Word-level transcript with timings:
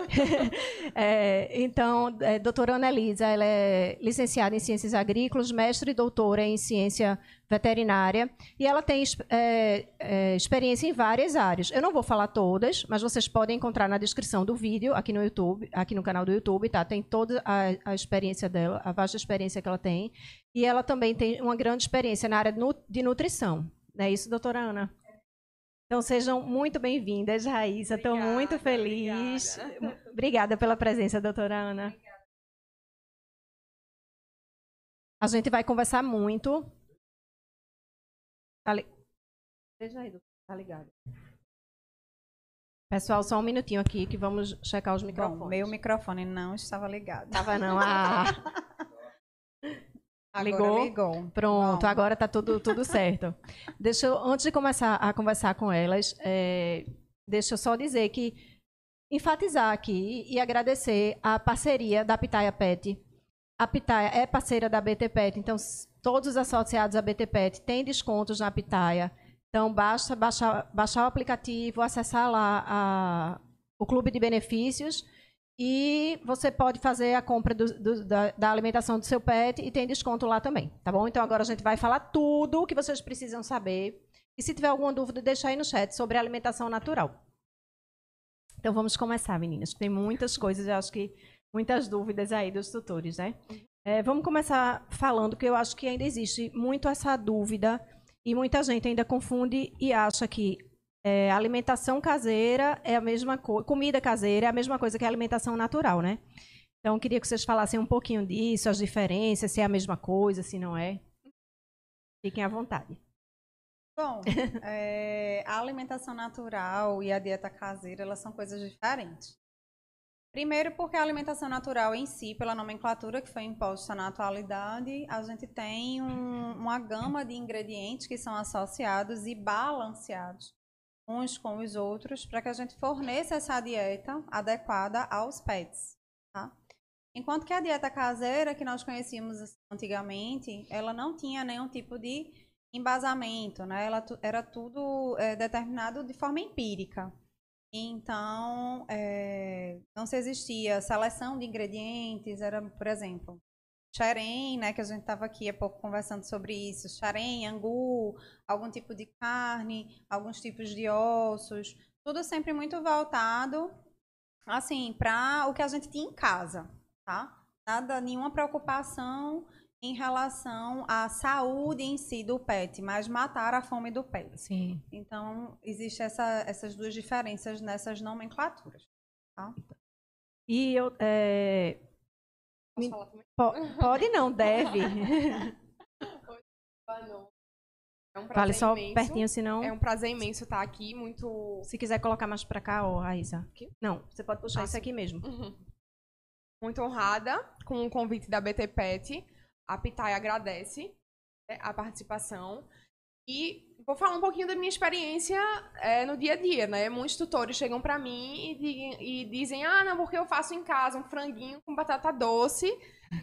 é, 0.93 1.49
então, 1.62 2.16
é, 2.21 2.37
doutora 2.41 2.75
Ana 2.75 2.88
Elisa, 2.88 3.25
ela 3.25 3.44
é 3.44 3.97
licenciada 4.00 4.56
em 4.56 4.59
Ciências 4.59 4.93
Agrícolas, 4.93 5.53
mestre 5.53 5.93
e 5.93 5.94
doutora 5.94 6.43
em 6.43 6.56
Ciência 6.56 7.16
Veterinária, 7.49 8.28
e 8.59 8.66
ela 8.66 8.82
tem 8.82 9.05
é, 9.31 9.87
é, 10.00 10.34
experiência 10.34 10.88
em 10.88 10.93
várias 10.93 11.37
áreas. 11.37 11.71
Eu 11.71 11.81
não 11.81 11.93
vou 11.93 12.03
falar 12.03 12.26
todas, 12.26 12.84
mas 12.88 13.00
vocês 13.00 13.28
podem 13.28 13.56
encontrar 13.56 13.88
na 13.88 13.97
descrição 13.97 14.44
do 14.44 14.56
vídeo, 14.56 14.94
aqui 14.94 15.12
no 15.12 15.22
YouTube, 15.22 15.69
aqui 15.72 15.94
no 15.94 16.03
canal 16.03 16.25
do 16.25 16.32
YouTube, 16.32 16.69
tá? 16.71 16.84
Tem 16.84 17.05
toda 17.05 17.41
a, 17.44 17.69
a 17.84 17.94
experiência 17.94 18.49
dela, 18.49 18.82
a 18.84 18.91
vasta 18.91 19.16
experiência 19.16 19.62
que 19.62 19.69
ela 19.69 19.78
tem, 19.78 20.11
e 20.53 20.65
ela 20.65 20.82
também 20.82 21.15
tem 21.15 21.41
uma 21.41 21.55
grande 21.55 21.84
experiência 21.84 22.28
na 22.28 22.38
área 22.38 22.55
de 22.88 23.00
nutrição. 23.00 23.71
Não 23.94 24.05
é 24.05 24.11
isso, 24.11 24.28
doutora 24.28 24.59
Ana? 24.59 24.93
Então 25.87 26.00
sejam 26.00 26.43
muito 26.43 26.81
bem-vindas, 26.81 27.45
Raíssa. 27.45 27.97
Estou 27.97 28.17
muito 28.17 28.59
feliz. 28.59 29.59
Obrigada. 29.59 30.11
obrigada. 30.11 30.56
pela 30.56 30.77
presença, 30.77 31.21
doutora 31.21 31.56
Ana. 31.56 31.89
Obrigada. 31.89 32.25
A 35.21 35.27
gente 35.27 35.50
vai 35.50 35.62
conversar 35.62 36.03
muito. 36.03 36.65
Tá 38.65 38.73
li... 38.73 38.87
Veja 39.78 40.00
aí, 40.00 40.19
tá 40.47 40.55
ligado. 40.55 40.91
Pessoal, 42.91 43.23
só 43.23 43.39
um 43.39 43.43
minutinho 43.43 43.81
aqui 43.81 44.06
que 44.06 44.17
vamos 44.17 44.59
checar 44.62 44.94
os 44.94 45.03
microfones. 45.03 45.39
Bom, 45.39 45.49
meu 45.49 45.67
microfone 45.67 46.25
não 46.25 46.55
estava 46.55 46.87
ligado. 46.87 47.27
Estava 47.27 47.59
não. 47.59 47.78
Ah. 47.78 48.25
Ligou? 50.43 50.84
ligou. 50.84 51.31
Pronto, 51.33 51.83
Bom. 51.83 51.87
agora 51.87 52.15
está 52.15 52.27
tudo, 52.27 52.59
tudo 52.59 52.84
certo. 52.84 53.34
deixa 53.78 54.06
eu, 54.06 54.19
antes 54.19 54.45
de 54.45 54.50
começar 54.50 54.97
a 54.97 55.12
conversar 55.12 55.55
com 55.55 55.71
elas, 55.71 56.15
é, 56.21 56.84
deixa 57.27 57.55
eu 57.55 57.59
só 57.59 57.77
dizer 57.77 58.09
que 58.09 58.34
enfatizar 59.11 59.73
aqui 59.73 60.27
e 60.28 60.41
agradecer 60.41 61.19
a 61.23 61.39
parceria 61.39 62.05
da 62.05 62.19
Pitaia 62.19 62.50
Pet. 62.50 62.99
A 63.56 63.67
Pitaia 63.67 64.09
é 64.09 64.27
parceira 64.27 64.69
da 64.69 64.81
BT 64.81 65.09
Pet, 65.09 65.39
então 65.39 65.56
todos 66.03 66.31
os 66.31 66.37
associados 66.37 66.97
à 66.97 67.03
BT 67.03 67.27
Pet 67.27 67.61
têm 67.61 67.84
descontos 67.84 68.41
na 68.41 68.50
Pitaia. 68.50 69.12
Então 69.49 69.73
basta 69.73 70.17
baixar, 70.17 70.69
baixar 70.75 71.05
o 71.05 71.06
aplicativo, 71.06 71.81
acessar 71.81 72.28
lá 72.28 72.65
a, 72.67 73.41
o 73.78 73.87
clube 73.87 74.11
de 74.11 74.19
benefícios 74.19 75.06
e 75.59 76.20
você 76.25 76.50
pode 76.50 76.81
fazer 76.81 77.15
a 77.15 77.22
compra 77.22 77.54
do, 77.54 77.66
do, 77.78 78.04
da, 78.04 78.32
da, 78.32 78.50
alimentação 78.50 78.98
do 78.98 79.04
seu 79.04 79.20
pet 79.20 79.62
e 79.62 79.70
tem 79.70 79.87
desconto 79.87 80.26
lá 80.26 80.41
também, 80.41 80.72
tá 80.82 80.91
bom? 80.91 81.06
Então 81.06 81.22
agora 81.22 81.42
a 81.42 81.47
gente 81.47 81.62
vai 81.62 81.76
falar 81.76 82.00
tudo 82.00 82.62
o 82.62 82.66
que 82.66 82.75
vocês 82.75 83.00
precisam 83.00 83.42
saber. 83.42 84.04
E 84.37 84.43
se 84.43 84.53
tiver 84.53 84.66
alguma 84.66 84.93
dúvida, 84.93 85.22
deixa 85.22 85.48
aí 85.48 85.56
no 85.56 85.64
chat 85.64 85.94
sobre 85.94 86.19
alimentação 86.19 86.69
natural. 86.69 87.25
Então 88.59 88.72
vamos 88.72 88.97
começar, 88.97 89.38
meninas. 89.38 89.75
Tem 89.75 89.88
muitas 89.88 90.37
coisas, 90.37 90.66
eu 90.66 90.75
acho 90.75 90.91
que 90.91 91.14
muitas 91.55 91.87
dúvidas 91.87 92.32
aí 92.32 92.50
dos 92.50 92.70
tutores, 92.70 93.19
né? 93.19 93.34
É, 93.87 94.02
vamos 94.02 94.25
começar 94.25 94.84
falando 94.90 95.37
que 95.37 95.46
eu 95.46 95.55
acho 95.55 95.76
que 95.76 95.87
ainda 95.87 96.02
existe 96.02 96.50
muito 96.52 96.88
essa 96.88 97.17
dúvida 97.17 97.81
e 98.26 98.34
muita 98.34 98.62
gente 98.62 98.88
ainda 98.88 99.05
confunde 99.05 99.73
e 99.79 99.93
acha 99.93 100.26
que 100.26 100.58
é, 101.05 101.31
alimentação 101.31 102.01
caseira 102.01 102.81
é 102.83 102.97
a 102.97 103.01
mesma 103.01 103.37
coisa, 103.37 103.67
comida 103.67 104.01
caseira 104.01 104.47
é 104.47 104.49
a 104.49 104.53
mesma 104.53 104.79
coisa 104.79 104.99
que 104.99 105.05
alimentação 105.05 105.55
natural, 105.55 106.01
né? 106.01 106.19
Então, 106.81 106.99
queria 106.99 107.21
que 107.21 107.29
vocês 107.29 107.45
falassem 107.45 107.79
um 107.79 107.87
pouquinho 107.87 108.27
disso, 108.27 108.69
as 108.71 108.79
diferenças, 108.79 109.53
se 109.53 109.61
é 109.61 109.65
a 109.65 109.69
mesma 109.69 109.97
coisa, 109.97 110.43
se 110.43 110.59
não 110.59 110.77
é. 110.77 111.01
Fiquem 112.25 112.43
à 112.43 112.49
vontade. 112.49 112.97
Bom, 113.97 114.23
é, 114.65 115.45
a 115.47 115.61
alimentação 115.61 116.15
natural 116.15 117.03
e 117.03 117.12
a 117.12 117.19
dieta 117.19 117.51
caseira, 117.51 118.03
elas 118.03 118.19
são 118.19 118.33
coisas 118.33 118.61
diferentes. 118.61 119.39
Primeiro, 120.33 120.73
porque 120.73 120.97
a 120.97 121.03
alimentação 121.03 121.49
natural 121.49 121.95
em 121.95 122.06
si, 122.06 122.35
pela 122.35 122.55
nomenclatura 122.55 123.23
que 123.23 123.31
foi 123.31 123.43
imposta 123.43 123.95
na 123.95 124.09
atualidade, 124.09 125.06
a 125.09 125.23
gente 125.23 125.47
tem 125.47 126.03
um, 126.03 126.53
uma 126.53 126.79
gama 126.79 127.25
de 127.25 127.35
ingredientes 127.35 128.06
que 128.06 128.19
são 128.19 128.35
associados 128.35 129.27
e 129.27 129.35
balanceados 129.35 130.53
uns 131.06 131.37
com 131.39 131.59
os 131.59 131.77
outros 131.77 132.25
para 132.25 132.41
que 132.41 132.49
a 132.49 132.53
gente 132.53 132.77
forneça 132.77 133.35
essa 133.35 133.61
dieta 133.61 134.25
adequada 134.29 135.05
aos 135.05 135.41
pets, 135.41 135.97
tá? 136.33 136.51
Enquanto 137.15 137.47
que 137.47 137.53
a 137.53 137.61
dieta 137.61 137.91
caseira 137.91 138.55
que 138.55 138.65
nós 138.65 138.83
conhecíamos 138.83 139.56
antigamente, 139.71 140.67
ela 140.69 140.93
não 140.93 141.17
tinha 141.17 141.45
nenhum 141.45 141.69
tipo 141.69 141.99
de 141.99 142.33
embasamento, 142.73 143.65
né? 143.65 143.87
Ela 143.87 144.05
era 144.21 144.43
tudo 144.43 145.17
é, 145.19 145.37
determinado 145.37 146.03
de 146.03 146.12
forma 146.12 146.41
empírica. 146.41 147.12
Então, 147.73 148.85
é, 148.89 149.81
não 149.97 150.06
se 150.06 150.17
existia 150.17 150.81
seleção 150.81 151.39
de 151.39 151.47
ingredientes, 151.47 152.41
era, 152.41 152.62
por 152.62 152.87
exemplo, 152.87 153.41
xerém, 153.96 154.58
né, 154.58 154.73
que 154.73 154.81
a 154.81 154.85
gente 154.85 155.00
estava 155.00 155.25
aqui 155.25 155.49
há 155.49 155.55
pouco 155.55 155.81
conversando 155.81 156.25
sobre 156.25 156.52
isso, 156.52 156.88
xerém, 156.88 157.46
angu, 157.46 158.19
algum 158.46 158.70
tipo 158.70 158.94
de 158.94 159.06
carne, 159.20 160.05
alguns 160.11 160.41
tipos 160.41 160.70
de 160.70 160.88
ossos, 160.88 161.76
tudo 162.05 162.25
sempre 162.25 162.52
muito 162.52 162.82
voltado, 162.82 163.73
assim, 164.46 164.93
para 164.99 165.46
o 165.49 165.55
que 165.55 165.62
a 165.62 165.69
gente 165.69 165.88
tinha 165.88 166.05
em 166.05 166.12
casa, 166.12 166.69
tá? 167.06 167.41
Nada, 167.67 168.00
nenhuma 168.00 168.31
preocupação 168.31 169.46
em 169.82 169.94
relação 169.94 170.85
à 170.88 171.08
saúde 171.08 171.82
em 171.82 171.96
si 171.96 172.25
do 172.25 172.38
pet, 172.38 172.81
mas 172.82 173.06
matar 173.06 173.55
a 173.55 173.62
fome 173.62 173.91
do 173.91 174.02
pet. 174.02 174.38
Sim. 174.41 174.82
Então, 174.91 175.58
existe 175.62 176.02
essa, 176.02 176.43
essas 176.46 176.75
duas 176.75 176.93
diferenças 176.93 177.61
nessas 177.61 178.00
nomenclaturas. 178.00 178.88
Tá? 179.37 179.55
E 180.49 180.75
eu, 180.75 180.94
é, 180.99 181.79
Po- 183.37 183.53
pode 183.81 184.09
não, 184.11 184.31
deve. 184.32 184.79
É 188.17 188.21
um 188.21 188.29
prazer 188.29 188.35
Fale 188.35 188.53
só 188.55 188.73
imenso. 188.76 188.94
pertinho, 188.94 189.29
senão. 189.29 189.65
É 189.65 189.73
um 189.73 189.79
prazer 189.79 190.09
imenso 190.11 190.44
estar 190.44 190.62
aqui, 190.62 190.94
muito 190.94 191.61
Se 191.65 191.76
quiser 191.76 191.99
colocar 191.99 192.29
mais 192.29 192.44
pra 192.44 192.61
cá, 192.61 192.87
ó, 192.87 193.00
Raíssa. 193.00 193.44
Não, 193.82 194.06
você 194.09 194.23
pode 194.23 194.41
puxar 194.41 194.61
Ah, 194.61 194.65
isso 194.65 194.76
aqui 194.76 194.93
mesmo. 194.93 195.21
muito 196.62 196.81
honrada 196.81 197.43
com 197.67 197.85
o 197.85 197.91
convite 197.91 198.31
da 198.31 198.41
BT 198.41 198.69
Pet. 198.69 199.25
A 199.69 199.77
Pitai 199.79 200.15
agradece 200.15 200.94
né, 201.50 201.59
a 201.61 201.75
participação. 201.75 202.69
E 203.29 203.74
vou 203.86 203.96
falar 203.96 204.16
um 204.16 204.20
pouquinho 204.20 204.46
da 204.46 204.54
minha 204.54 204.69
experiência 204.69 205.38
é, 205.81 206.04
no 206.04 206.16
dia 206.16 206.32
a 206.34 206.36
dia, 206.36 206.66
né? 206.66 206.88
Muitos 206.88 207.16
tutores 207.16 207.56
chegam 207.56 207.81
pra 207.81 207.98
mim 207.98 208.56
e, 208.60 209.22
e 209.22 209.25
dizem: 209.26 209.64
Ah, 209.64 209.84
não, 209.84 209.96
porque 209.96 210.16
eu 210.16 210.26
faço 210.26 210.54
em 210.54 210.64
casa 210.64 210.98
um 210.98 211.04
franguinho 211.04 211.60
com 211.62 211.75
batata 211.75 212.12
doce 212.12 212.66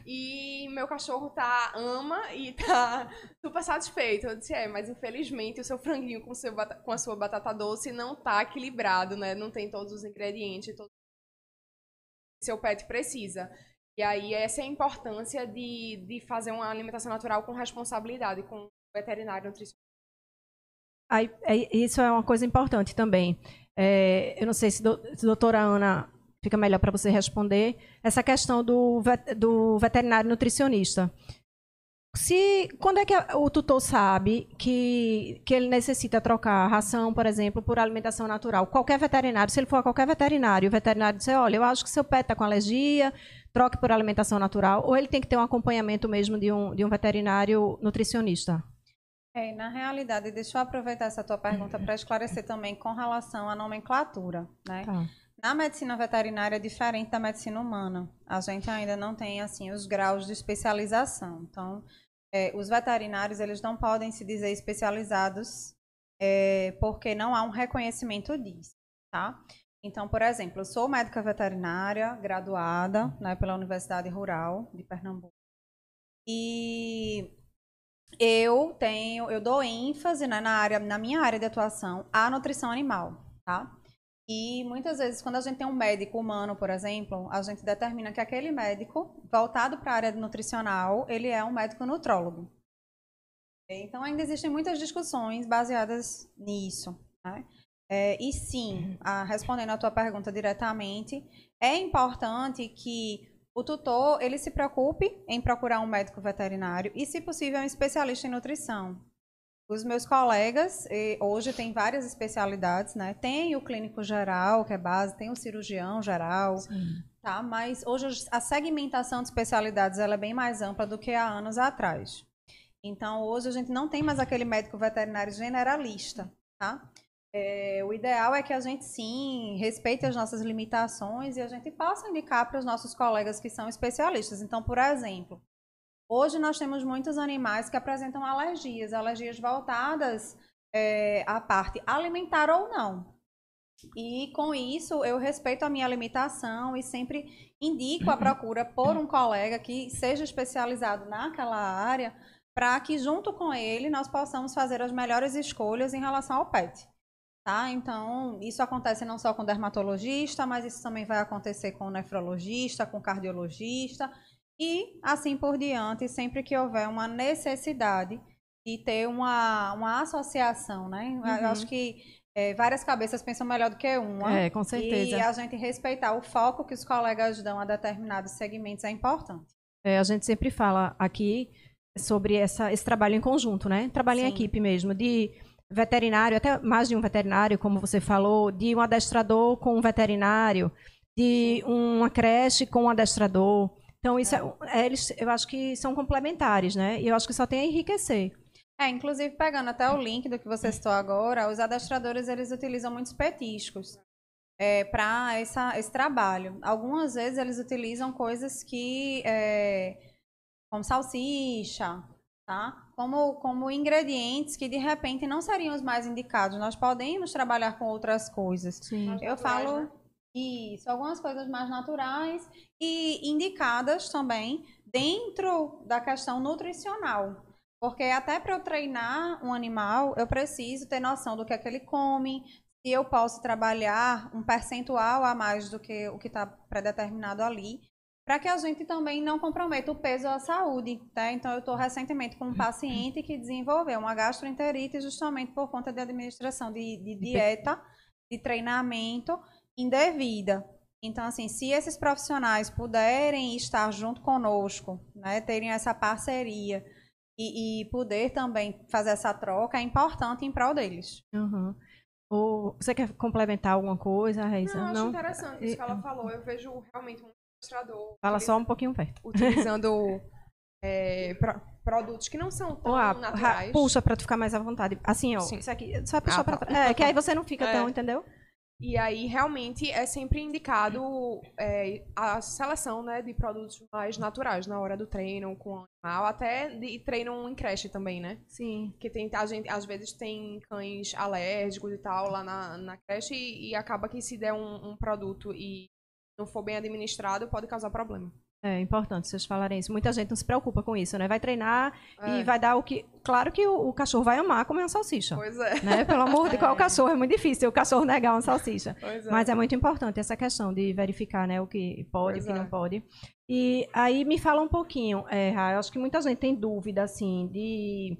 e 0.05 0.67
meu 0.69 0.87
cachorro 0.87 1.29
tá 1.31 1.73
ama 1.75 2.33
e 2.33 2.53
tá 2.65 3.09
super 3.43 3.63
satisfeito. 3.63 4.27
Eu 4.27 4.35
disse: 4.37 4.53
É, 4.53 4.67
mas 4.67 4.89
infelizmente 4.89 5.61
o 5.61 5.63
seu 5.63 5.77
franguinho 5.79 6.21
com, 6.21 6.33
seu 6.33 6.53
com 6.55 6.91
a 6.91 6.97
sua 6.97 7.15
batata 7.15 7.53
doce 7.53 7.91
não 7.91 8.15
tá 8.15 8.41
equilibrado, 8.43 9.17
né? 9.17 9.33
Não 9.35 9.51
tem 9.51 9.69
todos 9.69 9.91
os 9.91 10.03
ingredientes, 10.03 10.75
que 10.75 12.45
seu 12.45 12.57
pet 12.57 12.85
precisa. 12.85 13.51
E 13.97 14.03
aí 14.03 14.33
essa 14.33 14.61
é 14.61 14.63
a 14.63 14.67
importância 14.67 15.45
de, 15.45 16.03
de 16.07 16.21
fazer 16.25 16.51
uma 16.51 16.69
alimentação 16.69 17.11
natural 17.11 17.43
com 17.43 17.51
responsabilidade, 17.53 18.43
com 18.43 18.65
o 18.65 18.71
veterinário 18.95 19.47
nutricionista. 19.47 19.90
Aí, 21.11 21.29
é- 21.43 21.77
isso 21.77 21.99
é 21.99 22.09
uma 22.09 22.23
coisa 22.23 22.45
importante 22.45 22.95
também. 22.95 23.37
É, 23.77 24.41
eu 24.41 24.45
não 24.45 24.53
sei 24.53 24.71
se, 24.71 24.81
do, 24.81 24.97
se 25.13 25.25
doutora 25.25 25.59
Ana 25.59 26.09
fica 26.41 26.55
melhor 26.55 26.79
para 26.79 26.91
você 26.91 27.09
responder. 27.09 27.75
Essa 28.01 28.23
questão 28.23 28.63
do, 28.63 29.03
do 29.35 29.77
veterinário 29.77 30.29
nutricionista. 30.29 31.11
Se, 32.15 32.69
quando 32.79 32.99
é 32.99 33.05
que 33.05 33.13
o 33.35 33.49
tutor 33.49 33.79
sabe 33.81 34.47
que, 34.57 35.41
que 35.45 35.53
ele 35.53 35.67
necessita 35.67 36.19
trocar 36.19 36.67
ração, 36.67 37.13
por 37.13 37.25
exemplo, 37.25 37.61
por 37.61 37.77
alimentação 37.77 38.27
natural? 38.27 38.67
Qualquer 38.67 38.97
veterinário, 38.99 39.51
se 39.51 39.59
ele 39.59 39.67
for 39.67 39.77
a 39.77 39.83
qualquer 39.83 40.07
veterinário, 40.07 40.67
o 40.67 40.71
veterinário 40.71 41.17
disser, 41.17 41.37
olha, 41.39 41.57
eu 41.57 41.63
acho 41.63 41.83
que 41.83 41.89
seu 41.89 42.03
pet 42.03 42.21
está 42.21 42.35
com 42.35 42.43
alergia, 42.43 43.13
troque 43.53 43.77
por 43.77 43.91
alimentação 43.91 44.39
natural, 44.39 44.83
ou 44.85 44.95
ele 44.95 45.07
tem 45.07 45.21
que 45.21 45.27
ter 45.27 45.37
um 45.37 45.41
acompanhamento 45.41 46.09
mesmo 46.09 46.37
de 46.37 46.51
um, 46.51 46.75
de 46.75 46.83
um 46.83 46.89
veterinário 46.89 47.77
nutricionista? 47.81 48.61
É, 49.33 49.53
na 49.53 49.69
realidade, 49.69 50.29
deixa 50.31 50.57
eu 50.57 50.61
aproveitar 50.61 51.05
essa 51.05 51.23
tua 51.23 51.37
pergunta 51.37 51.79
para 51.79 51.95
esclarecer 51.95 52.45
também 52.45 52.75
com 52.75 52.93
relação 52.93 53.49
à 53.49 53.55
nomenclatura, 53.55 54.47
né? 54.67 54.83
Tá. 54.85 55.05
Na 55.41 55.55
medicina 55.55 55.97
veterinária 55.97 56.57
é 56.57 56.59
diferente 56.59 57.09
da 57.09 57.19
medicina 57.19 57.59
humana. 57.59 58.11
A 58.27 58.39
gente 58.41 58.69
ainda 58.69 58.95
não 58.95 59.15
tem 59.15 59.41
assim 59.41 59.71
os 59.71 59.87
graus 59.87 60.27
de 60.27 60.33
especialização. 60.33 61.47
Então, 61.49 61.83
é, 62.33 62.51
os 62.55 62.69
veterinários 62.69 63.39
eles 63.39 63.61
não 63.61 63.75
podem 63.75 64.11
se 64.11 64.23
dizer 64.23 64.51
especializados 64.51 65.75
é, 66.21 66.73
porque 66.79 67.15
não 67.15 67.33
há 67.33 67.41
um 67.41 67.49
reconhecimento 67.49 68.37
disso, 68.37 68.75
tá? 69.11 69.43
Então, 69.83 70.07
por 70.07 70.21
exemplo, 70.21 70.61
eu 70.61 70.65
sou 70.65 70.87
médica 70.87 71.23
veterinária 71.23 72.15
graduada 72.17 73.07
né, 73.19 73.35
pela 73.35 73.55
Universidade 73.55 74.09
Rural 74.09 74.69
de 74.75 74.83
Pernambuco 74.83 75.33
e 76.27 77.40
eu 78.19 78.73
tenho, 78.79 79.29
eu 79.31 79.41
dou 79.41 79.61
ênfase 79.63 80.27
né, 80.27 80.39
na 80.39 80.51
área, 80.57 80.79
na 80.79 80.97
minha 80.97 81.21
área 81.21 81.39
de 81.39 81.45
atuação 81.45 82.05
à 82.11 82.29
nutrição 82.29 82.71
animal, 82.71 83.17
tá? 83.45 83.75
E 84.29 84.63
muitas 84.65 84.99
vezes, 84.99 85.21
quando 85.21 85.35
a 85.35 85.41
gente 85.41 85.57
tem 85.57 85.67
um 85.67 85.73
médico 85.73 86.17
humano, 86.19 86.55
por 86.55 86.69
exemplo, 86.69 87.27
a 87.31 87.41
gente 87.41 87.65
determina 87.65 88.13
que 88.13 88.21
aquele 88.21 88.51
médico, 88.51 89.21
voltado 89.31 89.77
para 89.79 89.91
a 89.91 89.95
área 89.95 90.11
nutricional, 90.11 91.05
ele 91.09 91.27
é 91.27 91.43
um 91.43 91.51
médico 91.51 91.85
nutrólogo. 91.85 92.49
Então, 93.69 94.03
ainda 94.03 94.21
existem 94.21 94.49
muitas 94.49 94.79
discussões 94.79 95.45
baseadas 95.45 96.29
nisso. 96.37 96.97
Né? 97.25 97.45
É, 97.89 98.21
e 98.21 98.31
sim, 98.31 98.97
a- 99.01 99.23
respondendo 99.23 99.71
a 99.71 99.77
tua 99.77 99.91
pergunta 99.91 100.31
diretamente, 100.31 101.23
é 101.61 101.75
importante 101.77 102.67
que 102.69 103.30
o 103.53 103.63
tutor 103.63 104.21
ele 104.21 104.37
se 104.37 104.51
preocupe 104.51 105.23
em 105.27 105.41
procurar 105.41 105.79
um 105.81 105.87
médico 105.87 106.21
veterinário 106.21 106.91
e, 106.95 107.05
se 107.05 107.19
possível, 107.21 107.59
um 107.59 107.63
especialista 107.63 108.27
em 108.27 108.31
nutrição. 108.31 108.99
Os 109.69 109.83
meus 109.85 110.05
colegas, 110.05 110.85
hoje 111.21 111.53
tem 111.53 111.71
várias 111.71 112.05
especialidades, 112.05 112.93
né? 112.93 113.13
Tem 113.13 113.55
o 113.55 113.61
clínico 113.61 114.03
geral, 114.03 114.65
que 114.65 114.73
é 114.73 114.77
base, 114.77 115.15
tem 115.15 115.29
o 115.29 115.35
cirurgião 115.35 116.01
geral, 116.01 116.57
tá? 117.21 117.41
Mas 117.41 117.81
hoje 117.85 118.27
a 118.29 118.41
segmentação 118.41 119.21
de 119.21 119.29
especialidades 119.29 119.97
ela 119.97 120.15
é 120.15 120.17
bem 120.17 120.33
mais 120.33 120.61
ampla 120.61 120.85
do 120.85 120.97
que 120.97 121.13
há 121.13 121.25
anos 121.25 121.57
atrás. 121.57 122.25
Então, 122.83 123.21
hoje 123.21 123.47
a 123.47 123.51
gente 123.51 123.71
não 123.71 123.87
tem 123.87 124.03
mais 124.03 124.19
aquele 124.19 124.43
médico 124.43 124.77
veterinário 124.77 125.31
generalista, 125.31 126.29
tá? 126.59 126.91
É, 127.33 127.81
o 127.85 127.93
ideal 127.93 128.35
é 128.35 128.43
que 128.43 128.51
a 128.51 128.59
gente 128.59 128.83
sim 128.83 129.55
respeite 129.57 130.05
as 130.05 130.15
nossas 130.15 130.41
limitações 130.41 131.37
e 131.37 131.41
a 131.41 131.47
gente 131.47 131.71
possa 131.71 132.09
indicar 132.09 132.49
para 132.49 132.59
os 132.59 132.65
nossos 132.65 132.93
colegas 132.93 133.39
que 133.39 133.49
são 133.49 133.69
especialistas. 133.69 134.41
Então, 134.41 134.61
por 134.61 134.77
exemplo, 134.77 135.41
hoje 136.09 136.37
nós 136.37 136.59
temos 136.59 136.83
muitos 136.83 137.17
animais 137.17 137.69
que 137.69 137.77
apresentam 137.77 138.23
alergias, 138.25 138.91
alergias 138.91 139.39
voltadas 139.39 140.37
é, 140.73 141.23
à 141.25 141.39
parte 141.39 141.81
alimentar 141.85 142.49
ou 142.49 142.67
não. 142.69 143.13
E 143.95 144.31
com 144.35 144.53
isso 144.53 145.03
eu 145.03 145.17
respeito 145.17 145.63
a 145.63 145.69
minha 145.69 145.87
limitação 145.87 146.75
e 146.75 146.83
sempre 146.83 147.53
indico 147.59 148.11
a 148.11 148.17
procura 148.17 148.65
por 148.65 148.97
um 148.97 149.07
colega 149.07 149.57
que 149.57 149.89
seja 149.89 150.23
especializado 150.23 151.09
naquela 151.09 151.57
área 151.57 152.13
para 152.53 152.79
que 152.79 152.97
junto 152.97 153.33
com 153.33 153.53
ele 153.53 153.89
nós 153.89 154.07
possamos 154.07 154.53
fazer 154.53 154.81
as 154.81 154.91
melhores 154.91 155.33
escolhas 155.33 155.93
em 155.93 155.99
relação 155.99 156.37
ao 156.37 156.51
pet. 156.51 156.87
Tá? 157.43 157.71
Então, 157.71 158.39
isso 158.41 158.61
acontece 158.61 159.03
não 159.03 159.17
só 159.17 159.33
com 159.33 159.43
dermatologista, 159.43 160.45
mas 160.45 160.63
isso 160.63 160.83
também 160.83 161.05
vai 161.05 161.17
acontecer 161.17 161.71
com 161.71 161.89
nefrologista, 161.89 162.85
com 162.85 163.01
cardiologista 163.01 164.11
e 164.59 164.99
assim 165.01 165.35
por 165.35 165.57
diante, 165.57 166.07
sempre 166.07 166.43
que 166.43 166.55
houver 166.55 166.87
uma 166.87 167.07
necessidade 167.07 168.21
de 168.63 168.77
ter 168.77 169.07
uma, 169.07 169.73
uma 169.73 170.01
associação, 170.01 170.87
né? 170.87 171.13
Eu 171.15 171.17
Uhum. 171.17 171.51
acho 171.51 171.65
que 171.65 171.95
é, 172.35 172.53
várias 172.53 172.83
cabeças 172.83 173.23
pensam 173.23 173.45
melhor 173.47 173.71
do 173.71 173.75
que 173.75 173.97
uma. 173.97 174.31
É, 174.37 174.49
com 174.51 174.63
certeza. 174.63 175.17
E 175.17 175.19
a 175.19 175.31
gente 175.33 175.55
respeitar 175.55 176.13
o 176.13 176.21
foco 176.21 176.63
que 176.63 176.75
os 176.75 176.85
colegas 176.85 177.41
dão 177.41 177.59
a 177.59 177.65
determinados 177.65 178.33
segmentos 178.33 178.83
é 178.83 178.91
importante. 178.91 179.51
É, 179.83 179.97
a 179.97 180.03
gente 180.03 180.27
sempre 180.27 180.51
fala 180.51 180.95
aqui 180.99 181.49
sobre 181.97 182.35
essa, 182.35 182.71
esse 182.71 182.85
trabalho 182.85 183.15
em 183.15 183.19
conjunto, 183.21 183.67
né? 183.67 183.89
Trabalho 183.89 184.19
em 184.19 184.27
Sim. 184.27 184.33
equipe 184.33 184.59
mesmo, 184.59 184.93
de 184.93 185.31
veterinário, 185.71 186.37
até 186.37 186.57
mais 186.59 186.89
de 186.89 186.95
um 186.95 187.01
veterinário, 187.01 187.57
como 187.57 187.79
você 187.79 187.99
falou, 187.99 188.51
de 188.51 188.75
um 188.75 188.81
adestrador 188.81 189.57
com 189.57 189.77
um 189.77 189.81
veterinário, 189.81 190.71
de 191.17 191.63
uma 191.65 192.09
creche 192.09 192.65
com 192.65 192.83
um 192.83 192.89
adestrador. 192.89 193.69
Então, 193.99 194.19
isso 194.19 194.35
é- 194.35 194.53
é, 194.79 194.85
eles, 194.85 195.13
eu 195.17 195.29
acho 195.29 195.47
que 195.47 195.75
são 195.75 195.93
complementares, 195.93 196.75
né? 196.75 196.99
E 197.01 197.07
eu 197.07 197.15
acho 197.15 197.27
que 197.27 197.33
só 197.33 197.45
tem 197.45 197.61
a 197.61 197.65
enriquecer. 197.65 198.31
É, 198.79 198.87
inclusive 198.89 199.35
pegando 199.35 199.69
até 199.69 199.89
o 199.91 200.01
link 200.01 200.27
do 200.27 200.39
que 200.39 200.47
você 200.47 200.71
citou 200.71 200.91
agora, 200.91 201.51
os 201.51 201.59
adestradores 201.59 202.27
eles 202.27 202.51
utilizam 202.51 202.91
muitos 202.91 203.13
petiscos 203.13 203.99
para 204.91 205.39
esse 205.39 205.91
trabalho. 205.91 206.57
Algumas 206.61 207.15
vezes 207.15 207.37
eles 207.37 207.57
utilizam 207.59 208.11
coisas 208.11 208.63
que, 208.63 209.21
é, 209.25 209.97
como 210.71 210.83
salsicha, 210.83 212.03
tá? 212.45 212.87
Como, 212.95 213.35
como 213.35 213.71
ingredientes 213.71 214.57
que 214.57 214.67
de 214.67 214.77
repente 214.77 215.25
não 215.27 215.41
seriam 215.41 215.75
os 215.75 215.81
mais 215.81 216.05
indicados. 216.05 216.57
Nós 216.57 216.75
podemos 216.75 217.31
trabalhar 217.31 217.77
com 217.77 217.85
outras 217.85 218.29
coisas. 218.29 218.75
Sim. 218.75 219.13
Eu 219.21 219.31
naturais, 219.31 219.41
falo 219.41 219.79
né? 219.81 219.89
isso, 220.35 220.89
algumas 220.89 221.19
coisas 221.19 221.47
mais 221.47 221.69
naturais 221.69 222.49
e 222.81 223.29
indicadas 223.29 224.09
também 224.09 224.65
dentro 224.85 225.83
da 225.85 225.99
questão 225.99 226.39
nutricional. 226.39 227.45
Porque 227.79 228.03
até 228.03 228.39
para 228.39 228.53
eu 228.53 228.59
treinar 228.63 229.43
um 229.43 229.53
animal, 229.53 230.13
eu 230.15 230.27
preciso 230.27 230.87
ter 230.87 230.99
noção 230.99 231.35
do 231.35 231.45
que 231.45 231.53
é 231.53 231.57
que 231.57 231.67
ele 231.67 231.79
come, 231.79 232.43
se 232.85 232.91
eu 232.91 233.05
posso 233.05 233.41
trabalhar 233.41 234.29
um 234.35 234.43
percentual 234.43 235.23
a 235.23 235.33
mais 235.33 235.69
do 235.69 235.79
que 235.79 236.07
o 236.09 236.19
que 236.19 236.27
está 236.27 236.45
predeterminado 236.45 237.41
ali, 237.41 237.81
para 238.31 238.39
que 238.39 238.47
a 238.47 238.55
gente 238.55 238.85
também 238.85 239.21
não 239.21 239.37
comprometa 239.37 239.91
o 239.91 239.95
peso 239.95 240.25
a 240.25 240.39
saúde. 240.39 241.01
Tá? 241.13 241.33
Então, 241.33 241.51
eu 241.51 241.59
estou 241.59 241.75
recentemente 241.75 242.37
com 242.37 242.45
um 242.45 242.55
paciente 242.55 243.21
que 243.21 243.37
desenvolveu 243.37 243.99
uma 243.99 244.15
gastroenterite 244.15 245.01
justamente 245.01 245.51
por 245.51 245.69
conta 245.69 245.91
de 245.91 245.99
administração 245.99 246.71
de, 246.71 246.95
de 247.03 247.19
dieta, 247.19 247.77
de 248.31 248.39
treinamento 248.39 249.37
indevida. 249.77 250.65
Então, 251.03 251.25
assim, 251.25 251.49
se 251.49 251.71
esses 251.73 251.97
profissionais 251.97 252.69
puderem 252.69 253.53
estar 253.57 253.91
junto 253.91 254.21
conosco, 254.21 255.05
né, 255.13 255.41
terem 255.41 255.69
essa 255.69 255.93
parceria 255.93 256.85
e, 257.37 257.81
e 257.81 257.89
poder 257.89 258.29
também 258.29 258.87
fazer 258.89 259.09
essa 259.09 259.33
troca, 259.33 259.77
é 259.77 259.81
importante 259.81 260.45
em 260.45 260.53
prol 260.53 260.73
deles. 260.73 261.21
Uhum. 261.33 261.75
Ou 262.31 262.77
você 262.79 262.95
quer 262.95 263.11
complementar 263.17 263.73
alguma 263.73 263.97
coisa, 263.97 264.45
Raíssa? 264.45 264.77
Não, 264.77 264.87
acho 264.87 265.07
interessante 265.09 265.65
isso 265.65 265.75
que 265.75 265.81
ela 265.81 266.01
falou. 266.01 266.29
Eu 266.29 266.41
vejo 266.45 266.81
realmente 266.93 267.21
um 267.21 267.40
ilustrador 267.61 268.15
Fala 268.21 268.39
só 268.39 268.57
um 268.57 268.65
pouquinho 268.65 268.93
perto. 268.93 269.21
utilizando 269.23 270.21
é, 270.83 271.33
pro- 271.35 271.61
produtos 271.83 272.27
que 272.27 272.37
não 272.37 272.49
são 272.51 272.75
tão 272.75 272.91
Ou, 272.91 272.97
naturais. 272.97 273.67
ra- 273.67 273.71
puxa 273.71 274.01
pra 274.01 274.15
tu 274.15 274.21
ficar 274.23 274.37
mais 274.37 274.53
à 274.53 274.59
vontade. 274.59 274.99
Assim, 275.03 275.35
ó. 275.35 275.39
Sim. 275.41 275.57
Isso 275.57 275.69
aqui. 275.71 275.93
Só 276.05 276.19
puxar 276.21 276.41
Ah, 276.41 276.43
pra 276.43 276.57
tá. 276.57 276.65
trás. 276.65 276.89
É, 276.89 276.93
que 276.93 277.03
aí 277.03 277.13
você 277.13 277.33
não 277.35 277.43
fica 277.43 277.65
É. 277.65 277.71
tão, 277.73 277.87
entendeu? 277.89 278.25
E 278.83 278.97
aí, 278.97 279.27
realmente, 279.27 279.91
é 279.91 280.07
sempre 280.07 280.41
indicado 280.41 281.03
é, 281.59 282.03
a 282.15 282.41
seleção 282.41 283.03
né, 283.03 283.21
de 283.21 283.31
produtos 283.31 283.79
mais 283.93 284.17
naturais 284.17 284.65
na 284.65 284.79
hora 284.79 284.97
do 284.97 285.05
treino 285.05 285.55
com 285.55 285.69
o 285.81 285.85
animal, 286.03 286.25
até 286.25 286.67
de 286.69 286.97
treino 287.01 287.47
em 287.47 287.53
creche 287.53 287.89
também, 287.89 288.19
né? 288.19 288.39
Sim. 288.47 288.89
Porque 288.93 289.07
tem, 289.07 289.29
a 289.35 289.45
gente, 289.45 289.69
às 289.69 289.85
vezes, 289.85 290.11
tem 290.13 290.59
cães 290.67 291.13
alérgicos 291.15 291.91
e 291.93 291.97
tal 291.99 292.31
lá 292.31 292.43
na, 292.43 292.75
na 292.79 292.97
creche 293.07 293.35
e, 293.35 293.69
e 293.69 293.75
acaba 293.75 294.09
que 294.09 294.19
se 294.19 294.35
der 294.35 294.51
um, 294.53 294.93
um 294.93 294.97
produto 294.97 295.53
e 295.53 295.87
não 296.37 296.45
for 296.45 296.61
bem 296.63 296.77
administrado, 296.77 297.47
pode 297.47 297.67
causar 297.67 297.89
problema. 297.89 298.31
É 298.63 298.79
importante 298.79 299.27
vocês 299.27 299.43
falarem 299.43 299.79
isso. 299.79 299.91
Muita 299.91 300.13
gente 300.13 300.29
não 300.29 300.35
se 300.35 300.45
preocupa 300.45 300.83
com 300.83 300.95
isso, 300.95 301.17
né? 301.17 301.27
Vai 301.27 301.39
treinar 301.39 301.93
e 302.27 302.41
É. 302.41 302.43
vai 302.43 302.59
dar 302.59 302.75
o 302.75 302.83
que. 302.83 303.03
Claro 303.23 303.51
que 303.51 303.65
o, 303.65 303.89
o 303.89 303.91
cachorro 303.93 304.23
vai 304.23 304.37
amar 304.37 304.65
comer 304.65 304.83
uma 304.83 304.89
salsicha. 304.89 305.35
Pois 305.35 305.57
é. 305.57 305.81
Né? 305.81 306.05
Pelo 306.05 306.21
amor 306.21 306.47
de 306.47 306.57
qual 306.59 306.75
cachorro? 306.75 307.09
É 307.09 307.15
muito 307.15 307.31
difícil 307.31 307.67
o 307.69 307.71
cachorro 307.71 308.05
negar 308.05 308.33
uma 308.33 308.41
salsicha. 308.41 308.95
Pois 308.99 309.25
é. 309.25 309.31
Mas 309.31 309.49
é 309.49 309.55
muito 309.55 309.73
importante 309.73 310.19
essa 310.19 310.37
questão 310.37 310.71
de 310.71 310.93
verificar 310.93 311.47
né, 311.47 311.59
o 311.59 311.65
que 311.65 312.07
pode 312.11 312.37
e 312.37 312.41
o 312.41 312.45
que 312.45 312.51
é. 312.51 312.55
não 312.55 312.67
pode. 312.67 313.03
E 313.49 313.89
aí 313.91 314.23
me 314.23 314.37
fala 314.37 314.61
um 314.61 314.67
pouquinho, 314.67 315.25
é, 315.27 315.51
eu 315.51 315.79
acho 315.79 315.91
que 315.91 315.97
muita 315.99 316.21
gente 316.21 316.37
tem 316.37 316.53
dúvida, 316.55 317.01
assim, 317.03 317.49
de. 317.51 318.15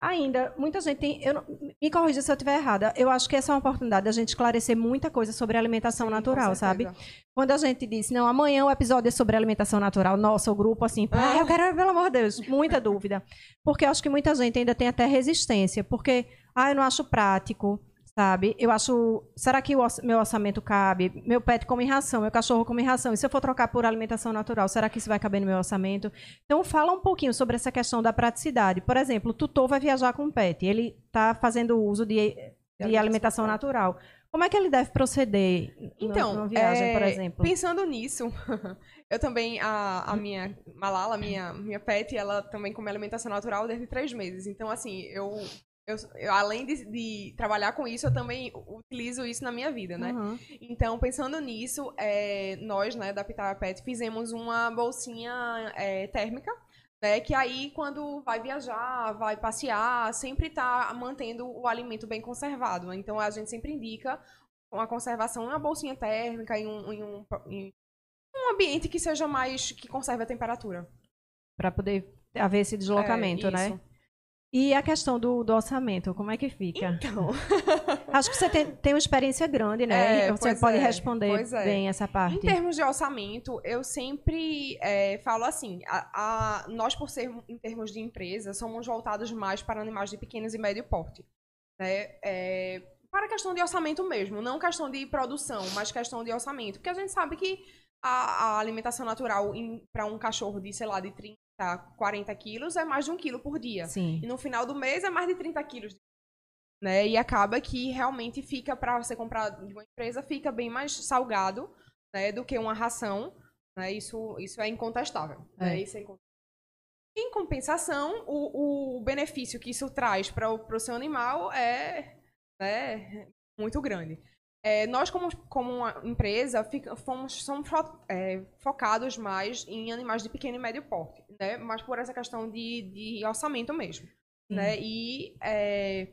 Ainda, 0.00 0.54
muita 0.56 0.80
gente 0.80 0.96
tem. 0.96 1.22
Eu 1.22 1.44
me 1.80 1.90
corrija 1.90 2.22
se 2.22 2.30
eu 2.30 2.34
estiver 2.34 2.56
errada. 2.56 2.90
Eu 2.96 3.10
acho 3.10 3.28
que 3.28 3.36
essa 3.36 3.52
é 3.52 3.54
uma 3.54 3.58
oportunidade 3.58 4.04
da 4.04 4.12
gente 4.12 4.28
esclarecer 4.28 4.74
muita 4.74 5.10
coisa 5.10 5.30
sobre 5.30 5.58
alimentação 5.58 6.06
Sim, 6.06 6.12
natural, 6.12 6.54
sabe? 6.54 6.88
Quando 7.34 7.50
a 7.50 7.58
gente 7.58 7.86
disse, 7.86 8.14
não, 8.14 8.26
amanhã 8.26 8.64
o 8.64 8.70
episódio 8.70 9.08
é 9.08 9.10
sobre 9.10 9.36
alimentação 9.36 9.78
natural, 9.78 10.16
nossa, 10.16 10.50
o 10.50 10.54
grupo 10.54 10.86
assim, 10.86 11.06
ah, 11.12 11.36
eu 11.36 11.46
quero, 11.46 11.76
pelo 11.76 11.90
amor 11.90 12.04
de 12.10 12.18
Deus, 12.18 12.40
muita 12.48 12.80
dúvida. 12.80 13.22
Porque 13.62 13.84
eu 13.84 13.90
acho 13.90 14.02
que 14.02 14.08
muita 14.08 14.34
gente 14.34 14.58
ainda 14.58 14.74
tem 14.74 14.88
até 14.88 15.04
resistência, 15.04 15.84
porque, 15.84 16.26
ah, 16.54 16.70
eu 16.70 16.76
não 16.76 16.82
acho 16.82 17.04
prático, 17.04 17.78
sabe? 18.20 18.54
Eu 18.58 18.70
acho, 18.70 19.24
será 19.34 19.62
que 19.62 19.74
o 19.74 19.80
meu 20.02 20.18
orçamento 20.18 20.60
cabe? 20.60 21.22
Meu 21.24 21.40
pet 21.40 21.64
come 21.64 21.86
ração, 21.86 22.20
meu 22.20 22.30
cachorro 22.30 22.66
come 22.66 22.82
ração, 22.82 23.14
e 23.14 23.16
se 23.16 23.24
eu 23.24 23.30
for 23.30 23.40
trocar 23.40 23.68
por 23.68 23.86
alimentação 23.86 24.30
natural, 24.30 24.68
será 24.68 24.90
que 24.90 24.98
isso 24.98 25.08
vai 25.08 25.18
caber 25.18 25.40
no 25.40 25.46
meu 25.46 25.56
orçamento? 25.56 26.12
Então, 26.44 26.62
fala 26.62 26.92
um 26.92 27.00
pouquinho 27.00 27.32
sobre 27.32 27.56
essa 27.56 27.72
questão 27.72 28.02
da 28.02 28.12
praticidade. 28.12 28.82
Por 28.82 28.98
exemplo, 28.98 29.30
o 29.30 29.34
tutor 29.34 29.66
vai 29.66 29.80
viajar 29.80 30.12
com 30.12 30.26
o 30.26 30.32
pet, 30.32 30.66
ele 30.66 30.98
está 31.06 31.34
fazendo 31.34 31.82
uso 31.82 32.04
de, 32.04 32.36
de 32.78 32.94
alimentação 32.94 33.46
natural. 33.46 33.98
Como 34.30 34.44
é 34.44 34.50
que 34.50 34.56
ele 34.56 34.68
deve 34.68 34.90
proceder 34.90 35.74
Então, 35.98 36.34
numa 36.34 36.46
viagem, 36.46 36.92
por 36.92 37.02
é, 37.02 37.10
exemplo? 37.10 37.42
Pensando 37.42 37.84
nisso, 37.86 38.30
eu 39.08 39.18
também, 39.18 39.58
a, 39.60 40.04
a 40.06 40.14
minha 40.14 40.56
Malala, 40.74 41.16
minha, 41.16 41.54
minha 41.54 41.80
pet, 41.80 42.14
ela 42.14 42.42
também 42.42 42.72
come 42.72 42.90
alimentação 42.90 43.32
natural 43.32 43.66
desde 43.66 43.86
três 43.86 44.12
meses. 44.12 44.46
Então, 44.46 44.70
assim, 44.70 45.04
eu, 45.06 45.32
eu, 45.90 45.96
eu, 46.14 46.32
além 46.32 46.64
de, 46.64 46.84
de 46.84 47.34
trabalhar 47.36 47.72
com 47.72 47.86
isso, 47.86 48.06
eu 48.06 48.12
também 48.12 48.52
utilizo 48.54 49.24
isso 49.26 49.44
na 49.44 49.52
minha 49.52 49.70
vida, 49.70 49.98
né? 49.98 50.12
Uhum. 50.12 50.38
Então, 50.60 50.98
pensando 50.98 51.40
nisso, 51.40 51.92
é, 51.96 52.56
nós, 52.56 52.94
né, 52.94 53.12
da 53.12 53.24
Pitaya 53.24 53.54
Pet, 53.54 53.82
fizemos 53.82 54.32
uma 54.32 54.70
bolsinha 54.70 55.72
é, 55.74 56.06
térmica, 56.06 56.50
né, 57.02 57.20
que 57.20 57.34
aí, 57.34 57.70
quando 57.72 58.22
vai 58.22 58.40
viajar, 58.40 59.12
vai 59.12 59.36
passear, 59.36 60.12
sempre 60.14 60.50
tá 60.50 60.92
mantendo 60.94 61.46
o 61.46 61.66
alimento 61.66 62.06
bem 62.06 62.20
conservado. 62.20 62.92
Então, 62.92 63.18
a 63.18 63.30
gente 63.30 63.50
sempre 63.50 63.72
indica 63.72 64.20
uma 64.72 64.86
conservação 64.86 65.44
em 65.44 65.48
uma 65.48 65.58
bolsinha 65.58 65.96
térmica, 65.96 66.58
em 66.58 66.66
um, 66.66 66.92
em 66.92 67.02
um, 67.02 67.26
em 67.48 67.72
um 68.36 68.54
ambiente 68.54 68.88
que 68.88 68.98
seja 68.98 69.26
mais, 69.26 69.72
que 69.72 69.88
conserve 69.88 70.22
a 70.22 70.26
temperatura. 70.26 70.88
Para 71.58 71.70
poder 71.70 72.14
haver 72.34 72.60
esse 72.60 72.76
deslocamento, 72.76 73.46
É, 73.48 73.50
né? 73.50 73.80
E 74.52 74.74
a 74.74 74.82
questão 74.82 75.18
do, 75.18 75.44
do 75.44 75.54
orçamento, 75.54 76.12
como 76.12 76.30
é 76.30 76.36
que 76.36 76.50
fica? 76.50 76.98
Então, 77.00 77.28
Acho 78.12 78.30
que 78.30 78.36
você 78.36 78.50
tem, 78.50 78.66
tem 78.76 78.92
uma 78.92 78.98
experiência 78.98 79.46
grande, 79.46 79.86
né? 79.86 80.26
É, 80.26 80.32
você 80.32 80.54
pode 80.56 80.76
é, 80.76 80.80
responder 80.80 81.30
é. 81.30 81.64
bem 81.64 81.88
essa 81.88 82.08
parte. 82.08 82.36
Em 82.36 82.40
termos 82.40 82.74
de 82.74 82.82
orçamento, 82.82 83.60
eu 83.62 83.84
sempre 83.84 84.76
é, 84.80 85.18
falo 85.18 85.44
assim: 85.44 85.80
a, 85.86 86.64
a- 86.64 86.68
nós, 86.68 86.96
por 86.96 87.08
ser 87.08 87.30
em 87.48 87.58
termos 87.58 87.92
de 87.92 88.00
empresa, 88.00 88.52
somos 88.52 88.86
voltados 88.86 89.30
mais 89.30 89.62
para 89.62 89.80
animais 89.80 90.10
de 90.10 90.18
pequenos 90.18 90.52
e 90.52 90.58
médio 90.58 90.82
porte. 90.82 91.24
Né? 91.80 92.16
É, 92.24 92.82
para 93.10 93.28
questão 93.28 93.54
de 93.54 93.60
orçamento 93.60 94.02
mesmo, 94.08 94.42
não 94.42 94.58
questão 94.58 94.90
de 94.90 95.06
produção, 95.06 95.62
mas 95.74 95.92
questão 95.92 96.24
de 96.24 96.32
orçamento. 96.32 96.74
Porque 96.74 96.90
a 96.90 96.94
gente 96.94 97.12
sabe 97.12 97.36
que 97.36 97.64
a, 98.02 98.56
a 98.56 98.58
alimentação 98.58 99.06
natural 99.06 99.52
para 99.92 100.06
um 100.06 100.18
cachorro 100.18 100.60
de, 100.60 100.72
sei 100.72 100.86
lá, 100.86 100.98
de 100.98 101.12
30, 101.12 101.36
40 101.96 102.34
quilos 102.36 102.76
é 102.76 102.84
mais 102.84 103.04
de 103.04 103.10
um 103.10 103.16
quilo 103.16 103.40
por 103.40 103.58
dia. 103.58 103.86
Sim. 103.86 104.20
E 104.22 104.26
no 104.26 104.38
final 104.38 104.66
do 104.66 104.74
mês 104.74 105.04
é 105.04 105.10
mais 105.10 105.28
de 105.28 105.34
30 105.34 105.62
quilos. 105.64 105.96
Né? 106.82 107.08
E 107.08 107.16
acaba 107.16 107.60
que 107.60 107.90
realmente 107.90 108.42
fica, 108.42 108.74
para 108.74 109.02
você 109.02 109.14
comprar 109.14 109.50
de 109.50 109.72
uma 109.72 109.84
empresa, 109.84 110.22
fica 110.22 110.50
bem 110.50 110.70
mais 110.70 110.92
salgado 111.06 111.70
né, 112.14 112.32
do 112.32 112.44
que 112.44 112.58
uma 112.58 112.72
ração. 112.72 113.36
Né? 113.76 113.92
Isso, 113.92 114.36
isso 114.38 114.60
é 114.60 114.68
incontestável. 114.68 115.46
né? 115.56 115.76
É. 115.76 115.82
Isso 115.82 115.96
é 115.96 116.00
incontestável. 116.00 116.30
Em 117.16 117.30
compensação, 117.32 118.24
o, 118.26 118.98
o 118.98 119.04
benefício 119.04 119.58
que 119.58 119.70
isso 119.70 119.90
traz 119.90 120.30
para 120.30 120.52
o 120.52 120.78
seu 120.78 120.94
animal 120.94 121.52
é 121.52 122.18
né, 122.60 123.28
muito 123.58 123.80
grande. 123.80 124.22
É, 124.62 124.86
nós, 124.86 125.08
como, 125.08 125.34
como 125.46 125.72
uma 125.72 126.00
empresa, 126.04 126.62
fica- 126.62 126.94
fomos, 126.94 127.42
somos 127.44 127.68
fo- 127.68 127.98
é, 128.08 128.44
focados 128.58 129.16
mais 129.16 129.66
em 129.66 129.90
animais 129.90 130.22
de 130.22 130.28
pequeno 130.28 130.56
e 130.56 130.60
médio 130.60 130.82
porte, 130.82 131.24
né? 131.40 131.56
mas 131.56 131.80
por 131.82 131.98
essa 131.98 132.12
questão 132.12 132.50
de, 132.50 132.82
de 132.92 133.24
orçamento 133.26 133.72
mesmo. 133.72 134.06
Né? 134.50 134.78
E 134.78 135.34
é, 135.42 136.08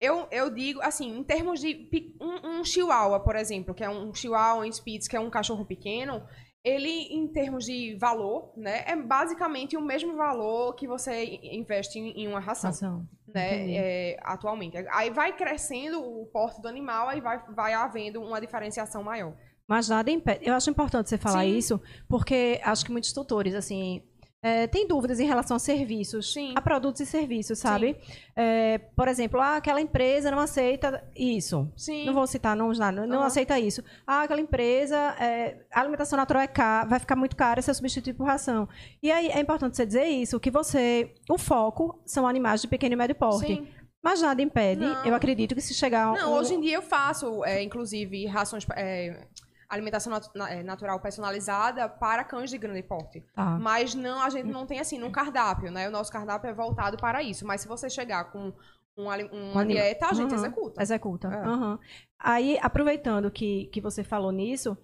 eu, 0.00 0.28
eu 0.30 0.50
digo, 0.50 0.80
assim, 0.82 1.16
em 1.18 1.24
termos 1.24 1.60
de 1.60 1.88
um, 2.20 2.60
um 2.60 2.64
chihuahua, 2.64 3.20
por 3.20 3.36
exemplo, 3.36 3.74
que 3.74 3.82
é 3.84 3.88
um 3.88 4.12
chihuahua, 4.12 4.64
um 4.64 4.68
spitz, 4.72 5.08
que 5.08 5.16
é 5.16 5.20
um 5.20 5.30
cachorro 5.30 5.64
pequeno, 5.64 6.26
ele, 6.64 7.14
em 7.14 7.28
termos 7.28 7.66
de 7.66 7.94
valor, 7.96 8.50
né, 8.56 8.84
é 8.86 8.96
basicamente 8.96 9.76
o 9.76 9.82
mesmo 9.82 10.16
valor 10.16 10.74
que 10.74 10.88
você 10.88 11.38
investe 11.42 11.98
em, 11.98 12.26
uma 12.26 12.40
ração 12.40 12.70
Ação. 12.70 13.08
né, 13.28 13.70
é, 13.74 14.16
atualmente. 14.22 14.78
Aí 14.90 15.10
vai 15.10 15.36
crescendo 15.36 16.00
o 16.02 16.24
porte 16.26 16.62
do 16.62 16.66
animal, 16.66 17.10
aí 17.10 17.20
vai, 17.20 17.42
vai 17.54 17.74
havendo 17.74 18.22
uma 18.22 18.40
diferenciação 18.40 19.02
maior. 19.02 19.34
Mas 19.68 19.88
nada 19.88 20.10
impede. 20.10 20.46
Eu 20.46 20.54
acho 20.54 20.70
importante 20.70 21.08
você 21.08 21.18
falar 21.18 21.44
Sim. 21.44 21.56
isso, 21.56 21.80
porque 22.08 22.60
acho 22.62 22.84
que 22.84 22.92
muitos 22.92 23.12
tutores, 23.12 23.54
assim, 23.54 24.02
é, 24.46 24.66
têm 24.66 24.86
dúvidas 24.86 25.18
em 25.18 25.24
relação 25.26 25.56
a 25.56 25.58
serviços, 25.58 26.32
Sim. 26.34 26.52
a 26.54 26.60
produtos 26.60 27.00
e 27.00 27.06
serviços, 27.06 27.58
sabe? 27.58 27.96
É, 28.36 28.76
por 28.94 29.08
exemplo, 29.08 29.40
ah, 29.40 29.56
aquela 29.56 29.80
empresa 29.80 30.30
não 30.30 30.38
aceita 30.38 31.02
isso. 31.16 31.66
Sim. 31.74 32.04
Não 32.04 32.12
vou 32.12 32.26
citar 32.26 32.54
nomes 32.54 32.78
nada, 32.78 33.06
não 33.06 33.18
Aham. 33.20 33.26
aceita 33.26 33.58
isso. 33.58 33.82
Ah, 34.06 34.22
aquela 34.24 34.40
empresa, 34.40 34.96
é, 35.18 35.56
a 35.72 35.80
alimentação 35.80 36.18
natural 36.18 36.42
é 36.42 36.46
cara, 36.46 36.86
vai 36.86 37.00
ficar 37.00 37.16
muito 37.16 37.34
cara 37.34 37.62
se 37.62 37.70
eu 37.70 37.74
substituir 37.74 38.12
por 38.12 38.24
ração. 38.26 38.68
E 39.02 39.10
aí 39.10 39.28
é 39.28 39.40
importante 39.40 39.76
você 39.76 39.86
dizer 39.86 40.04
isso, 40.04 40.38
que 40.38 40.50
você, 40.50 41.14
o 41.30 41.38
foco 41.38 41.98
são 42.04 42.26
animais 42.26 42.60
de 42.60 42.68
pequeno 42.68 42.92
e 42.92 42.96
médio 42.96 43.14
porte. 43.16 43.46
Sim. 43.46 43.66
Mas 44.02 44.20
nada 44.20 44.42
impede, 44.42 44.82
Não. 44.82 45.06
eu 45.06 45.14
acredito 45.14 45.54
que 45.54 45.62
se 45.62 45.72
chegar 45.72 46.12
Não, 46.12 46.32
um- 46.34 46.36
hoje 46.36 46.52
em 46.52 46.60
dia 46.60 46.74
eu 46.74 46.82
faço, 46.82 47.42
é, 47.42 47.62
inclusive, 47.62 48.26
rações. 48.26 48.66
é, 48.76 49.26
alimentação 49.74 50.12
nat 50.12 50.26
na- 50.34 50.50
é, 50.50 50.62
natural 50.62 50.98
personalizada 51.00 51.88
para 51.88 52.24
cães 52.24 52.50
de 52.50 52.58
grande 52.58 52.82
porte. 52.82 53.22
Tá. 53.34 53.58
Mas 53.58 53.94
não, 53.94 54.22
a 54.22 54.30
gente 54.30 54.46
não 54.46 54.66
tem 54.66 54.80
assim 54.80 54.98
no 54.98 55.10
cardápio, 55.10 55.70
né? 55.70 55.88
O 55.88 55.92
nosso 55.92 56.10
cardápio 56.12 56.48
é 56.48 56.52
voltado 56.54 56.96
para 56.96 57.22
isso. 57.22 57.46
Mas 57.46 57.60
se 57.60 57.68
você 57.68 57.90
chegar 57.90 58.24
com 58.32 58.48
um 58.48 58.52
uma 58.96 59.12
anima- 59.14 59.64
dieta, 59.66 60.06
a 60.06 60.12
gente 60.14 60.30
Uhum. 60.30 60.36
executa. 60.38 60.82
Executa. 60.82 61.28
É. 61.28 61.36
aham. 61.38 61.78
Aí, 62.18 62.58
aproveitando 62.62 63.30
que, 63.30 63.66
que 63.66 63.80
você 63.80 64.04
falou 64.04 64.30
nisso, 64.30 64.78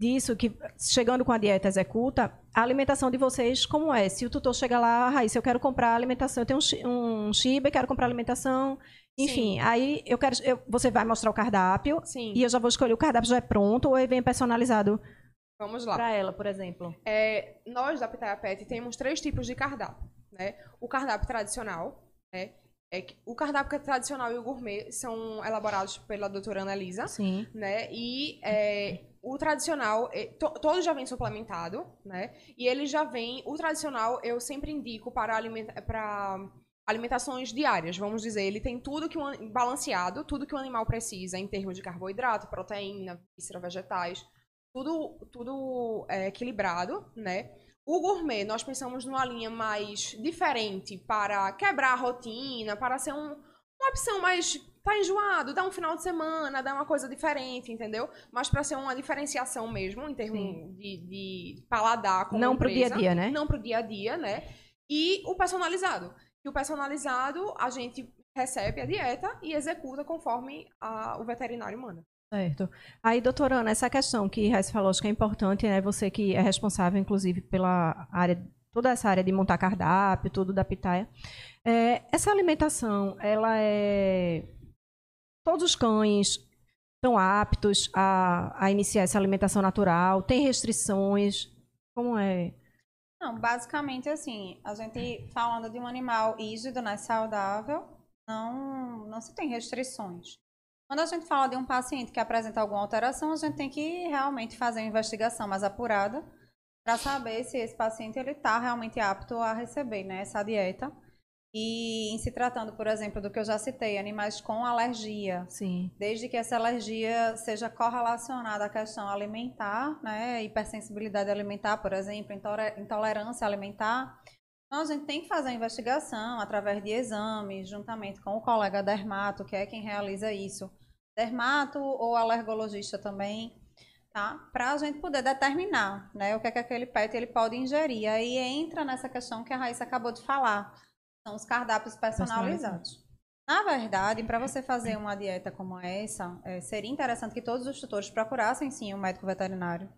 disso, 0.00 0.34
que 0.36 0.56
chegando 0.78 1.24
com 1.24 1.32
a 1.32 1.38
dieta 1.38 1.68
executa, 1.68 2.32
a 2.54 2.62
alimentação 2.62 3.10
de 3.10 3.16
vocês 3.16 3.64
como 3.64 3.92
é? 3.94 4.08
Se 4.08 4.26
o 4.26 4.30
tutor 4.30 4.54
chega 4.54 4.78
lá, 4.78 5.08
Raíssa, 5.08 5.38
eu 5.38 5.42
quero 5.42 5.58
comprar 5.60 5.94
alimentação, 5.94 6.42
eu 6.42 6.46
tenho 6.46 6.58
um, 6.84 7.28
um 7.28 7.32
Shiba, 7.32 7.70
quero 7.70 7.86
comprar 7.88 8.06
alimentação, 8.06 8.78
enfim, 9.18 9.58
aí 9.60 10.02
eu 10.06 10.16
quero, 10.18 10.36
eu- 10.44 10.62
você 10.68 10.90
vai 10.90 11.04
mostrar 11.04 11.30
o 11.30 11.34
cardápio 11.34 12.00
Sim, 12.04 12.32
e 12.34 12.42
eu 12.42 12.48
já 12.48 12.58
vou 12.58 12.68
escolher 12.68 12.92
o 12.92 12.96
cardápio 12.98 13.28
já 13.28 13.36
é 13.36 13.40
pronto 13.40 13.88
ou 13.88 13.98
ele 13.98 14.06
vem 14.06 14.22
personalizado 14.22 15.00
vamos 15.60 15.84
lá. 15.84 15.96
para 15.96 16.12
ela, 16.12 16.32
por 16.32 16.46
exemplo. 16.46 16.94
É, 17.04 17.56
nós 17.66 17.98
da 18.00 18.06
Pitaia 18.08 18.36
Pet 18.36 18.64
temos 18.66 18.96
três 18.96 19.20
tipos 19.20 19.46
de 19.46 19.54
cardápio, 19.54 20.08
né? 20.32 20.54
O 20.80 20.86
cardápio 20.88 21.26
tradicional, 21.26 22.00
né? 22.32 22.52
É 22.90 23.02
que- 23.02 23.16
o 23.26 23.34
cardápio 23.34 23.78
tradicional 23.80 24.32
e 24.32 24.38
o 24.38 24.42
gourmet 24.42 24.90
são 24.92 25.44
elaborados 25.44 25.98
pela 25.98 26.26
doutora 26.28 26.62
Ana 26.62 26.74
Elisa, 26.74 27.06
Sim. 27.08 27.46
né? 27.52 27.88
E 27.92 28.40
é, 28.42 29.00
o 29.20 29.36
tradicional, 29.36 30.08
é, 30.12 30.26
to- 30.26 30.54
todo 30.60 30.80
já 30.80 30.92
vem 30.94 31.04
suplementado, 31.04 31.84
né? 32.04 32.32
E 32.56 32.66
ele 32.66 32.86
já 32.86 33.04
vem, 33.04 33.42
o 33.44 33.56
tradicional 33.56 34.20
eu 34.22 34.40
sempre 34.40 34.70
indico 34.70 35.10
para, 35.10 35.36
alimenta, 35.36 35.82
para 35.82 36.38
alimentações 36.88 37.52
diárias, 37.52 37.98
vamos 37.98 38.22
dizer. 38.22 38.42
Ele 38.42 38.60
tem 38.60 38.80
tudo 38.80 39.08
que 39.08 39.18
um, 39.18 39.26
an- 39.26 39.50
balanceado, 39.52 40.24
tudo 40.24 40.46
que 40.46 40.54
o 40.54 40.58
animal 40.58 40.86
precisa 40.86 41.38
em 41.38 41.46
termos 41.46 41.76
de 41.76 41.82
carboidrato, 41.82 42.48
proteína, 42.48 43.20
víscera, 43.36 43.60
vegetais, 43.60 44.24
tudo, 44.74 45.28
tudo 45.30 46.06
é, 46.08 46.28
equilibrado, 46.28 47.04
né? 47.14 47.50
O 47.86 48.00
gourmet, 48.00 48.44
nós 48.44 48.62
pensamos 48.62 49.04
numa 49.04 49.24
linha 49.24 49.50
mais 49.50 50.16
diferente 50.22 50.98
para 50.98 51.52
quebrar 51.52 51.92
a 51.92 51.96
rotina, 51.96 52.76
para 52.76 52.98
ser 52.98 53.12
um, 53.12 53.34
uma 53.34 53.88
opção 53.90 54.20
mais. 54.20 54.58
Tá 54.84 54.96
enjoado, 54.96 55.52
dá 55.52 55.64
um 55.66 55.70
final 55.70 55.96
de 55.96 56.02
semana, 56.02 56.62
dá 56.62 56.72
uma 56.72 56.86
coisa 56.86 57.06
diferente, 57.06 57.70
entendeu? 57.70 58.08
Mas 58.32 58.48
para 58.48 58.64
ser 58.64 58.74
uma 58.76 58.96
diferenciação 58.96 59.70
mesmo, 59.70 60.08
em 60.08 60.14
termos 60.14 60.38
de, 60.78 60.96
de 61.06 61.66
paladar 61.68 62.26
como 62.30 62.40
Não 62.40 62.56
pro 62.56 62.68
dia 62.68 62.84
a 62.84 62.88
empresa. 62.88 62.98
dia, 63.02 63.14
né? 63.14 63.30
Não 63.30 63.46
pro 63.46 63.58
dia 63.62 63.78
a 63.78 63.82
dia, 63.82 64.16
né? 64.16 64.48
E 64.88 65.22
o 65.26 65.34
personalizado. 65.34 66.14
O 66.48 66.52
personalizado, 66.52 67.54
a 67.58 67.70
gente 67.70 68.08
recebe 68.36 68.80
a 68.80 68.86
dieta 68.86 69.38
e 69.42 69.52
executa 69.52 70.04
conforme 70.04 70.66
a- 70.80 71.18
o 71.20 71.24
veterinário 71.24 71.78
manda. 71.78 72.02
Certo. 72.32 72.68
Aí, 73.02 73.20
doutora 73.20 73.56
Ana, 73.56 73.70
essa 73.70 73.88
questão 73.88 74.28
que 74.28 74.48
Raíssa 74.48 74.72
falou, 74.72 74.90
acho 74.90 75.00
que 75.00 75.08
é 75.08 75.10
importante, 75.10 75.66
né? 75.66 75.80
Você 75.80 76.10
que 76.10 76.34
é 76.34 76.40
responsável, 76.40 77.00
inclusive, 77.00 77.40
pela 77.40 78.06
área, 78.12 78.42
toda 78.72 78.90
essa 78.90 79.08
área 79.08 79.24
de 79.24 79.32
montar 79.32 79.56
cardápio, 79.58 80.30
tudo 80.30 80.52
da 80.52 80.64
pitaia. 80.64 81.08
É, 81.64 82.02
essa 82.12 82.30
alimentação, 82.30 83.16
ela 83.20 83.56
é... 83.56 84.44
Todos 85.44 85.64
os 85.64 85.74
cães 85.74 86.38
estão 86.96 87.16
aptos 87.16 87.90
a, 87.94 88.54
a 88.62 88.70
iniciar 88.70 89.02
essa 89.02 89.18
alimentação 89.18 89.62
natural? 89.62 90.22
Tem 90.22 90.42
restrições? 90.42 91.50
Como 91.96 92.18
é? 92.18 92.52
Não, 93.20 93.38
basicamente 93.38 94.08
assim, 94.08 94.60
a 94.64 94.74
gente 94.74 95.28
falando 95.32 95.70
de 95.70 95.78
um 95.78 95.86
animal 95.86 96.36
hígido, 96.38 96.80
né, 96.80 96.96
saudável, 96.96 97.84
não, 98.28 99.06
não 99.06 99.20
se 99.20 99.34
tem 99.34 99.48
restrições. 99.48 100.38
Quando 100.88 101.00
a 101.00 101.06
gente 101.06 101.26
fala 101.26 101.48
de 101.48 101.56
um 101.56 101.64
paciente 101.64 102.12
que 102.12 102.20
apresenta 102.20 102.60
alguma 102.60 102.80
alteração, 102.80 103.32
a 103.32 103.36
gente 103.36 103.56
tem 103.56 103.68
que 103.68 104.06
realmente 104.08 104.56
fazer 104.56 104.80
uma 104.80 104.88
investigação 104.88 105.46
mais 105.48 105.62
apurada 105.62 106.24
para 106.84 106.96
saber 106.96 107.44
se 107.44 107.58
esse 107.58 107.76
paciente 107.76 108.18
ele 108.18 108.30
está 108.30 108.58
realmente 108.58 108.98
apto 108.98 109.36
a 109.36 109.52
receber 109.52 110.04
né, 110.04 110.22
essa 110.22 110.42
dieta. 110.42 110.90
E 111.60 112.14
em 112.14 112.18
se 112.18 112.30
tratando, 112.30 112.72
por 112.74 112.86
exemplo, 112.86 113.20
do 113.20 113.32
que 113.32 113.38
eu 113.40 113.44
já 113.44 113.58
citei, 113.58 113.98
animais 113.98 114.40
com 114.40 114.64
alergia, 114.64 115.44
Sim. 115.48 115.90
desde 115.98 116.28
que 116.28 116.36
essa 116.36 116.54
alergia 116.54 117.36
seja 117.36 117.68
correlacionada 117.68 118.66
à 118.66 118.68
questão 118.68 119.08
alimentar, 119.08 120.00
né, 120.00 120.40
hipersensibilidade 120.44 121.28
alimentar, 121.28 121.78
por 121.78 121.92
exemplo, 121.92 122.32
intolerância 122.76 123.44
alimentar. 123.44 124.22
Então, 124.66 124.82
a 124.82 124.84
gente 124.84 125.04
tem 125.04 125.22
que 125.22 125.26
fazer 125.26 125.48
a 125.48 125.52
investigação 125.52 126.38
através 126.38 126.80
de 126.84 126.90
exames, 126.90 127.68
juntamente 127.68 128.22
com 128.22 128.36
o 128.36 128.40
colega 128.40 128.80
dermato, 128.80 129.44
que 129.44 129.56
é 129.56 129.66
quem 129.66 129.82
realiza 129.82 130.32
isso. 130.32 130.70
Dermato 131.16 131.80
ou 131.80 132.14
alergologista 132.14 132.96
também, 133.00 133.52
tá? 134.12 134.38
Para 134.52 134.74
a 134.74 134.76
gente 134.76 135.00
poder 135.00 135.22
determinar, 135.22 136.08
né, 136.14 136.36
o 136.36 136.40
que 136.40 136.46
é 136.46 136.52
que 136.52 136.58
aquele 136.60 136.86
pet 136.86 137.16
ele 137.16 137.26
pode 137.26 137.56
ingerir. 137.56 138.08
Aí 138.08 138.38
entra 138.38 138.84
nessa 138.84 139.08
questão 139.08 139.42
que 139.42 139.52
a 139.52 139.56
Raíssa 139.56 139.82
acabou 139.82 140.12
de 140.12 140.22
falar, 140.22 140.72
são 141.26 141.34
os 141.34 141.44
cardápios 141.44 141.96
personalizados. 141.96 143.06
Na 143.48 143.62
verdade, 143.62 144.22
para 144.22 144.38
você 144.38 144.62
fazer 144.62 144.96
uma 144.96 145.14
dieta 145.14 145.50
como 145.50 145.78
essa, 145.78 146.38
é, 146.44 146.60
seria 146.60 146.90
interessante 146.90 147.32
que 147.32 147.40
todos 147.40 147.66
os 147.66 147.80
tutores 147.80 148.10
procurassem 148.10 148.70
sim 148.70 148.92
um 148.92 148.98
médico 148.98 149.24
veterinário 149.24 149.88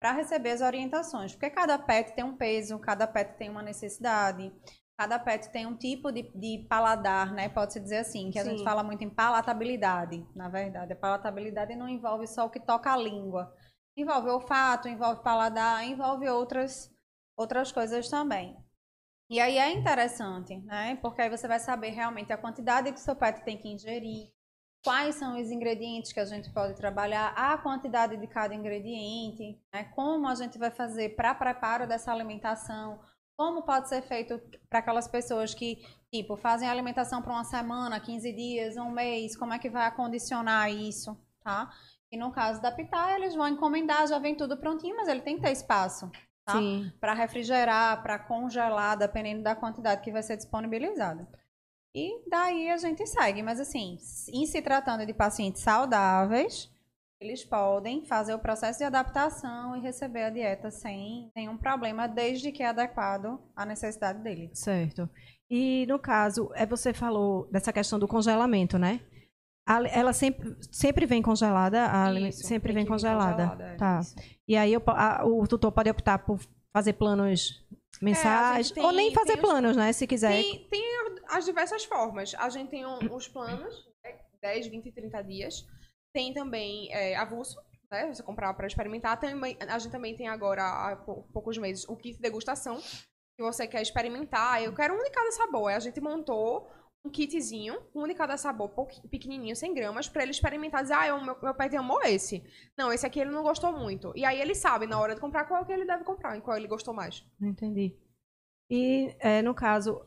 para 0.00 0.12
receber 0.12 0.50
as 0.50 0.60
orientações, 0.60 1.32
porque 1.32 1.50
cada 1.50 1.78
pet 1.78 2.14
tem 2.14 2.24
um 2.24 2.36
peso, 2.36 2.78
cada 2.78 3.06
pet 3.06 3.36
tem 3.36 3.50
uma 3.50 3.62
necessidade, 3.62 4.52
cada 4.96 5.18
pet 5.18 5.50
tem 5.50 5.66
um 5.66 5.76
tipo 5.76 6.12
de, 6.12 6.22
de 6.34 6.64
paladar, 6.68 7.32
né? 7.32 7.48
Pode-se 7.48 7.80
dizer 7.80 7.98
assim, 7.98 8.30
que 8.30 8.38
a 8.38 8.44
Sim. 8.44 8.50
gente 8.50 8.64
fala 8.64 8.84
muito 8.84 9.02
em 9.02 9.10
palatabilidade, 9.10 10.24
na 10.34 10.48
verdade. 10.48 10.92
A 10.92 10.96
palatabilidade 10.96 11.74
não 11.74 11.88
envolve 11.88 12.28
só 12.28 12.46
o 12.46 12.50
que 12.50 12.60
toca 12.60 12.92
a 12.92 12.96
língua, 12.96 13.52
envolve 13.96 14.28
olfato, 14.28 14.88
envolve 14.88 15.24
paladar, 15.24 15.84
envolve 15.84 16.28
outras, 16.28 16.88
outras 17.36 17.72
coisas 17.72 18.08
também. 18.08 18.56
E 19.32 19.40
aí 19.40 19.56
é 19.56 19.72
interessante, 19.72 20.58
né? 20.58 20.98
Porque 21.00 21.22
aí 21.22 21.30
você 21.30 21.48
vai 21.48 21.58
saber 21.58 21.88
realmente 21.88 22.30
a 22.34 22.36
quantidade 22.36 22.92
que 22.92 22.98
o 22.98 23.02
seu 23.02 23.16
pet 23.16 23.42
tem 23.42 23.56
que 23.56 23.66
ingerir, 23.66 24.30
quais 24.84 25.14
são 25.14 25.40
os 25.40 25.50
ingredientes 25.50 26.12
que 26.12 26.20
a 26.20 26.26
gente 26.26 26.52
pode 26.52 26.76
trabalhar, 26.76 27.32
a 27.34 27.56
quantidade 27.56 28.14
de 28.18 28.26
cada 28.26 28.54
ingrediente, 28.54 29.58
né? 29.72 29.84
como 29.94 30.28
a 30.28 30.34
gente 30.34 30.58
vai 30.58 30.70
fazer 30.70 31.16
para 31.16 31.34
preparo 31.34 31.86
dessa 31.86 32.12
alimentação, 32.12 33.00
como 33.34 33.62
pode 33.62 33.88
ser 33.88 34.02
feito 34.02 34.38
para 34.68 34.80
aquelas 34.80 35.08
pessoas 35.08 35.54
que, 35.54 35.82
tipo, 36.12 36.36
fazem 36.36 36.68
alimentação 36.68 37.22
para 37.22 37.32
uma 37.32 37.44
semana, 37.44 37.98
15 37.98 38.30
dias, 38.34 38.76
um 38.76 38.90
mês, 38.90 39.34
como 39.34 39.54
é 39.54 39.58
que 39.58 39.70
vai 39.70 39.86
acondicionar 39.86 40.70
isso, 40.70 41.18
tá? 41.42 41.72
E 42.10 42.18
no 42.18 42.30
caso 42.32 42.60
da 42.60 42.70
pitaia, 42.70 43.16
eles 43.16 43.34
vão 43.34 43.48
encomendar, 43.48 44.06
já 44.06 44.18
vem 44.18 44.34
tudo 44.34 44.58
prontinho, 44.58 44.94
mas 44.94 45.08
ele 45.08 45.22
tem 45.22 45.36
que 45.36 45.42
ter 45.42 45.52
espaço 45.52 46.10
Tá? 46.44 46.54
Para 47.00 47.14
refrigerar, 47.14 48.02
para 48.02 48.18
congelar, 48.18 48.96
dependendo 48.96 49.42
da 49.42 49.54
quantidade 49.54 50.02
que 50.02 50.10
vai 50.10 50.22
ser 50.22 50.36
disponibilizada. 50.36 51.28
E 51.94 52.28
daí 52.28 52.70
a 52.70 52.76
gente 52.78 53.06
segue, 53.06 53.42
mas 53.42 53.60
assim, 53.60 53.98
em 54.32 54.46
se 54.46 54.62
tratando 54.62 55.04
de 55.04 55.12
pacientes 55.12 55.62
saudáveis, 55.62 56.70
eles 57.20 57.44
podem 57.44 58.04
fazer 58.04 58.34
o 58.34 58.38
processo 58.38 58.78
de 58.78 58.84
adaptação 58.84 59.76
e 59.76 59.80
receber 59.80 60.24
a 60.24 60.30
dieta 60.30 60.70
sem 60.70 61.30
nenhum 61.36 61.56
problema, 61.56 62.08
desde 62.08 62.50
que 62.50 62.62
é 62.62 62.66
adequado 62.66 63.38
à 63.54 63.64
necessidade 63.64 64.18
dele. 64.20 64.50
Certo. 64.54 65.08
E 65.48 65.86
no 65.86 65.98
caso, 65.98 66.50
é 66.54 66.66
você 66.66 66.92
falou 66.92 67.46
dessa 67.52 67.72
questão 67.72 67.98
do 67.98 68.08
congelamento, 68.08 68.78
né? 68.78 69.00
Ela 69.66 70.12
sempre, 70.12 70.56
sempre 70.72 71.06
vem 71.06 71.22
congelada, 71.22 71.88
Isso, 72.28 72.42
sempre 72.46 72.72
vem 72.72 72.84
congelada. 72.84 73.48
congelada, 73.48 73.64
é, 73.64 73.76
tá. 73.76 74.00
isso. 74.00 74.14
E 74.48 74.56
aí 74.56 74.72
eu 74.72 74.82
a- 74.88 75.24
o 75.24 75.46
tutor 75.46 75.70
pode 75.70 75.88
optar 75.88 76.18
por 76.18 76.40
fazer 76.72 76.94
planos 76.94 77.64
mensais, 78.00 78.66
gente 78.68 78.74
tem- 78.74 78.84
ou 78.84 78.92
nem 78.92 79.12
fazer 79.14 79.34
tem 79.34 79.36
os- 79.36 79.40
planos, 79.42 79.76
né? 79.76 79.92
Se 79.92 80.06
quiser. 80.06 80.32
Tem, 80.32 80.66
tem 80.68 80.82
as 81.28 81.44
diversas 81.44 81.84
formas. 81.84 82.34
A 82.36 82.48
gente 82.48 82.70
tem 82.70 82.84
um- 82.84 83.14
os 83.14 83.28
planos, 83.28 83.86
né, 84.04 84.18
10, 84.42 84.66
20 84.66 84.86
e 84.88 84.92
30 84.92 85.22
dias. 85.22 85.64
Tem 86.12 86.34
também 86.34 86.92
é, 86.92 87.14
avulso, 87.16 87.56
né? 87.90 88.12
Você 88.12 88.22
comprar 88.22 88.52
para 88.54 88.66
experimentar. 88.66 89.18
Também, 89.20 89.56
a 89.68 89.78
gente 89.78 89.92
também 89.92 90.16
tem 90.16 90.26
agora, 90.28 90.62
há 90.64 90.96
pou- 90.96 91.22
poucos 91.32 91.56
meses, 91.56 91.88
o 91.88 91.96
kit 91.96 92.20
degustação, 92.20 92.78
que 93.36 93.42
você 93.42 93.66
quer 93.66 93.80
experimentar. 93.80 94.60
Eu 94.62 94.74
quero 94.74 94.92
um 94.94 95.02
de 95.04 95.10
cada 95.10 95.30
sabor. 95.32 95.70
A 95.70 95.78
gente 95.78 96.00
montou 96.00 96.68
um 97.04 97.10
kitzinho, 97.10 97.80
um 97.94 98.06
de 98.06 98.14
cada 98.14 98.36
sabor, 98.36 98.70
pequenininho, 99.10 99.56
100 99.56 99.74
gramas, 99.74 100.08
para 100.08 100.22
ele 100.22 100.30
experimentar. 100.30 100.82
Dizer, 100.82 100.94
ah, 100.94 101.06
eu- 101.08 101.20
meu, 101.20 101.36
meu 101.42 101.54
pet 101.54 101.76
amou 101.76 102.00
esse. 102.02 102.42
Não, 102.78 102.92
esse 102.92 103.04
aqui 103.04 103.20
ele 103.20 103.30
não 103.30 103.42
gostou 103.42 103.72
muito. 103.72 104.12
E 104.16 104.24
aí 104.24 104.40
ele 104.40 104.54
sabe, 104.54 104.86
na 104.86 104.98
hora 105.00 105.14
de 105.14 105.20
comprar, 105.20 105.44
qual 105.46 105.64
que 105.66 105.72
ele 105.72 105.84
deve 105.84 106.04
comprar, 106.04 106.36
e 106.36 106.40
qual 106.40 106.56
ele 106.56 106.68
gostou 106.68 106.94
mais. 106.94 107.24
Entendi. 107.40 107.96
E 108.70 109.14
é, 109.18 109.42
no 109.42 109.54
caso, 109.54 110.06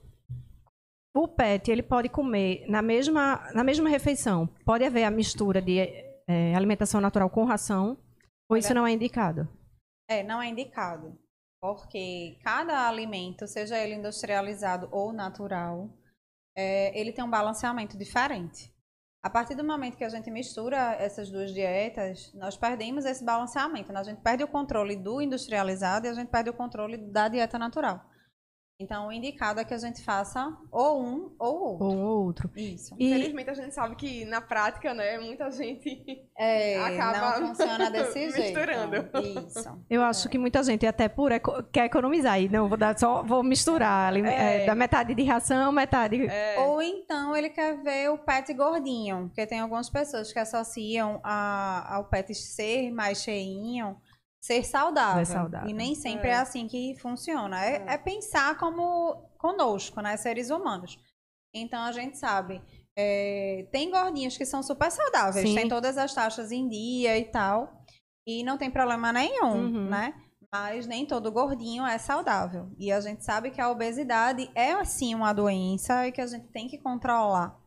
o 1.13 1.27
pet 1.27 1.69
ele 1.69 1.83
pode 1.83 2.07
comer 2.09 2.65
na 2.69 2.81
mesma, 2.81 3.51
na 3.53 3.63
mesma 3.63 3.89
refeição. 3.89 4.47
Pode 4.65 4.83
haver 4.85 5.03
a 5.03 5.11
mistura 5.11 5.61
de 5.61 5.79
é, 6.27 6.55
alimentação 6.55 7.01
natural 7.01 7.29
com 7.29 7.43
ração, 7.43 7.97
ou 8.49 8.55
isso 8.57 8.73
não 8.73 8.87
é 8.87 8.91
indicado? 8.91 9.47
É, 10.09 10.23
não 10.23 10.41
é 10.41 10.47
indicado, 10.47 11.17
porque 11.61 12.37
cada 12.43 12.87
alimento, 12.87 13.47
seja 13.47 13.77
ele 13.77 13.95
industrializado 13.95 14.87
ou 14.91 15.11
natural, 15.11 15.89
é, 16.55 16.97
ele 16.99 17.11
tem 17.11 17.23
um 17.23 17.29
balanceamento 17.29 17.97
diferente. 17.97 18.73
A 19.21 19.29
partir 19.29 19.55
do 19.55 19.63
momento 19.63 19.97
que 19.97 20.03
a 20.03 20.09
gente 20.09 20.29
mistura 20.29 20.95
essas 20.99 21.31
duas 21.31 21.51
dietas, 21.51 22.31
nós 22.35 22.55
perdemos 22.55 23.05
esse 23.05 23.23
balanceamento. 23.25 23.91
Né? 23.91 23.99
A 23.99 24.03
gente 24.03 24.21
perde 24.21 24.43
o 24.43 24.47
controle 24.47 24.95
do 24.95 25.19
industrializado 25.19 26.05
e 26.05 26.09
a 26.09 26.13
gente 26.13 26.29
perde 26.29 26.51
o 26.51 26.53
controle 26.53 26.95
da 26.97 27.27
dieta 27.27 27.57
natural. 27.57 28.05
Então, 28.77 29.07
o 29.07 29.11
indicado 29.11 29.57
é 29.61 29.63
que 29.63 29.73
a 29.73 29.77
gente 29.77 30.03
faça 30.03 30.53
ou 30.69 31.01
um 31.01 31.31
ou 31.39 31.61
outro. 31.79 31.85
Ou 31.85 31.97
ou 31.97 32.25
outro. 32.25 32.49
Isso. 32.57 32.93
E- 32.99 33.07
Infelizmente, 33.09 33.49
a 33.49 33.53
gente 33.53 33.73
sabe 33.73 33.95
que 33.95 34.25
na 34.25 34.41
prática, 34.41 34.93
né, 34.93 35.17
muita 35.17 35.49
gente 35.49 36.03
É, 36.37 36.77
acaba 36.83 37.39
não 37.39 37.47
funciona 37.55 37.89
desse 37.89 38.19
jeito. 38.31 38.37
misturando. 38.59 39.09
Isso. 39.47 39.81
Eu 39.89 40.01
acho 40.01 40.27
que 40.27 40.37
muita 40.37 40.61
gente, 40.61 40.85
até 40.85 41.07
por 41.07 41.31
eco- 41.31 41.63
quer 41.71 41.85
economizar. 41.85 42.41
E 42.41 42.49
não, 42.49 42.67
vou 42.67 42.77
dar 42.77 42.99
só, 42.99 43.23
vou 43.23 43.41
misturar. 43.43 44.09
ali, 44.09 44.21
É. 44.27 44.63
é, 44.63 44.65
da 44.65 44.75
metade 44.75 45.15
de 45.15 45.23
ração, 45.23 45.71
metade. 45.71 46.27
é, 46.27 46.59
Ou 46.59 46.81
então 46.81 47.33
ele 47.35 47.49
quer 47.49 47.81
ver 47.81 48.09
o 48.09 48.17
pet 48.17 48.53
gordinho, 48.53 49.27
porque 49.27 49.47
tem 49.47 49.61
algumas 49.61 49.89
pessoas 49.89 50.33
que 50.33 50.39
associam 50.39 51.21
a- 51.23 51.95
ao 51.95 52.03
pet 52.05 52.33
ser 52.35 52.91
mais 52.91 53.19
cheinho, 53.23 53.95
ser 54.45 54.63
saudável. 54.63 55.15
Mais 55.15 55.27
saudável. 55.27 55.69
E 55.69 55.73
nem 55.73 55.95
sempre 55.95 56.29
é, 56.29 56.33
É. 56.33 56.35
assim 56.35 56.67
que 56.67 56.95
funciona. 56.99 57.63
É, 57.63 57.77
É. 57.87 57.93
é 57.93 57.97
pensar 57.97 58.57
como 58.57 59.15
conosco, 59.37 60.01
né, 60.01 60.15
seres 60.17 60.49
humanos. 60.49 60.97
Então 61.53 61.81
a 61.81 61.91
gente 61.91 62.17
sabe, 62.17 62.61
é, 62.97 63.65
tem 63.71 63.89
gordinhos 63.89 64.37
que 64.37 64.45
são 64.45 64.61
super 64.61 64.91
saudáveis, 64.91 65.47
Sim. 65.49 65.55
tem 65.55 65.67
todas 65.69 65.97
as 65.97 66.13
taxas 66.13 66.51
em 66.51 66.67
dia 66.67 67.17
e 67.17 67.25
tal, 67.25 67.81
e 68.27 68.43
não 68.43 68.57
tem 68.57 68.69
problema 68.69 69.11
nenhum, 69.13 69.53
Uhum. 69.55 69.89
né? 69.89 70.13
Mas 70.53 70.85
nem 70.87 71.05
todo 71.05 71.31
gordinho 71.31 71.85
é 71.85 71.97
saudável. 71.97 72.69
E 72.77 72.91
a 72.91 72.99
gente 73.01 73.23
sabe 73.25 73.51
que 73.51 73.59
a 73.59 73.69
obesidade 73.69 74.49
é, 74.55 74.81
sim, 74.85 75.13
uma 75.15 75.33
doença 75.33 76.07
e 76.07 76.11
que 76.11 76.21
a 76.21 76.27
gente 76.27 76.47
tem 76.47 76.67
que 76.67 76.77
controlar. 76.77 77.57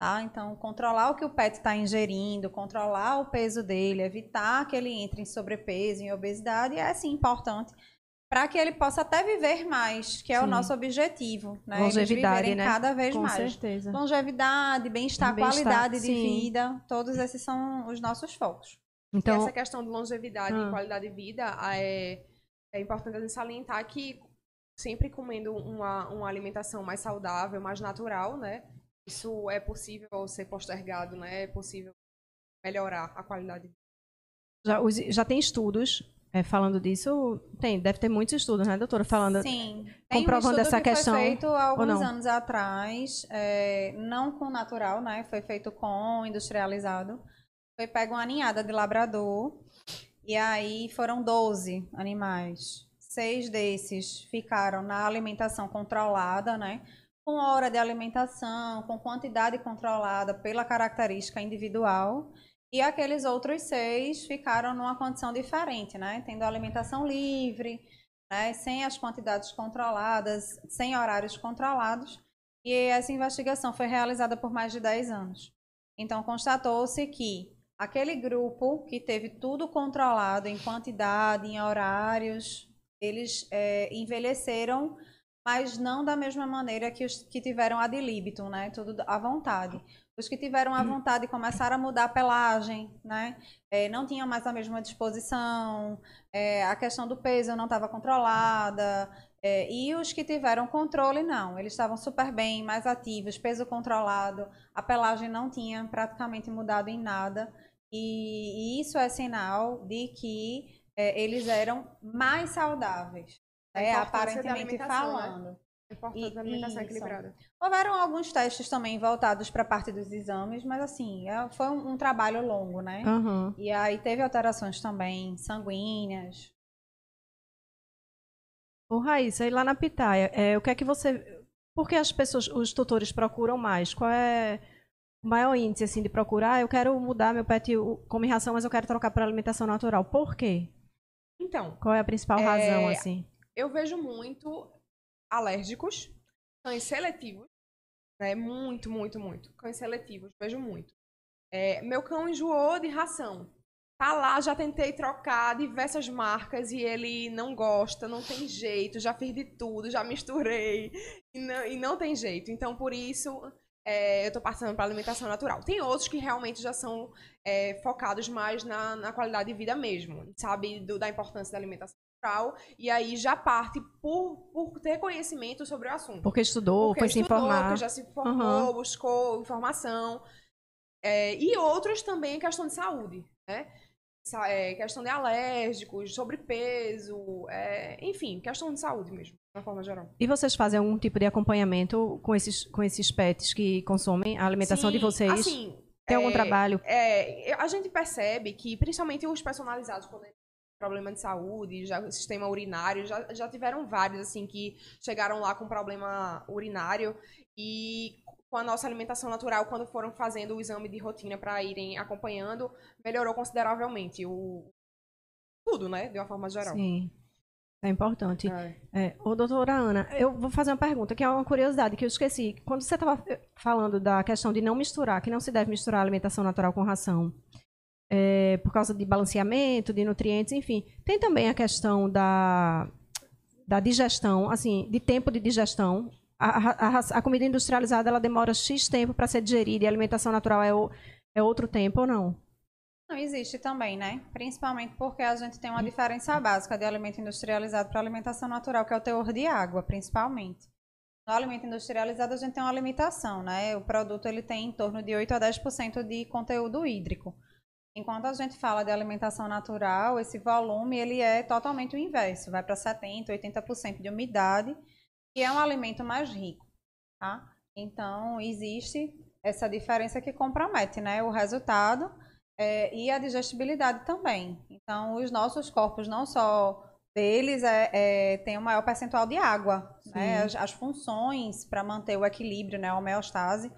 Tá? 0.00 0.22
Então, 0.22 0.56
controlar 0.56 1.10
o 1.10 1.14
que 1.14 1.24
o 1.24 1.28
pet 1.28 1.56
está 1.56 1.76
ingerindo, 1.76 2.48
controlar 2.48 3.18
o 3.20 3.26
peso 3.26 3.62
dele, 3.62 4.00
evitar 4.02 4.66
que 4.66 4.74
ele 4.74 4.88
entre 4.90 5.20
em 5.20 5.26
sobrepeso, 5.26 6.02
em 6.02 6.10
obesidade, 6.10 6.78
é, 6.78 6.94
sim, 6.94 7.10
importante 7.10 7.74
para 8.30 8.46
que 8.46 8.56
ele 8.56 8.70
possa 8.72 9.00
até 9.00 9.24
viver 9.24 9.64
mais, 9.64 10.22
que 10.22 10.32
é 10.32 10.38
o 10.38 10.44
Sim. 10.44 10.50
nosso 10.50 10.72
objetivo. 10.72 11.58
Né? 11.66 11.80
Eles 11.82 11.96
Longevidade, 11.96 12.36
viverem 12.36 12.54
né? 12.54 12.64
cada 12.64 12.94
vez 12.94 13.12
Com 13.14 13.22
mais. 13.22 13.34
certeza. 13.34 13.90
Longevidade, 13.90 14.88
bem-estar, 14.88 15.34
Bem-estar, 15.34 15.64
qualidade 15.64 15.94
de 16.00 16.06
sim. 16.06 16.40
vida, 16.40 16.80
todos 16.86 17.18
esses 17.18 17.42
são 17.42 17.88
os 17.88 18.00
nossos 18.00 18.32
focos. 18.32 18.78
E 19.12 19.18
Então, 19.18 19.36
essa 19.42 19.50
questão 19.50 19.82
de 19.82 19.88
longevidade 19.88 20.54
Ah. 20.54 20.68
e 20.68 20.70
qualidade 20.70 21.08
de 21.08 21.12
vida 21.12 21.58
é, 21.74 22.24
é 22.72 22.80
importante 22.80 23.16
a 23.16 23.20
gente 23.20 23.32
salientar 23.32 23.84
que 23.88 24.22
sempre 24.78 25.10
comendo 25.10 25.52
uma, 25.52 26.08
uma 26.10 26.28
alimentação 26.28 26.84
mais 26.84 27.00
saudável, 27.00 27.60
mais 27.60 27.80
natural, 27.80 28.36
né? 28.36 28.62
Isso 29.06 29.50
é 29.50 29.58
possível 29.58 30.28
ser 30.28 30.46
postergado, 30.46 31.16
né? 31.16 31.42
É 31.42 31.46
possível 31.46 31.92
melhorar 32.64 33.12
a 33.16 33.22
qualidade 33.22 33.70
já, 34.64 34.78
já 35.08 35.24
tem 35.24 35.38
estudos 35.38 36.02
é, 36.32 36.42
falando 36.42 36.78
disso? 36.78 37.40
Tem, 37.58 37.80
deve 37.80 37.98
ter 37.98 38.08
muitos 38.08 38.34
estudos, 38.34 38.66
né, 38.66 38.76
doutora? 38.76 39.04
Falando. 39.04 39.42
Sim. 39.42 39.86
Tem 40.08 40.20
comprovando 40.20 40.58
um 40.58 40.60
estudo 40.60 40.66
essa 40.66 40.80
que 40.80 40.90
questão, 40.90 41.14
Foi 41.14 41.22
feito 41.24 41.46
há 41.46 41.64
alguns 41.64 42.02
anos 42.02 42.26
atrás, 42.26 43.26
é, 43.30 43.92
não 43.96 44.32
com 44.32 44.50
natural, 44.50 45.00
né? 45.00 45.24
Foi 45.28 45.42
feito 45.42 45.72
com 45.72 46.24
industrializado. 46.24 47.20
Foi 47.76 47.86
pego 47.86 48.14
uma 48.14 48.26
ninhada 48.26 48.62
de 48.62 48.70
labrador 48.70 49.58
e 50.24 50.36
aí 50.36 50.88
foram 50.90 51.22
12 51.22 51.88
animais. 51.94 52.86
Seis 52.98 53.48
desses 53.48 54.22
ficaram 54.30 54.82
na 54.82 55.04
alimentação 55.04 55.66
controlada, 55.66 56.56
né? 56.56 56.82
Com 57.30 57.36
hora 57.36 57.70
de 57.70 57.78
alimentação, 57.78 58.82
com 58.88 58.98
quantidade 58.98 59.56
controlada 59.60 60.34
pela 60.34 60.64
característica 60.64 61.40
individual. 61.40 62.32
E 62.72 62.80
aqueles 62.80 63.24
outros 63.24 63.62
seis 63.62 64.26
ficaram 64.26 64.74
numa 64.74 64.98
condição 64.98 65.32
diferente, 65.32 65.96
né? 65.96 66.24
Tendo 66.26 66.42
alimentação 66.42 67.06
livre, 67.06 67.80
né? 68.32 68.52
sem 68.52 68.84
as 68.84 68.98
quantidades 68.98 69.52
controladas, 69.52 70.58
sem 70.68 70.96
horários 70.96 71.36
controlados. 71.36 72.20
E 72.64 72.72
essa 72.72 73.12
investigação 73.12 73.72
foi 73.72 73.86
realizada 73.86 74.36
por 74.36 74.50
mais 74.50 74.72
de 74.72 74.80
10 74.80 75.12
anos. 75.12 75.52
Então, 75.96 76.24
constatou-se 76.24 77.06
que 77.06 77.56
aquele 77.78 78.16
grupo 78.16 78.84
que 78.86 78.98
teve 78.98 79.38
tudo 79.38 79.68
controlado 79.68 80.48
em 80.48 80.58
quantidade, 80.58 81.46
em 81.46 81.62
horários, 81.62 82.68
eles 83.00 83.46
é, 83.52 83.88
envelheceram, 83.94 84.96
mas 85.50 85.76
não 85.76 86.04
da 86.04 86.14
mesma 86.14 86.46
maneira 86.46 86.92
que 86.92 87.04
os 87.04 87.24
que 87.24 87.40
tiveram 87.40 87.80
ad 87.80 88.00
libitum, 88.00 88.48
né? 88.48 88.70
Tudo 88.70 89.02
à 89.04 89.18
vontade. 89.18 89.82
Os 90.16 90.28
que 90.28 90.36
tiveram 90.36 90.72
à 90.72 90.82
vontade 90.84 91.26
começaram 91.26 91.74
a 91.74 91.78
mudar 91.78 92.04
a 92.04 92.08
pelagem, 92.08 92.88
né? 93.04 93.36
É, 93.68 93.88
não 93.88 94.06
tinham 94.06 94.28
mais 94.28 94.46
a 94.46 94.52
mesma 94.52 94.80
disposição, 94.80 96.00
é, 96.32 96.64
a 96.64 96.76
questão 96.76 97.08
do 97.08 97.16
peso 97.16 97.56
não 97.56 97.64
estava 97.64 97.88
controlada, 97.88 99.10
é, 99.42 99.68
e 99.72 99.92
os 99.94 100.12
que 100.12 100.22
tiveram 100.22 100.68
controle, 100.68 101.22
não. 101.24 101.58
Eles 101.58 101.72
estavam 101.72 101.96
super 101.96 102.30
bem, 102.30 102.62
mais 102.62 102.86
ativos, 102.86 103.36
peso 103.36 103.66
controlado, 103.66 104.46
a 104.72 104.82
pelagem 104.82 105.28
não 105.28 105.50
tinha 105.50 105.84
praticamente 105.90 106.48
mudado 106.48 106.88
em 106.88 106.98
nada. 106.98 107.52
E, 107.92 108.78
e 108.78 108.80
isso 108.82 108.96
é 108.98 109.08
sinal 109.08 109.84
de 109.86 110.08
que 110.08 110.80
é, 110.96 111.20
eles 111.20 111.48
eram 111.48 111.86
mais 112.02 112.50
saudáveis, 112.50 113.39
Né, 113.74 113.90
importância 113.90 114.42
da 114.42 114.50
aparentemente 114.52 114.62
alimentação, 114.62 115.16
né? 115.16 115.22
falando. 115.22 115.56
É 115.90 115.94
importante 115.94 116.34
E- 116.34 116.38
a 116.38 116.40
alimentação 116.40 116.82
isso. 116.82 116.84
equilibrada. 116.84 117.34
Houveram 117.60 117.94
alguns 117.94 118.32
testes 118.32 118.68
também 118.68 118.98
voltados 118.98 119.50
para 119.50 119.62
a 119.62 119.64
parte 119.64 119.90
dos 119.92 120.10
exames, 120.12 120.64
mas 120.64 120.80
assim, 120.82 121.28
é- 121.28 121.48
foi 121.50 121.68
um, 121.68 121.90
um 121.92 121.96
trabalho 121.96 122.46
longo, 122.46 122.80
né? 122.80 123.02
Aham. 123.04 123.54
E 123.58 123.70
aí 123.72 123.98
teve 123.98 124.22
alterações 124.22 124.80
também 124.80 125.36
sanguíneas. 125.36 126.52
Ô, 128.88 128.98
Raíssa, 128.98 129.46
e 129.46 129.50
lá 129.50 129.62
na 129.62 129.74
Pitaia, 129.74 130.30
é, 130.34 130.56
o 130.58 130.60
que 130.60 130.70
é 130.70 130.74
que 130.74 130.84
você. 130.84 131.24
Por 131.74 131.88
que 131.88 131.94
as 131.94 132.10
pessoas, 132.10 132.48
os 132.48 132.72
tutores 132.72 133.12
procuram 133.12 133.56
mais? 133.56 133.94
Qual 133.94 134.10
é 134.10 134.60
o 135.22 135.28
maior 135.28 135.54
índice 135.54 135.84
assim, 135.84 136.02
de 136.02 136.08
procurar? 136.08 136.60
Eu 136.60 136.68
quero 136.68 136.98
mudar 136.98 137.32
meu 137.32 137.44
pet, 137.44 137.76
o- 137.76 137.98
come 138.08 138.26
ração, 138.26 138.54
mas 138.54 138.64
eu 138.64 138.70
quero 138.70 138.86
trocar 138.86 139.10
para 139.12 139.24
alimentação 139.24 139.66
natural. 139.66 140.04
Por 140.04 140.34
quê? 140.34 140.68
Então, 141.38 141.76
Qual 141.80 141.94
é 141.94 142.00
a 142.00 142.04
principal 142.04 142.40
É, 142.40 142.44
razão, 142.44 142.88
assim? 142.88 143.24
Eu 143.60 143.70
vejo 143.70 143.96
muito 143.96 144.70
alérgicos, 145.30 146.10
cães 146.64 146.82
seletivos, 146.84 147.46
né? 148.20 148.34
Muito, 148.34 148.90
muito, 148.90 149.18
muito. 149.20 149.52
Cães 149.54 149.76
seletivos, 149.76 150.30
vejo 150.40 150.58
muito. 150.58 150.92
É, 151.52 151.82
meu 151.82 152.02
cão 152.02 152.28
enjoou 152.28 152.78
de 152.80 152.88
ração. 152.88 153.50
Tá 153.98 154.14
lá, 154.14 154.40
já 154.40 154.54
tentei 154.54 154.94
trocar 154.94 155.56
diversas 155.56 156.08
marcas 156.08 156.72
e 156.72 156.80
ele 156.80 157.28
não 157.30 157.54
gosta, 157.54 158.08
não 158.08 158.22
tem 158.22 158.48
jeito, 158.48 158.98
já 158.98 159.12
fiz 159.12 159.34
de 159.34 159.44
tudo, 159.44 159.90
já 159.90 160.02
misturei 160.02 160.90
e 161.34 161.38
não, 161.40 161.66
e 161.66 161.76
não 161.76 161.98
tem 161.98 162.16
jeito. 162.16 162.50
Então, 162.50 162.74
por 162.76 162.94
isso, 162.94 163.30
é, 163.84 164.26
eu 164.26 164.32
tô 164.32 164.40
passando 164.40 164.74
para 164.74 164.86
alimentação 164.86 165.28
natural. 165.28 165.62
Tem 165.62 165.82
outros 165.82 166.08
que 166.08 166.16
realmente 166.18 166.62
já 166.62 166.72
são 166.72 167.12
é, 167.44 167.74
focados 167.82 168.26
mais 168.28 168.64
na, 168.64 168.96
na 168.96 169.12
qualidade 169.12 169.52
de 169.52 169.58
vida 169.58 169.76
mesmo, 169.76 170.32
sabe? 170.38 170.80
Do- 170.80 170.98
da 170.98 171.08
importância 171.10 171.52
da 171.52 171.58
alimentação 171.58 171.98
e 172.78 172.90
aí 172.90 173.16
já 173.16 173.34
parte 173.34 173.80
por, 174.00 174.36
por 174.52 174.80
ter 174.80 174.98
conhecimento 174.98 175.64
sobre 175.64 175.88
o 175.88 175.92
assunto. 175.92 176.22
Porque 176.22 176.40
estudou, 176.40 176.88
Porque 176.88 177.00
foi 177.00 177.08
se 177.08 177.20
estudou, 177.20 177.38
informar. 177.38 177.62
porque 177.64 177.76
já 177.76 177.88
se 177.88 178.04
formou, 178.12 178.46
Aham. 178.46 178.72
buscou 178.72 179.40
informação. 179.40 180.22
É, 181.02 181.34
e 181.36 181.56
outros 181.56 182.02
também 182.02 182.36
em 182.36 182.38
questão 182.38 182.66
de 182.66 182.74
saúde, 182.74 183.24
né? 183.48 183.72
É, 184.46 184.74
questão 184.74 185.02
de 185.02 185.08
alérgicos, 185.08 186.14
sobrepeso, 186.14 187.46
é, 187.48 187.98
enfim, 188.04 188.38
questão 188.38 188.72
de 188.72 188.78
saúde 188.78 189.10
mesmo, 189.10 189.34
de 189.34 189.58
uma 189.58 189.62
forma 189.64 189.82
geral. 189.82 190.14
E 190.20 190.26
vocês 190.26 190.54
fazem 190.54 190.78
algum 190.78 190.98
tipo 190.98 191.18
de 191.18 191.26
acompanhamento 191.26 192.20
com 192.22 192.36
esses, 192.36 192.64
com 192.66 192.82
esses 192.82 193.10
pets 193.10 193.54
que 193.54 193.82
consomem 193.82 194.38
a 194.38 194.46
alimentação 194.46 194.90
de 194.90 194.98
Sim, 194.98 195.02
vocês? 195.04 195.32
Assim, 195.32 195.78
Tem 196.06 196.16
algum 196.16 196.28
é, 196.28 196.32
trabalho? 196.32 196.80
É, 196.84 197.54
a 197.54 197.66
gente 197.66 197.88
percebe 197.88 198.52
que, 198.52 198.76
principalmente 198.76 199.26
os 199.26 199.40
personalizados, 199.42 200.06
quando 200.06 200.22
tem 200.22 200.32
problema 200.80 201.12
de 201.12 201.20
saúde, 201.20 201.84
já, 201.84 202.10
sistema 202.10 202.48
urinário, 202.48 203.06
já, 203.06 203.32
já 203.34 203.46
tiveram 203.46 203.86
vários, 203.86 204.20
assim, 204.22 204.46
que 204.46 204.78
chegaram 205.00 205.38
lá 205.38 205.54
com 205.54 205.68
problema 205.68 206.42
urinário 206.48 207.14
e 207.56 208.16
com 208.48 208.56
a 208.56 208.64
nossa 208.64 208.86
alimentação 208.86 209.28
natural, 209.28 209.66
quando 209.66 209.86
foram 209.86 210.10
fazendo 210.10 210.56
o 210.56 210.60
exame 210.60 210.88
de 210.88 210.98
rotina 210.98 211.36
para 211.36 211.62
irem 211.62 211.98
acompanhando, 211.98 212.70
melhorou 213.04 213.34
consideravelmente 213.34 214.24
o 214.24 214.72
tudo, 215.64 215.88
né, 215.88 216.08
de 216.08 216.18
uma 216.18 216.26
forma 216.26 216.48
geral. 216.48 216.74
Sim. 216.74 217.10
É 217.82 217.88
importante. 217.88 218.50
É. 218.50 218.76
É, 218.92 219.16
ô, 219.20 219.34
doutora 219.34 219.72
Ana, 219.72 220.08
eu 220.12 220.32
vou 220.32 220.50
fazer 220.50 220.70
uma 220.70 220.76
pergunta 220.76 221.14
que 221.14 221.24
é 221.24 221.28
uma 221.30 221.44
curiosidade 221.44 221.96
que 221.96 222.04
eu 222.04 222.08
esqueci. 222.08 222.56
Quando 222.64 222.82
você 222.82 222.94
estava 222.94 223.22
falando 223.56 223.98
da 223.98 224.22
questão 224.22 224.52
de 224.52 224.60
não 224.60 224.74
misturar, 224.74 225.20
que 225.22 225.30
não 225.30 225.40
se 225.40 225.50
deve 225.50 225.70
misturar 225.70 226.02
alimentação 226.02 226.44
natural 226.44 226.74
com 226.74 226.82
ração, 226.82 227.32
é, 228.10 228.58
por 228.58 228.72
causa 228.72 228.92
de 228.92 229.04
balanceamento, 229.04 229.92
de 229.92 230.04
nutrientes, 230.04 230.52
enfim, 230.52 230.84
tem 231.04 231.18
também 231.18 231.48
a 231.48 231.54
questão 231.54 232.10
da, 232.10 232.88
da 233.66 233.78
digestão, 233.78 234.50
assim, 234.50 234.88
de 234.90 234.98
tempo 234.98 235.30
de 235.30 235.38
digestão. 235.38 236.10
a, 236.38 236.88
a, 236.88 236.98
a 236.98 237.22
comida 237.22 237.44
industrializada 237.44 238.08
ela 238.08 238.18
demora 238.18 238.52
X 238.52 238.88
tempo 238.88 239.14
para 239.14 239.28
ser 239.28 239.40
digerida 239.40 239.84
e 239.84 239.86
a 239.86 239.90
alimentação 239.90 240.32
natural 240.32 240.62
é, 240.62 240.74
o, 240.74 240.90
é 241.34 241.42
outro 241.42 241.68
tempo 241.68 242.00
ou 242.00 242.06
não? 242.06 242.36
Não 243.10 243.16
existe 243.16 243.58
também, 243.58 243.96
né? 243.96 244.20
Principalmente 244.32 244.94
porque 244.96 245.22
a 245.22 245.34
gente 245.34 245.58
tem 245.58 245.68
uma 245.68 245.82
diferença 245.82 246.38
básica 246.38 246.78
de 246.78 246.84
alimento 246.84 247.20
industrializado 247.20 247.88
para 247.90 247.98
alimentação 247.98 248.48
natural, 248.48 248.84
que 248.84 248.94
é 248.94 248.96
o 248.96 249.00
teor 249.00 249.32
de 249.32 249.48
água, 249.48 249.82
principalmente. 249.82 250.68
No 251.26 251.34
alimento 251.34 251.66
industrializado 251.66 252.34
a 252.34 252.36
gente 252.36 252.54
tem 252.54 252.62
uma 252.62 252.72
limitação, 252.72 253.42
né? 253.42 253.76
O 253.76 253.80
produto 253.80 254.26
ele 254.26 254.42
tem 254.42 254.66
em 254.66 254.72
torno 254.72 255.02
de 255.02 255.14
8 255.14 255.34
a 255.34 255.40
10% 255.40 256.04
de 256.04 256.24
conteúdo 256.26 256.86
hídrico. 256.86 257.34
Enquanto 257.94 258.26
a 258.26 258.32
gente 258.32 258.56
fala 258.56 258.84
de 258.84 258.90
alimentação 258.90 259.48
natural, 259.48 260.20
esse 260.20 260.38
volume 260.38 260.98
ele 260.98 261.20
é 261.20 261.42
totalmente 261.42 261.96
o 261.96 261.98
inverso, 261.98 262.50
vai 262.50 262.62
para 262.62 262.76
70, 262.76 263.32
80% 263.32 264.00
de 264.00 264.08
umidade, 264.08 264.76
e 265.34 265.42
é 265.42 265.50
um 265.50 265.58
alimento 265.58 266.04
mais 266.04 266.30
rico, 266.30 266.66
tá? 267.18 267.52
Então, 267.76 268.40
existe 268.40 269.12
essa 269.42 269.68
diferença 269.68 270.20
que 270.20 270.32
compromete, 270.32 271.00
né, 271.00 271.22
o 271.22 271.30
resultado 271.30 272.12
é, 272.58 272.94
e 272.94 273.10
a 273.10 273.18
digestibilidade 273.18 274.04
também. 274.04 274.64
Então, 274.68 275.14
os 275.14 275.30
nossos 275.30 275.70
corpos, 275.70 276.06
não 276.06 276.26
só 276.26 276.84
deles, 277.14 277.62
é, 277.64 277.90
é 277.92 278.38
tem 278.38 278.56
um 278.56 278.62
maior 278.62 278.82
percentual 278.82 279.26
de 279.26 279.36
água, 279.36 279.98
né? 280.06 280.42
As, 280.42 280.54
as 280.54 280.70
funções 280.70 281.64
para 281.64 281.82
manter 281.82 282.16
o 282.16 282.24
equilíbrio, 282.24 282.78
né, 282.78 282.88
a 282.88 282.98
homeostase, 282.98 283.72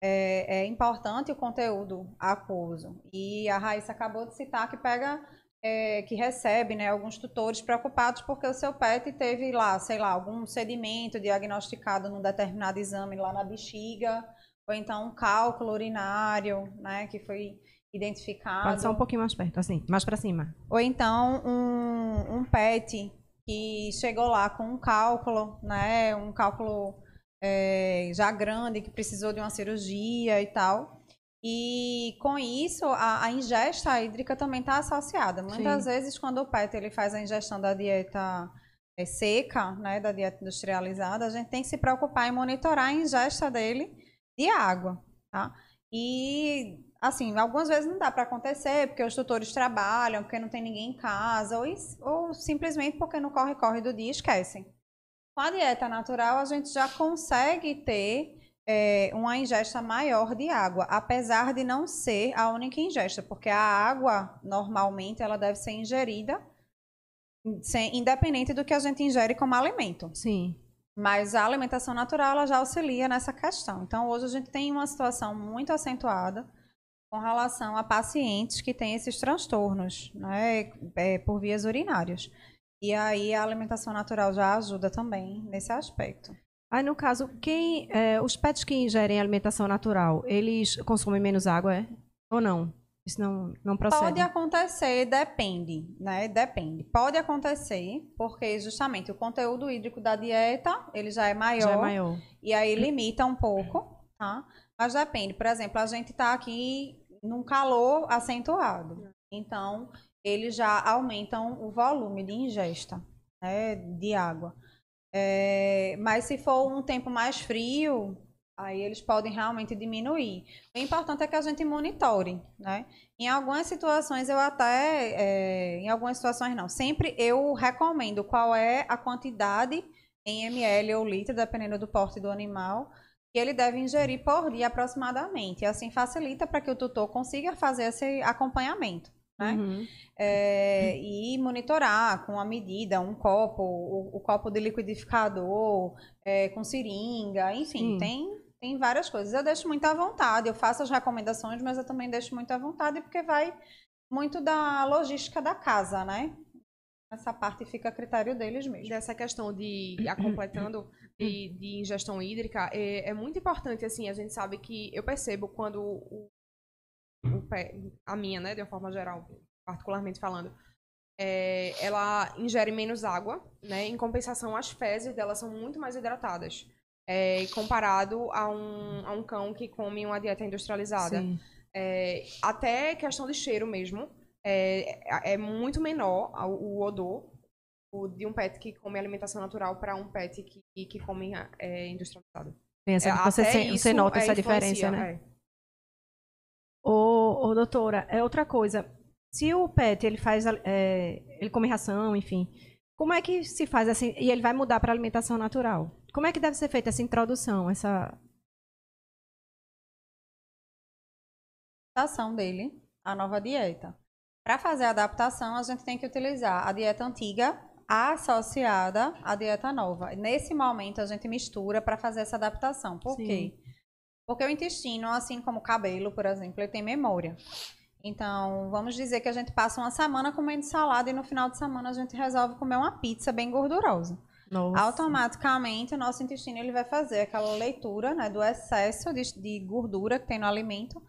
é, 0.00 0.60
é, 0.60 0.66
importante 0.66 1.32
o 1.32 1.36
conteúdo 1.36 2.08
aquoso. 2.18 3.00
E 3.12 3.48
a 3.48 3.58
Raíssa 3.58 3.92
acabou 3.92 4.26
de 4.26 4.36
citar 4.36 4.70
que 4.70 4.76
pega, 4.76 5.20
é, 5.62 6.02
que 6.02 6.14
recebe 6.14 6.74
né, 6.74 6.88
alguns 6.88 7.18
tutores 7.18 7.60
preocupados 7.60 8.22
porque 8.22 8.46
o 8.46 8.54
seu 8.54 8.72
pet 8.72 9.12
teve 9.12 9.50
lá, 9.52 9.78
sei 9.78 9.98
lá, 9.98 10.10
algum 10.10 10.46
sedimento 10.46 11.20
diagnosticado 11.20 12.08
num 12.08 12.22
determinado 12.22 12.78
exame 12.78 13.16
lá 13.16 13.32
na 13.32 13.44
bexiga, 13.44 14.24
ou 14.66 14.74
então 14.74 15.08
um 15.08 15.14
cálculo 15.14 15.72
urinário, 15.72 16.72
né, 16.80 17.06
que 17.08 17.18
foi 17.20 17.58
identificado. 17.92 18.68
Pode 18.68 18.82
ser 18.82 18.88
um 18.88 18.94
pouquinho 18.94 19.20
mais 19.20 19.34
perto, 19.34 19.58
assim, 19.58 19.84
mais 19.88 20.04
para 20.04 20.16
cima. 20.16 20.54
Ou 20.70 20.78
então 20.78 21.42
um, 21.44 22.36
um 22.36 22.44
pet 22.44 23.12
que 23.44 23.90
chegou 23.98 24.26
lá 24.26 24.50
com 24.50 24.64
um 24.64 24.78
cálculo, 24.78 25.58
né, 25.62 26.14
um 26.14 26.32
cálculo 26.32 27.02
é, 27.42 28.10
já 28.14 28.30
grande, 28.30 28.80
que 28.80 28.90
precisou 28.90 29.32
de 29.32 29.40
uma 29.40 29.50
cirurgia 29.50 30.40
e 30.40 30.46
tal. 30.46 30.98
E 31.42 32.16
com 32.20 32.36
isso, 32.38 32.84
a, 32.86 33.24
a 33.24 33.30
ingesta 33.30 34.02
hídrica 34.02 34.34
também 34.34 34.60
está 34.60 34.78
associada. 34.78 35.42
Muitas 35.42 35.84
Sim. 35.84 35.90
vezes, 35.90 36.18
quando 36.18 36.38
o 36.38 36.46
pet 36.46 36.76
ele 36.76 36.90
faz 36.90 37.14
a 37.14 37.20
ingestão 37.20 37.60
da 37.60 37.74
dieta 37.74 38.50
é, 38.98 39.04
seca, 39.04 39.72
né, 39.76 40.00
da 40.00 40.10
dieta 40.10 40.38
industrializada, 40.42 41.26
a 41.26 41.30
gente 41.30 41.48
tem 41.48 41.62
que 41.62 41.68
se 41.68 41.78
preocupar 41.78 42.28
em 42.28 42.32
monitorar 42.32 42.86
a 42.86 42.92
ingesta 42.92 43.50
dele 43.50 43.96
de 44.36 44.48
água, 44.48 45.00
tá? 45.30 45.54
E, 45.92 46.76
assim, 47.00 47.36
algumas 47.38 47.68
vezes 47.68 47.88
não 47.88 47.98
dá 47.98 48.10
para 48.10 48.24
acontecer, 48.24 48.88
porque 48.88 49.04
os 49.04 49.14
tutores 49.14 49.52
trabalham, 49.52 50.22
porque 50.22 50.38
não 50.38 50.48
tem 50.48 50.62
ninguém 50.62 50.90
em 50.90 50.96
casa, 50.96 51.58
ou, 51.58 51.66
ou 52.00 52.34
simplesmente 52.34 52.98
porque 52.98 53.20
no 53.20 53.30
corre-corre 53.30 53.80
do 53.80 53.94
dia 53.94 54.10
esquecem. 54.10 54.66
Com 55.38 55.42
a 55.42 55.52
dieta 55.52 55.88
natural, 55.88 56.38
a 56.38 56.44
gente 56.44 56.68
já 56.68 56.88
consegue 56.88 57.72
ter 57.72 58.36
é, 58.66 59.12
uma 59.14 59.36
ingesta 59.36 59.80
maior 59.80 60.34
de 60.34 60.48
água, 60.48 60.82
apesar 60.90 61.54
de 61.54 61.62
não 61.62 61.86
ser 61.86 62.36
a 62.36 62.50
única 62.50 62.80
ingesta, 62.80 63.22
porque 63.22 63.48
a 63.48 63.56
água, 63.56 64.36
normalmente, 64.42 65.22
ela 65.22 65.36
deve 65.36 65.54
ser 65.54 65.70
ingerida 65.70 66.44
sem, 67.62 67.96
independente 67.96 68.52
do 68.52 68.64
que 68.64 68.74
a 68.74 68.80
gente 68.80 69.04
ingere 69.04 69.32
como 69.36 69.54
alimento. 69.54 70.10
Sim. 70.12 70.56
Mas 70.96 71.36
a 71.36 71.46
alimentação 71.46 71.94
natural, 71.94 72.32
ela 72.32 72.46
já 72.46 72.56
auxilia 72.56 73.06
nessa 73.06 73.32
questão. 73.32 73.84
Então, 73.84 74.08
hoje 74.08 74.24
a 74.24 74.28
gente 74.30 74.50
tem 74.50 74.72
uma 74.72 74.88
situação 74.88 75.36
muito 75.36 75.72
acentuada 75.72 76.50
com 77.12 77.20
relação 77.20 77.76
a 77.76 77.84
pacientes 77.84 78.60
que 78.60 78.74
têm 78.74 78.96
esses 78.96 79.20
transtornos 79.20 80.10
né, 80.16 80.72
é, 80.96 81.16
por 81.20 81.38
vias 81.38 81.64
urinárias. 81.64 82.28
E 82.82 82.94
aí 82.94 83.34
a 83.34 83.42
alimentação 83.42 83.92
natural 83.92 84.32
já 84.32 84.56
ajuda 84.56 84.90
também 84.90 85.42
nesse 85.44 85.72
aspecto. 85.72 86.32
Aí, 86.70 86.82
no 86.82 86.94
caso, 86.94 87.28
quem 87.40 87.88
é, 87.90 88.20
os 88.20 88.36
pets 88.36 88.62
que 88.62 88.74
ingerem 88.74 89.18
alimentação 89.18 89.66
natural, 89.66 90.22
eles 90.26 90.76
consomem 90.82 91.20
menos 91.20 91.46
água, 91.46 91.74
é? 91.74 91.88
Ou 92.30 92.40
não? 92.40 92.72
Isso 93.06 93.18
não, 93.18 93.54
não 93.64 93.74
procede? 93.74 94.02
Pode 94.02 94.20
acontecer, 94.20 95.06
depende, 95.06 95.96
né? 95.98 96.28
Depende. 96.28 96.84
Pode 96.84 97.16
acontecer, 97.16 98.02
porque 98.18 98.60
justamente 98.60 99.10
o 99.10 99.14
conteúdo 99.14 99.70
hídrico 99.70 99.98
da 99.98 100.14
dieta, 100.14 100.90
ele 100.92 101.10
já 101.10 101.26
é 101.26 101.32
maior. 101.32 101.62
Já 101.62 101.70
é 101.70 101.76
maior. 101.76 102.18
E 102.42 102.52
aí 102.52 102.74
limita 102.74 103.24
um 103.24 103.34
pouco, 103.34 104.06
tá? 104.18 104.46
Mas 104.78 104.92
depende. 104.92 105.32
Por 105.32 105.46
exemplo, 105.46 105.80
a 105.80 105.86
gente 105.86 106.10
está 106.10 106.34
aqui 106.34 107.02
num 107.22 107.42
calor 107.42 108.06
acentuado. 108.12 109.10
Então, 109.32 109.90
eles 110.24 110.54
já 110.54 110.80
aumentam 110.80 111.62
o 111.62 111.70
volume 111.70 112.22
de 112.22 112.32
ingesta 112.32 113.02
né, 113.40 113.76
de 113.76 114.14
água. 114.14 114.54
É, 115.12 115.96
mas 115.98 116.24
se 116.24 116.36
for 116.36 116.70
um 116.72 116.82
tempo 116.82 117.08
mais 117.08 117.40
frio, 117.40 118.16
aí 118.56 118.82
eles 118.82 119.00
podem 119.00 119.32
realmente 119.32 119.74
diminuir. 119.74 120.44
O 120.76 120.78
importante 120.78 121.22
é 121.22 121.26
que 121.26 121.36
a 121.36 121.40
gente 121.40 121.64
monitore, 121.64 122.40
né? 122.58 122.86
Em 123.18 123.28
algumas 123.28 123.66
situações 123.66 124.28
eu 124.28 124.38
até, 124.38 125.12
é, 125.16 125.78
em 125.78 125.88
algumas 125.88 126.16
situações 126.18 126.54
não, 126.54 126.68
sempre 126.68 127.14
eu 127.18 127.52
recomendo 127.54 128.22
qual 128.22 128.54
é 128.54 128.84
a 128.88 128.96
quantidade 128.96 129.82
em 130.26 130.44
ml 130.44 130.94
ou 130.94 131.08
litro, 131.08 131.34
dependendo 131.34 131.78
do 131.78 131.88
porte 131.88 132.20
do 132.20 132.30
animal, 132.30 132.90
que 133.32 133.38
ele 133.38 133.54
deve 133.54 133.78
ingerir 133.78 134.22
por 134.22 134.50
dia 134.50 134.66
aproximadamente. 134.66 135.64
Assim 135.64 135.90
facilita 135.90 136.46
para 136.46 136.60
que 136.60 136.70
o 136.70 136.76
tutor 136.76 137.08
consiga 137.08 137.56
fazer 137.56 137.84
esse 137.84 138.22
acompanhamento 138.22 139.10
né? 139.38 139.52
Uhum. 139.52 139.86
É, 140.18 140.98
e 140.98 141.38
monitorar 141.38 142.26
com 142.26 142.40
a 142.40 142.44
medida, 142.44 143.00
um 143.00 143.14
copo, 143.14 143.62
o, 143.62 144.16
o 144.16 144.20
copo 144.20 144.50
de 144.50 144.58
liquidificador, 144.58 145.94
é, 146.24 146.48
com 146.48 146.64
seringa, 146.64 147.54
enfim, 147.54 147.98
tem, 147.98 148.28
tem 148.60 148.78
várias 148.78 149.08
coisas. 149.08 149.32
Eu 149.32 149.44
deixo 149.44 149.68
muito 149.68 149.84
à 149.84 149.94
vontade, 149.94 150.48
eu 150.48 150.54
faço 150.54 150.82
as 150.82 150.90
recomendações, 150.90 151.62
mas 151.62 151.78
eu 151.78 151.86
também 151.86 152.10
deixo 152.10 152.34
muito 152.34 152.50
à 152.50 152.58
vontade, 152.58 153.00
porque 153.00 153.22
vai 153.22 153.56
muito 154.10 154.40
da 154.40 154.84
logística 154.86 155.40
da 155.40 155.54
casa, 155.54 156.04
né? 156.04 156.36
Essa 157.12 157.32
parte 157.32 157.64
fica 157.64 157.88
a 157.88 157.92
critério 157.92 158.36
deles 158.36 158.66
mesmo. 158.66 158.88
Dessa 158.88 159.14
questão 159.14 159.52
de, 159.52 159.96
completando, 160.20 160.90
de, 161.18 161.56
de 161.58 161.80
ingestão 161.80 162.20
hídrica, 162.20 162.68
é, 162.72 163.08
é 163.08 163.14
muito 163.14 163.38
importante, 163.38 163.84
assim, 163.84 164.08
a 164.08 164.12
gente 164.12 164.32
sabe 164.32 164.58
que 164.58 164.90
eu 164.92 165.02
percebo 165.02 165.48
quando 165.48 165.80
o 165.80 166.28
a 168.06 168.16
minha, 168.16 168.40
né, 168.40 168.54
de 168.54 168.60
uma 168.62 168.68
forma 168.68 168.92
geral, 168.92 169.28
particularmente 169.66 170.20
falando, 170.20 170.52
é, 171.18 171.72
ela 171.84 172.32
ingere 172.38 172.70
menos 172.70 173.04
água, 173.04 173.44
né? 173.62 173.86
Em 173.86 173.96
compensação, 173.96 174.56
as 174.56 174.70
fezes 174.70 175.14
dela 175.14 175.34
são 175.34 175.50
muito 175.50 175.78
mais 175.78 175.96
hidratadas, 175.96 176.66
é, 177.08 177.44
comparado 177.48 178.30
a 178.32 178.48
um, 178.48 179.06
a 179.06 179.12
um 179.12 179.22
cão 179.22 179.52
que 179.52 179.66
come 179.68 180.06
uma 180.06 180.20
dieta 180.20 180.44
industrializada. 180.44 181.24
É, 181.74 182.24
até 182.40 182.94
questão 182.94 183.26
de 183.26 183.34
cheiro 183.34 183.66
mesmo, 183.66 184.08
é, 184.44 185.32
é 185.32 185.36
muito 185.36 185.80
menor 185.80 186.32
o, 186.46 186.80
odor 186.80 187.24
o, 187.92 188.06
de 188.06 188.24
um 188.24 188.32
pet 188.32 188.58
que 188.58 188.72
come 188.72 188.98
alimentação 188.98 189.42
natural 189.42 189.76
para 189.76 189.96
um 189.96 190.08
pet 190.08 190.42
que, 190.42 190.86
que 190.86 190.98
come 191.00 191.32
é, 191.58 191.88
industrializado. 191.88 192.54
Pensa, 192.86 193.08
é, 193.08 193.24
você, 193.24 193.70
você 193.70 193.92
nota 193.92 194.18
essa 194.18 194.34
diferença, 194.34 194.90
né? 194.90 195.20
Ô, 196.90 197.48
ô, 197.48 197.54
doutora, 197.54 198.06
é 198.08 198.22
outra 198.22 198.46
coisa. 198.46 198.90
Se 199.30 199.52
o 199.52 199.68
pet 199.68 200.06
ele 200.06 200.16
faz, 200.16 200.46
é, 200.46 201.22
ele 201.38 201.50
come 201.50 201.68
ração, 201.68 202.16
enfim, 202.16 202.48
como 202.96 203.12
é 203.12 203.20
que 203.20 203.44
se 203.44 203.66
faz 203.66 203.90
assim? 203.90 204.14
E 204.16 204.30
ele 204.30 204.40
vai 204.40 204.54
mudar 204.54 204.80
para 204.80 204.90
alimentação 204.90 205.36
natural? 205.36 205.94
Como 206.14 206.26
é 206.26 206.32
que 206.32 206.40
deve 206.40 206.56
ser 206.56 206.70
feita 206.70 206.88
essa 206.88 207.02
introdução, 207.02 207.68
essa 207.68 208.18
adaptação 211.94 212.34
dele 212.34 212.82
à 213.04 213.14
nova 213.14 213.38
dieta? 213.38 213.94
Para 214.42 214.58
fazer 214.58 214.84
a 214.84 214.90
adaptação, 214.90 215.56
a 215.56 215.62
gente 215.62 215.84
tem 215.84 215.98
que 215.98 216.06
utilizar 216.06 216.66
a 216.66 216.72
dieta 216.72 217.04
antiga 217.04 217.62
associada 217.86 219.14
à 219.22 219.34
dieta 219.34 219.74
nova. 219.74 220.16
Nesse 220.16 220.54
momento, 220.54 221.02
a 221.02 221.06
gente 221.06 221.28
mistura 221.28 221.82
para 221.82 221.98
fazer 221.98 222.20
essa 222.20 222.36
adaptação. 222.36 222.98
Por 222.98 223.16
Sim. 223.16 223.26
quê? 223.26 223.67
Porque 224.28 224.44
o 224.44 224.50
intestino, 224.50 225.08
assim 225.08 225.40
como 225.40 225.58
o 225.58 225.62
cabelo, 225.62 226.12
por 226.12 226.26
exemplo, 226.26 226.60
ele 226.60 226.68
tem 226.68 226.82
memória. 226.82 227.34
Então, 228.04 228.68
vamos 228.70 228.94
dizer 228.94 229.20
que 229.20 229.28
a 229.28 229.32
gente 229.32 229.52
passa 229.52 229.80
uma 229.80 229.90
semana 229.90 230.30
comendo 230.30 230.66
salada 230.66 231.08
e 231.08 231.14
no 231.14 231.24
final 231.24 231.48
de 231.48 231.56
semana 231.56 231.88
a 231.88 231.92
gente 231.94 232.14
resolve 232.14 232.56
comer 232.56 232.76
uma 232.76 232.92
pizza 232.98 233.32
bem 233.32 233.50
gordurosa. 233.50 234.18
Nossa. 234.50 234.82
Automaticamente, 234.82 235.94
o 235.94 235.98
nosso 235.98 236.22
intestino 236.22 236.58
ele 236.58 236.72
vai 236.72 236.84
fazer 236.84 237.20
aquela 237.20 237.52
leitura 237.54 238.14
né, 238.14 238.28
do 238.28 238.42
excesso 238.42 239.14
de, 239.14 239.22
de 239.40 239.60
gordura 239.60 240.18
que 240.18 240.26
tem 240.26 240.38
no 240.38 240.46
alimento 240.46 241.02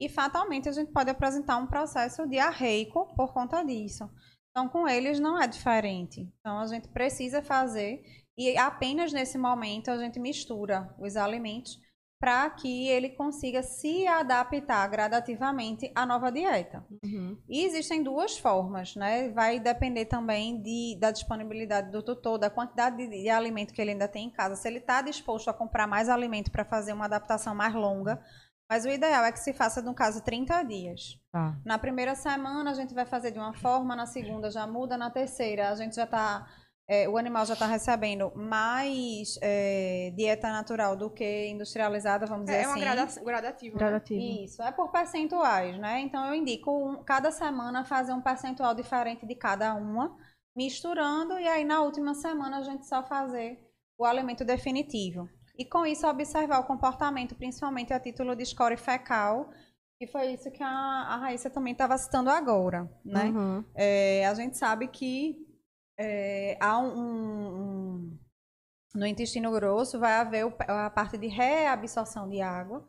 e 0.00 0.08
fatalmente 0.08 0.68
a 0.68 0.72
gente 0.72 0.92
pode 0.92 1.10
apresentar 1.10 1.56
um 1.56 1.66
processo 1.66 2.24
diarreico 2.28 3.12
por 3.16 3.32
conta 3.32 3.64
disso. 3.64 4.08
Então, 4.52 4.68
com 4.68 4.86
eles 4.86 5.18
não 5.18 5.42
é 5.42 5.48
diferente. 5.48 6.32
Então, 6.38 6.60
a 6.60 6.66
gente 6.68 6.86
precisa 6.86 7.42
fazer 7.42 8.04
E 8.38 8.56
apenas 8.56 9.12
nesse 9.12 9.36
momento 9.36 9.90
a 9.90 9.98
gente 9.98 10.20
mistura 10.20 10.94
os 11.00 11.16
alimentos 11.16 11.80
para 12.20 12.50
que 12.50 12.86
ele 12.86 13.08
consiga 13.08 13.62
se 13.62 14.06
adaptar 14.06 14.86
gradativamente 14.88 15.90
à 15.94 16.04
nova 16.04 16.30
dieta. 16.30 16.84
Uhum. 17.02 17.38
E 17.48 17.64
existem 17.64 18.02
duas 18.02 18.36
formas, 18.36 18.94
né? 18.94 19.30
Vai 19.30 19.58
depender 19.58 20.04
também 20.04 20.60
de, 20.60 20.98
da 21.00 21.10
disponibilidade 21.10 21.90
do 21.90 22.02
tutor, 22.02 22.36
da 22.36 22.50
quantidade 22.50 22.98
de, 22.98 23.08
de 23.08 23.30
alimento 23.30 23.72
que 23.72 23.80
ele 23.80 23.92
ainda 23.92 24.06
tem 24.06 24.26
em 24.26 24.30
casa. 24.30 24.54
Se 24.54 24.68
ele 24.68 24.78
está 24.78 25.00
disposto 25.00 25.48
a 25.48 25.54
comprar 25.54 25.86
mais 25.86 26.10
alimento 26.10 26.50
para 26.50 26.62
fazer 26.64 26.92
uma 26.92 27.06
adaptação 27.06 27.54
mais 27.54 27.74
longa, 27.74 28.22
mas 28.70 28.84
o 28.84 28.88
ideal 28.90 29.24
é 29.24 29.32
que 29.32 29.40
se 29.40 29.54
faça, 29.54 29.80
no 29.80 29.94
caso, 29.94 30.22
30 30.22 30.62
dias. 30.64 31.18
Tá. 31.32 31.56
Na 31.64 31.78
primeira 31.78 32.14
semana 32.14 32.70
a 32.70 32.74
gente 32.74 32.92
vai 32.92 33.06
fazer 33.06 33.30
de 33.30 33.38
uma 33.38 33.54
forma, 33.54 33.96
na 33.96 34.04
segunda 34.04 34.50
já 34.50 34.66
muda, 34.66 34.96
na 34.98 35.10
terceira 35.10 35.70
a 35.70 35.74
gente 35.74 35.96
já 35.96 36.04
está 36.04 36.46
é, 36.92 37.08
o 37.08 37.16
animal 37.16 37.46
já 37.46 37.54
está 37.54 37.66
recebendo 37.66 38.32
mais 38.34 39.38
é, 39.40 40.12
dieta 40.16 40.48
natural 40.50 40.96
do 40.96 41.08
que 41.08 41.46
industrializada, 41.48 42.26
vamos 42.26 42.46
dizer 42.46 42.62
É 42.62 42.66
uma 42.66 42.72
assim. 42.72 42.80
grada 42.80 43.06
gradativa. 43.24 43.74
né? 43.74 43.78
Gradativo. 43.78 44.20
Isso, 44.44 44.60
é 44.62 44.72
por 44.72 44.90
percentuais, 44.90 45.78
né? 45.78 46.00
Então 46.00 46.26
eu 46.26 46.34
indico 46.34 46.70
um- 46.70 47.04
cada 47.04 47.30
semana 47.30 47.84
fazer 47.84 48.12
um 48.12 48.20
percentual 48.20 48.74
diferente 48.74 49.24
de 49.24 49.36
cada 49.36 49.72
uma, 49.74 50.16
misturando, 50.56 51.38
e 51.38 51.46
aí 51.46 51.64
na 51.64 51.80
última 51.80 52.12
semana 52.12 52.58
a 52.58 52.62
gente 52.62 52.86
só 52.88 53.04
fazer 53.04 53.58
o 53.96 54.04
alimento 54.04 54.44
definitivo. 54.44 55.28
E 55.56 55.64
com 55.64 55.86
isso 55.86 56.06
observar 56.08 56.58
o 56.58 56.64
comportamento, 56.64 57.36
principalmente 57.36 57.92
a 57.92 58.00
título 58.00 58.34
de 58.34 58.44
score 58.46 58.76
fecal, 58.76 59.50
que 59.98 60.06
foi 60.06 60.32
isso 60.32 60.50
que 60.50 60.62
a, 60.62 60.68
a 60.68 61.16
Raíssa 61.18 61.50
também 61.50 61.72
estava 61.72 61.96
citando 61.98 62.30
agora, 62.30 62.90
né? 63.04 63.26
Uhum. 63.26 63.64
É, 63.76 64.26
a 64.26 64.34
gente 64.34 64.56
sabe 64.56 64.88
que 64.88 65.36
é, 66.02 66.56
há 66.58 66.78
um, 66.78 66.86
um- 66.96 68.18
no 68.94 69.06
intestino 69.06 69.50
grosso 69.52 69.98
vai 70.00 70.14
haver 70.14 70.46
o- 70.46 70.54
a 70.66 70.88
parte 70.90 71.18
de 71.18 71.26
reabsorção 71.28 72.28
de 72.28 72.40
água, 72.40 72.88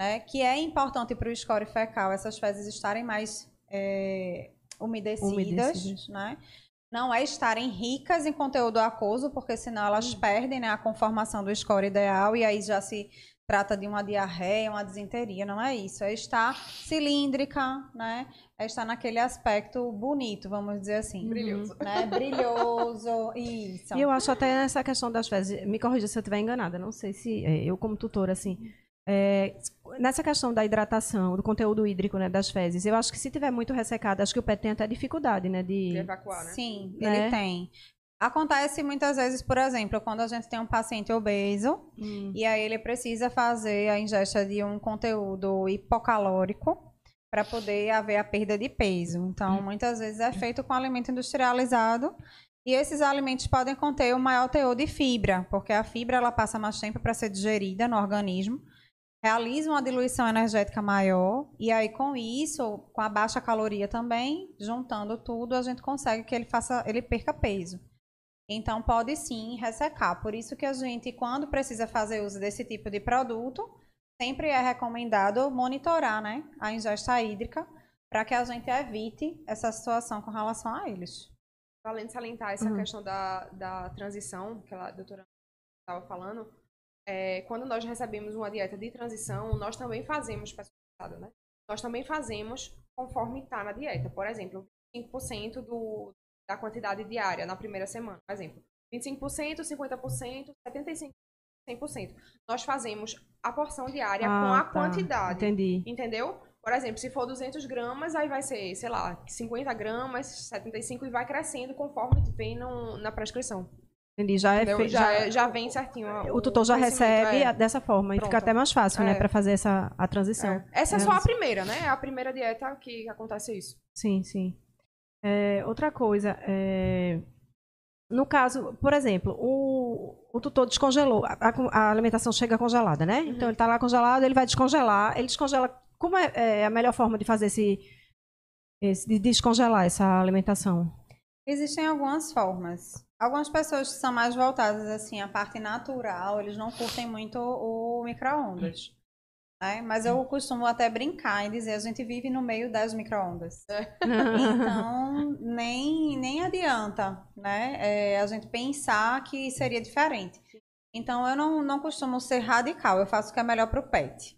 né, 0.00 0.20
que 0.20 0.40
é 0.42 0.56
importante 0.58 1.14
para 1.14 1.30
o 1.30 1.36
score 1.36 1.66
fecal 1.66 2.10
essas 2.12 2.38
fezes 2.38 2.66
estarem 2.66 3.04
mais 3.04 3.50
é, 3.68 4.52
umedecidas, 4.80 5.32
Umedecidas. 5.32 6.08
né? 6.08 6.38
Não 6.92 7.12
é 7.12 7.22
estarem 7.24 7.68
ricas 7.68 8.24
em 8.26 8.32
conteúdo 8.32 8.78
aquoso, 8.78 9.28
porque 9.30 9.56
senão 9.56 9.84
elas 9.86 10.14
perdem 10.14 10.60
né, 10.60 10.68
a 10.70 10.78
conformação 10.78 11.42
do 11.42 11.54
score 11.54 11.86
ideal 11.88 12.36
e 12.36 12.44
aí 12.44 12.62
já 12.62 12.80
se 12.80 13.10
trata 13.46 13.76
de 13.76 13.86
uma 13.86 14.02
diarreia, 14.02 14.70
uma 14.70 14.82
disenteria, 14.82 15.46
não 15.46 15.60
é 15.60 15.74
isso. 15.74 16.02
É 16.02 16.12
estar 16.12 16.54
cilíndrica, 16.68 17.84
né? 17.94 18.26
É 18.58 18.66
estar 18.66 18.84
naquele 18.84 19.18
aspecto 19.18 19.92
bonito, 19.92 20.48
vamos 20.48 20.80
dizer 20.80 20.96
assim. 20.96 21.28
Brilhoso. 21.28 21.76
Né? 21.80 22.06
Brilhoso, 22.06 23.32
isso. 23.36 23.96
E 23.96 24.00
eu 24.00 24.10
acho 24.10 24.30
até 24.32 24.52
nessa 24.54 24.82
questão 24.82 25.10
das 25.10 25.28
fezes, 25.28 25.64
me 25.66 25.78
corrija 25.78 26.08
se 26.08 26.18
eu 26.18 26.20
estiver 26.20 26.38
enganada, 26.38 26.78
não 26.78 26.90
sei 26.90 27.12
se 27.12 27.44
é, 27.44 27.64
eu 27.64 27.76
como 27.76 27.96
tutora, 27.96 28.32
assim, 28.32 28.58
é, 29.08 29.54
nessa 30.00 30.22
questão 30.22 30.52
da 30.52 30.64
hidratação, 30.64 31.36
do 31.36 31.42
conteúdo 31.42 31.86
hídrico 31.86 32.18
né, 32.18 32.28
das 32.28 32.50
fezes, 32.50 32.84
eu 32.84 32.96
acho 32.96 33.12
que 33.12 33.18
se 33.18 33.30
tiver 33.30 33.52
muito 33.52 33.72
ressecado, 33.72 34.20
acho 34.20 34.32
que 34.32 34.40
o 34.40 34.42
pet 34.42 34.60
tem 34.60 34.72
até 34.72 34.84
dificuldade, 34.86 35.48
né, 35.48 35.62
De 35.62 35.92
de... 35.92 35.98
evacuar, 35.98 36.44
né? 36.44 36.50
Sim, 36.50 36.96
Né? 37.00 37.20
ele 37.20 37.30
tem. 37.30 37.70
Acontece 38.18 38.82
muitas 38.82 39.18
vezes, 39.18 39.42
por 39.42 39.58
exemplo, 39.58 40.00
quando 40.00 40.20
a 40.20 40.26
gente 40.26 40.48
tem 40.48 40.58
um 40.58 40.66
paciente 40.66 41.12
obeso 41.12 41.78
Hum, 41.98 42.32
e 42.34 42.44
aí 42.44 42.62
ele 42.62 42.78
precisa 42.78 43.28
fazer 43.28 43.90
a 43.90 43.98
ingesta 43.98 44.44
de 44.44 44.64
um 44.64 44.78
conteúdo 44.78 45.68
hipocalórico 45.68 46.94
para 47.30 47.44
poder 47.44 47.90
haver 47.90 48.16
a 48.16 48.24
perda 48.24 48.56
de 48.56 48.68
peso. 48.68 49.18
Então, 49.26 49.60
muitas 49.60 49.98
vezes 49.98 50.20
é 50.20 50.32
feito 50.32 50.64
com 50.64 50.72
alimento 50.72 51.10
industrializado 51.10 52.14
e 52.66 52.72
esses 52.72 53.02
alimentos 53.02 53.46
podem 53.46 53.74
conter 53.74 54.14
o 54.14 54.18
maior 54.18 54.48
teor 54.48 54.74
de 54.74 54.86
fibra, 54.86 55.46
porque 55.50 55.72
a 55.72 55.84
fibra 55.84 56.16
ela 56.16 56.32
passa 56.32 56.58
mais 56.58 56.80
tempo 56.80 56.98
para 56.98 57.14
ser 57.14 57.28
digerida 57.28 57.86
no 57.86 57.96
organismo, 57.96 58.60
realiza 59.22 59.70
uma 59.70 59.82
diluição 59.82 60.26
energética 60.26 60.80
maior 60.80 61.50
e 61.60 61.70
aí 61.70 61.90
com 61.90 62.16
isso, 62.16 62.78
com 62.92 63.00
a 63.00 63.08
baixa 63.08 63.40
caloria 63.40 63.86
também, 63.86 64.54
juntando 64.58 65.18
tudo, 65.18 65.54
a 65.54 65.62
gente 65.62 65.82
consegue 65.82 66.24
que 66.24 66.34
ele 66.34 66.46
faça, 66.46 66.82
ele 66.86 67.02
perca 67.02 67.34
peso. 67.34 67.78
Então 68.48 68.80
pode 68.82 69.16
sim 69.16 69.56
ressecar. 69.56 70.20
Por 70.22 70.34
isso 70.34 70.56
que 70.56 70.64
a 70.66 70.72
gente, 70.72 71.12
quando 71.12 71.48
precisa 71.48 71.86
fazer 71.86 72.20
uso 72.20 72.38
desse 72.38 72.64
tipo 72.64 72.88
de 72.90 73.00
produto, 73.00 73.68
sempre 74.20 74.48
é 74.48 74.60
recomendado 74.60 75.50
monitorar, 75.50 76.22
né, 76.22 76.48
a 76.60 76.72
ingesta 76.72 77.20
hídrica 77.20 77.66
para 78.08 78.24
que 78.24 78.34
a 78.34 78.44
gente 78.44 78.70
evite 78.70 79.42
essa 79.46 79.70
situação 79.72 80.22
com 80.22 80.30
relação 80.30 80.74
a 80.74 80.88
eles. 80.88 81.28
Além 81.84 82.06
de 82.06 82.12
salientar 82.12 82.52
essa 82.52 82.68
Uhum. 82.70 82.76
questão 82.76 83.02
da, 83.02 83.44
da 83.50 83.90
transição, 83.90 84.60
que 84.62 84.74
a 84.74 84.90
doutora 84.90 85.24
estava 85.82 86.06
falando, 86.06 86.52
é, 87.06 87.42
quando 87.42 87.66
nós 87.66 87.84
recebemos 87.84 88.34
uma 88.34 88.50
dieta 88.50 88.76
de 88.76 88.90
transição, 88.90 89.56
nós 89.56 89.76
também 89.76 90.04
fazemos 90.04 90.52
personalizada, 90.52 91.18
né? 91.20 91.32
Nós 91.68 91.80
também 91.82 92.04
fazemos 92.04 92.76
conforme 92.96 93.42
está 93.42 93.62
na 93.62 93.72
dieta. 93.72 94.08
Por 94.10 94.26
exemplo, 94.26 94.66
5% 94.96 95.60
do, 95.62 96.12
da 96.48 96.56
quantidade 96.56 97.04
diária 97.04 97.44
na 97.46 97.56
primeira 97.56 97.86
semana. 97.86 98.18
Por 98.26 98.32
exemplo, 98.32 98.62
25%, 98.94 99.60
50%, 99.62 100.52
75%, 100.66 101.10
100%. 101.68 102.14
Nós 102.48 102.62
fazemos 102.62 103.16
a 103.42 103.52
porção 103.52 103.86
diária 103.86 104.26
com 104.26 104.32
Ah, 104.32 104.60
a 104.60 104.64
tá. 104.64 104.70
quantidade. 104.70 105.34
Entendi. 105.44 105.82
Entendeu? 105.86 106.40
Por 106.62 106.72
exemplo, 106.72 106.98
se 106.98 107.10
for 107.10 107.26
200 107.26 107.64
gramas, 107.66 108.14
aí 108.14 108.28
vai 108.28 108.42
ser, 108.42 108.74
sei 108.74 108.88
lá, 108.88 109.22
50 109.28 109.72
gramas, 109.72 110.26
75 110.48 111.06
e 111.06 111.10
vai 111.10 111.24
crescendo 111.26 111.74
conforme 111.74 112.22
vem 112.36 112.58
no- 112.58 112.96
na 112.98 113.12
prescrição. 113.12 113.68
Entendi. 114.18 114.38
Já 114.38 114.54
é 114.54 114.64
feito. 114.64 114.88
já, 114.88 115.28
já 115.30 115.46
vem 115.46 115.68
certinho. 115.68 116.08
O 116.34 116.40
tutor 116.40 116.64
já 116.64 116.74
recebe 116.74 117.42
é. 117.42 117.52
dessa 117.52 117.80
forma 117.82 118.14
e 118.14 118.18
fica 118.18 118.30
Pronto. 118.30 118.42
até 118.42 118.52
mais 118.54 118.72
fácil, 118.72 119.04
né, 119.04 119.12
É. 119.12 119.14
para 119.14 119.28
fazer 119.28 119.52
essa 119.52 119.92
a 119.98 120.08
transição. 120.08 120.54
É. 120.54 120.64
Essa 120.72 120.96
é 120.96 120.96
É. 120.96 121.00
só 121.00 121.10
a 121.10 121.20
primeira, 121.20 121.64
né? 121.66 121.80
É 121.84 121.88
a 121.88 121.96
primeira 121.96 122.32
dieta 122.32 122.74
que 122.76 123.06
acontece 123.10 123.56
isso. 123.56 123.76
Sim, 123.94 124.22
sim. 124.24 124.58
É, 125.28 125.64
outra 125.66 125.90
coisa, 125.90 126.36
é, 126.42 127.20
no 128.08 128.24
caso, 128.24 128.74
por 128.80 128.92
exemplo, 128.92 129.34
o, 129.38 130.14
o 130.32 130.40
tutor 130.40 130.66
descongelou, 130.66 131.24
a, 131.24 131.36
a- 131.72 131.90
alimentação 131.90 132.30
chega 132.32 132.56
congelada, 132.56 133.04
né? 133.04 133.22
Uhum. 133.22 133.28
Então 133.30 133.48
ele 133.48 133.54
está 133.54 133.66
lá 133.66 133.76
congelado, 133.78 134.22
ele 134.22 134.34
vai 134.34 134.46
descongelar, 134.46 135.16
ele 135.18 135.26
descongela. 135.26 135.68
Como 135.98 136.16
é, 136.16 136.30
é 136.34 136.64
a 136.66 136.70
melhor 136.70 136.92
forma 136.92 137.18
de 137.18 137.24
fazer 137.24 137.46
esse, 137.46 137.78
esse- 138.80 139.08
de 139.08 139.18
descongelar 139.18 139.84
essa 139.86 140.20
alimentação? 140.20 140.94
Existem 141.48 141.86
algumas 141.86 142.32
formas. 142.32 143.04
Algumas 143.18 143.48
pessoas 143.48 143.92
que 143.94 143.98
são 143.98 144.12
mais 144.12 144.34
voltadas 144.36 144.86
assim 144.88 145.20
à 145.20 145.26
parte 145.28 145.58
natural, 145.58 146.40
eles 146.40 146.56
não 146.56 146.70
curtem 146.70 147.08
muito 147.08 147.38
o 147.38 148.04
micro-ondas. 148.04 148.94
Né? 149.60 149.80
Mas 149.80 150.04
eu 150.04 150.22
costumo 150.26 150.66
até 150.66 150.88
brincar 150.90 151.46
e 151.46 151.50
dizer, 151.50 151.74
a 151.74 151.78
gente 151.78 152.04
vive 152.04 152.28
no 152.28 152.42
meio 152.42 152.70
das 152.70 152.92
micro-ondas. 152.92 153.64
Então, 154.02 155.36
nem, 155.40 156.18
nem 156.18 156.42
adianta, 156.42 157.26
né? 157.36 157.76
é, 157.78 158.20
a 158.20 158.26
gente 158.26 158.46
pensar 158.48 159.22
que 159.24 159.50
seria 159.50 159.80
diferente. 159.80 160.40
Então, 160.94 161.26
eu 161.26 161.36
não, 161.36 161.62
não 161.62 161.80
costumo 161.80 162.20
ser 162.20 162.40
radical, 162.40 162.98
eu 162.98 163.06
faço 163.06 163.30
o 163.30 163.34
que 163.34 163.40
é 163.40 163.42
melhor 163.42 163.68
para 163.68 163.80
o 163.80 163.88
pet. 163.88 164.36